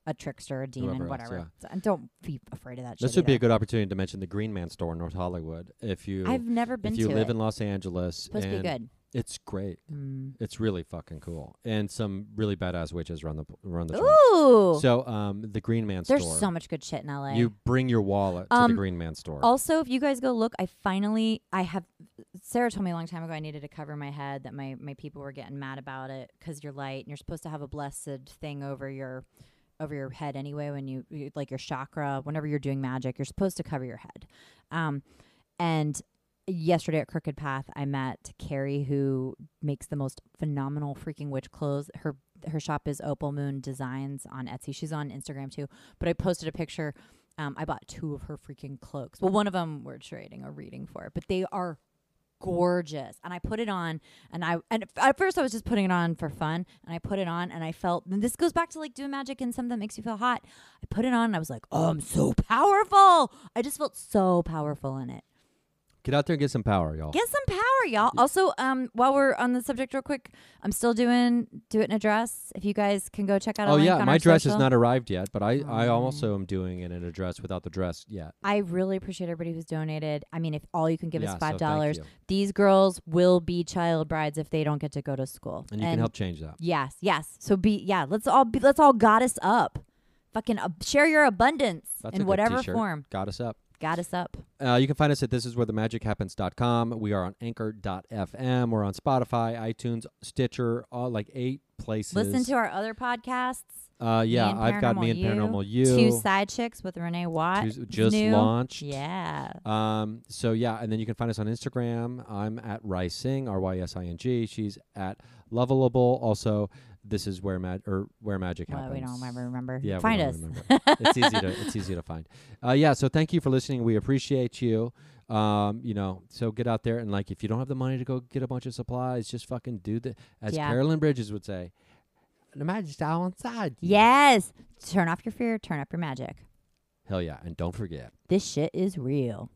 a 0.08 0.14
trickster, 0.14 0.62
a 0.64 0.68
demon, 0.68 0.98
Whoever 0.98 1.04
else, 1.04 1.10
whatever. 1.10 1.38
yeah. 1.38 1.46
So- 1.62 1.68
and 1.72 1.82
don't 1.82 2.10
be 2.22 2.40
afraid 2.52 2.78
of 2.80 2.86
that. 2.86 3.00
This 3.00 3.16
would 3.16 3.26
be 3.26 3.34
a 3.34 3.40
good 3.40 3.52
opportunity 3.52 3.90
to 3.90 3.96
mention 3.96 4.20
the 4.20 4.28
Green 4.28 4.54
Man 4.54 4.70
store 4.70 4.94
in 4.94 5.00
North 5.00 5.14
Hollywood. 5.14 5.72
If 5.82 6.08
you 6.08 6.26
I've 6.28 6.46
never 6.46 6.78
been 6.78 6.94
if 6.94 7.00
you 7.00 7.08
to 7.10 7.16
live 7.16 7.28
it. 7.30 7.32
in 7.32 7.38
Los 7.38 7.60
Angeles, 7.62 8.16
supposed 8.18 8.44
to 8.46 8.58
be 8.58 8.62
good. 8.62 8.90
it's 9.14 9.38
great. 9.40 9.80
Mm. 9.92 10.34
It's 10.40 10.60
really 10.60 10.84
fucking 10.84 11.22
cool, 11.22 11.56
and 11.66 11.90
some 11.90 12.28
really 12.36 12.56
badass 12.56 12.94
witches 12.94 13.24
run 13.24 13.38
the 13.38 13.46
run 13.64 13.88
the. 13.88 13.98
Ooh, 14.00 14.78
So, 14.80 15.08
um, 15.08 15.42
the 15.52 15.62
Green 15.62 15.88
Man 15.88 16.04
there's 16.08 16.22
store. 16.22 16.34
There's 16.34 16.40
so 16.40 16.52
much 16.52 16.70
good 16.70 16.84
shit 16.84 17.02
in 17.04 17.08
LA. 17.10 17.34
You 17.34 17.50
bring 17.66 17.90
your 17.90 18.02
wallet 18.04 18.44
to 18.52 18.56
the 18.56 18.62
Um, 18.64 18.76
Green 18.76 18.98
Man 18.98 19.16
store. 19.16 19.40
Also, 19.44 19.80
if 19.80 19.88
you 19.88 20.00
guys 20.00 20.20
go 20.20 20.34
look, 20.34 20.54
I 20.60 20.68
finally 20.84 21.42
I 21.52 21.64
have. 21.64 21.86
Sarah 22.48 22.70
told 22.70 22.84
me 22.84 22.92
a 22.92 22.94
long 22.94 23.08
time 23.08 23.24
ago 23.24 23.34
I 23.34 23.40
needed 23.40 23.64
to 23.64 23.68
cover 23.68 23.96
my 23.96 24.12
head. 24.12 24.44
That 24.44 24.54
my 24.54 24.76
my 24.80 24.94
people 24.94 25.24
were 25.24 25.32
getting 25.32 25.58
mad 25.58 25.80
about 25.80 26.12
it 26.12 26.32
because 26.38 26.64
you're 26.64 26.74
light 26.74 27.00
and 27.00 27.08
you're 27.08 27.18
supposed 27.18 27.42
to 27.44 27.50
have 27.50 27.64
a 27.64 27.68
blessed 27.68 28.30
thing 28.40 28.62
over 28.62 28.88
your 28.88 29.26
over 29.80 29.96
your 29.96 30.12
head 30.12 30.36
anyway. 30.36 30.70
When 30.70 30.88
you 30.88 31.06
like 31.34 31.50
your 31.50 31.58
chakra, 31.58 32.22
whenever 32.24 32.46
you're 32.46 32.60
doing 32.60 32.80
magic, 32.80 33.18
you're 33.18 33.26
supposed 33.26 33.58
to 33.58 33.64
cover 33.64 33.84
your 33.84 33.98
head. 33.98 34.28
Um, 34.70 35.02
and 35.58 36.00
yesterday 36.46 37.00
at 37.00 37.08
Crooked 37.08 37.36
Path, 37.36 37.66
I 37.76 37.86
met 37.86 38.32
Carrie, 38.38 38.84
who 38.84 39.36
makes 39.64 39.88
the 39.88 39.96
most 39.96 40.22
phenomenal 40.38 40.94
freaking 40.94 41.30
witch 41.30 41.50
clothes. 41.50 41.90
Her 41.96 42.16
her 42.48 42.60
shop 42.60 42.88
is 42.88 43.02
Opal 43.04 43.32
Moon 43.32 43.60
Designs 43.60 44.28
on 44.32 44.46
Etsy. 44.46 44.76
She's 44.76 44.94
on 44.94 45.10
Instagram 45.10 45.50
too. 45.50 45.66
But 45.98 46.10
I 46.10 46.14
posted 46.14 46.48
a 46.48 46.52
picture. 46.52 46.94
Um, 47.40 47.56
I 47.58 47.66
bought 47.66 47.88
two 47.88 48.14
of 48.14 48.22
her 48.24 48.38
freaking 48.38 48.80
cloaks. 48.80 49.20
Well, 49.20 49.32
one 49.32 49.48
of 49.48 49.54
them 49.54 49.84
we're 49.84 49.98
trading 49.98 50.46
or 50.46 50.52
reading 50.52 50.86
for, 50.86 51.10
but 51.12 51.24
they 51.28 51.44
are 51.52 51.80
gorgeous. 52.42 53.18
And 53.24 53.34
I 53.34 53.40
put 53.40 53.60
it 53.60 53.70
on, 53.70 54.02
and 54.32 54.44
I 54.44 54.58
and 54.70 54.86
at 54.98 55.18
first 55.18 55.38
I 55.38 55.42
was 55.42 55.52
just 55.52 55.66
putting 55.66 55.86
it 55.86 55.92
on 55.92 56.16
for 56.16 56.30
fun, 56.30 56.66
and 56.86 56.94
I 56.94 57.00
put 57.00 57.20
it 57.20 57.28
on, 57.28 57.52
and 57.52 57.64
I 57.64 57.72
felt. 57.72 58.06
And 58.06 58.22
this 58.22 58.36
goes 58.36 58.54
back 58.54 58.70
to 58.72 58.80
like 58.80 58.94
doing 58.94 59.12
magic 59.12 59.42
and 59.42 59.54
something 59.54 59.70
that 59.70 59.78
makes 59.78 59.98
you 59.98 60.04
feel 60.04 60.18
hot. 60.18 60.44
I 60.46 60.86
put 60.90 61.06
it 61.06 61.14
on, 61.14 61.26
and 61.26 61.36
I 61.36 61.40
was 61.40 61.50
like, 61.50 61.66
oh, 61.72 61.90
I'm 61.90 62.02
so 62.02 62.34
powerful. 62.34 63.34
I 63.56 63.62
just 63.62 63.78
felt 63.78 63.96
so 63.98 64.44
powerful 64.44 64.98
in 64.98 65.10
it. 65.10 65.24
Get 66.06 66.14
out 66.14 66.28
there 66.28 66.36
and 66.36 66.40
get 66.40 66.52
some 66.52 66.62
power, 66.62 66.96
y'all. 66.96 67.10
Get 67.10 67.28
some 67.28 67.42
power, 67.48 67.88
y'all. 67.88 68.12
Also, 68.16 68.54
um, 68.60 68.90
while 68.94 69.16
we're 69.16 69.34
on 69.34 69.54
the 69.54 69.62
subject, 69.64 69.92
real 69.92 70.04
quick, 70.04 70.30
I'm 70.62 70.72
still 70.72 70.94
doing 70.94 71.48
do 71.72 71.82
it 71.82 71.86
in 71.86 71.92
a 71.92 71.98
dress. 71.98 72.52
If 72.54 72.64
you 72.64 72.76
guys 72.76 73.10
can 73.10 73.26
go 73.26 73.40
check 73.40 73.58
out. 73.58 73.70
oh 73.70 73.78
yeah, 73.78 74.04
my 74.04 74.20
dress 74.20 74.44
social. 74.44 74.56
has 74.56 74.60
not 74.60 74.72
arrived 74.72 75.10
yet, 75.10 75.30
but 75.34 75.42
I 75.42 75.64
I 75.68 75.88
also 75.88 76.36
am 76.36 76.46
doing 76.46 76.82
it 76.82 76.92
in 76.92 77.04
a 77.04 77.12
dress 77.12 77.42
without 77.42 77.64
the 77.64 77.72
dress 77.72 78.06
yet. 78.08 78.36
I 78.44 78.58
really 78.58 78.98
appreciate 78.98 79.32
everybody 79.32 79.56
who's 79.56 79.66
donated. 79.66 80.26
I 80.32 80.38
mean, 80.38 80.54
if 80.54 80.62
all 80.76 80.88
you 80.88 81.00
can 81.00 81.10
give 81.10 81.24
yeah, 81.24 81.34
is 81.34 81.40
five 81.40 81.58
dollars, 81.58 81.98
you. 81.98 82.04
these 82.28 82.52
girls 82.52 83.02
will 83.08 83.40
be 83.40 83.64
child 83.64 84.08
brides 84.08 84.38
if 84.38 84.52
they 84.52 84.64
don't 84.64 84.78
get 84.78 84.92
to 84.92 85.02
go 85.02 85.16
to 85.16 85.26
school. 85.26 85.66
and 85.72 85.82
you 85.82 85.88
can 85.88 85.98
help 85.98 86.14
change 86.14 86.40
that. 86.40 86.54
Yes, 86.60 86.98
yes. 87.02 87.36
So 87.40 87.58
be 87.58 87.78
yeah. 87.78 88.06
Let's 88.08 88.28
all 88.28 88.46
be. 88.46 88.60
Let's 88.60 88.80
all 88.80 88.94
goddess 88.94 89.40
up. 89.42 89.80
Fucking 90.36 90.60
uh, 90.60 90.70
share 90.84 91.08
your 91.08 91.26
abundance 91.26 91.90
That's 92.04 92.20
in 92.20 92.28
whatever 92.28 92.58
t-shirt. 92.58 92.76
form. 92.76 93.06
Got 93.80 94.00
us 94.00 94.14
up. 94.14 94.38
Uh, 94.64 94.76
you 94.76 94.88
can 94.88 94.96
find 94.96 95.12
us 95.12 95.22
at 95.24 95.30
thisiswherethemagichappens.com. 95.30 97.00
We 97.00 97.14
are 97.14 97.24
on 97.24 97.36
anchor.fm. 97.42 98.70
We're 98.70 98.84
on 98.84 98.94
Spotify, 98.94 99.58
iTunes, 99.60 100.06
Stitcher, 100.22 100.86
all 100.92 101.10
like 101.10 101.30
eight 101.34 101.62
places. 101.78 102.16
Listen 102.16 102.44
to 102.46 102.54
our 102.54 102.70
other 102.70 102.94
podcasts. 102.94 103.64
Uh, 104.00 104.24
yeah, 104.28 104.52
I've 104.52 104.82
got 104.82 104.98
me 104.98 105.10
and 105.10 105.20
Paranormal 105.20 105.64
Paranormal 105.64 105.70
You. 105.70 105.86
Two 105.86 106.12
side 106.20 106.50
chicks 106.50 106.84
with 106.84 106.98
Renee 106.98 107.28
Watt. 107.28 107.64
Two's 107.64 107.78
is 107.78 107.86
just 107.88 108.14
new. 108.14 108.32
launched. 108.32 108.82
Yeah. 108.82 109.54
Um, 109.64 110.24
so 110.28 110.52
yeah, 110.52 110.80
and 110.82 110.92
then 110.92 111.00
you 111.00 111.06
can 111.06 111.16
find 111.16 111.32
us 111.32 111.40
on 111.40 111.48
Instagram. 111.48 112.30
I'm 112.30 112.60
at 112.60 112.84
Rysing, 112.84 113.50
R 113.50 113.60
Y 113.60 113.80
S 113.80 113.96
I 113.96 114.06
N 114.06 114.18
G. 114.18 114.46
She's 114.48 114.78
at 114.96 115.20
Lovable. 115.50 116.20
Also, 116.22 116.70
this 117.08 117.28
is 117.28 117.42
where 117.42 117.60
mag 117.60 117.82
or 117.88 118.08
where 118.22 118.40
magic 118.40 118.68
Well, 118.70 118.80
happens. 118.80 119.00
we 119.02 119.06
don't 119.06 119.24
ever 119.28 119.46
remember. 119.46 119.80
Yeah, 119.84 120.00
Find 120.00 120.22
us. 120.22 120.38
it's 121.00 121.18
easy 121.18 121.30
to 121.40 121.48
it's 121.48 121.76
easy 121.76 121.96
to 121.96 122.02
find. 122.02 122.28
Uh, 122.64 122.72
yeah, 122.72 122.94
so 122.94 123.08
thank 123.08 123.32
you 123.34 123.40
for 123.42 123.50
listening. 123.50 123.84
We 123.84 123.96
appreciate 123.96 124.62
you. 124.62 124.92
Um, 125.30 125.82
you 125.84 125.94
know, 125.96 126.22
so 126.30 126.52
get 126.52 126.68
out 126.68 126.84
there 126.84 127.00
and 127.00 127.12
like 127.12 127.32
if 127.32 127.42
you 127.42 127.50
don't 127.50 127.60
have 127.60 127.68
the 127.68 127.76
money 127.76 127.98
to 127.98 128.04
go 128.06 128.20
get 128.20 128.44
a 128.44 128.48
bunch 128.48 128.66
of 128.68 128.74
supplies, 128.76 129.28
just 129.28 129.48
fucking 129.48 129.80
do 129.80 130.00
the 130.00 130.16
as 130.42 130.56
Yeah. 130.56 130.68
Carolyn 130.70 131.00
Bridges 131.00 131.32
would 131.34 131.44
say, 131.46 131.72
the 132.56 132.64
magic's 132.66 133.02
all 133.02 133.26
inside. 133.26 133.76
you." 133.82 133.90
Yes. 133.90 134.54
Turn 134.88 135.08
off 135.08 135.26
your 135.26 135.32
fear. 135.32 135.58
Turn 135.58 135.80
up 135.80 135.92
your 135.92 136.00
magic. 136.00 136.46
Hell 137.08 137.22
yeah, 137.22 137.38
and 137.44 137.56
don't 137.58 137.76
forget. 137.76 138.12
This 138.30 138.44
shit 138.46 138.72
is 138.74 138.98
real. 138.98 139.50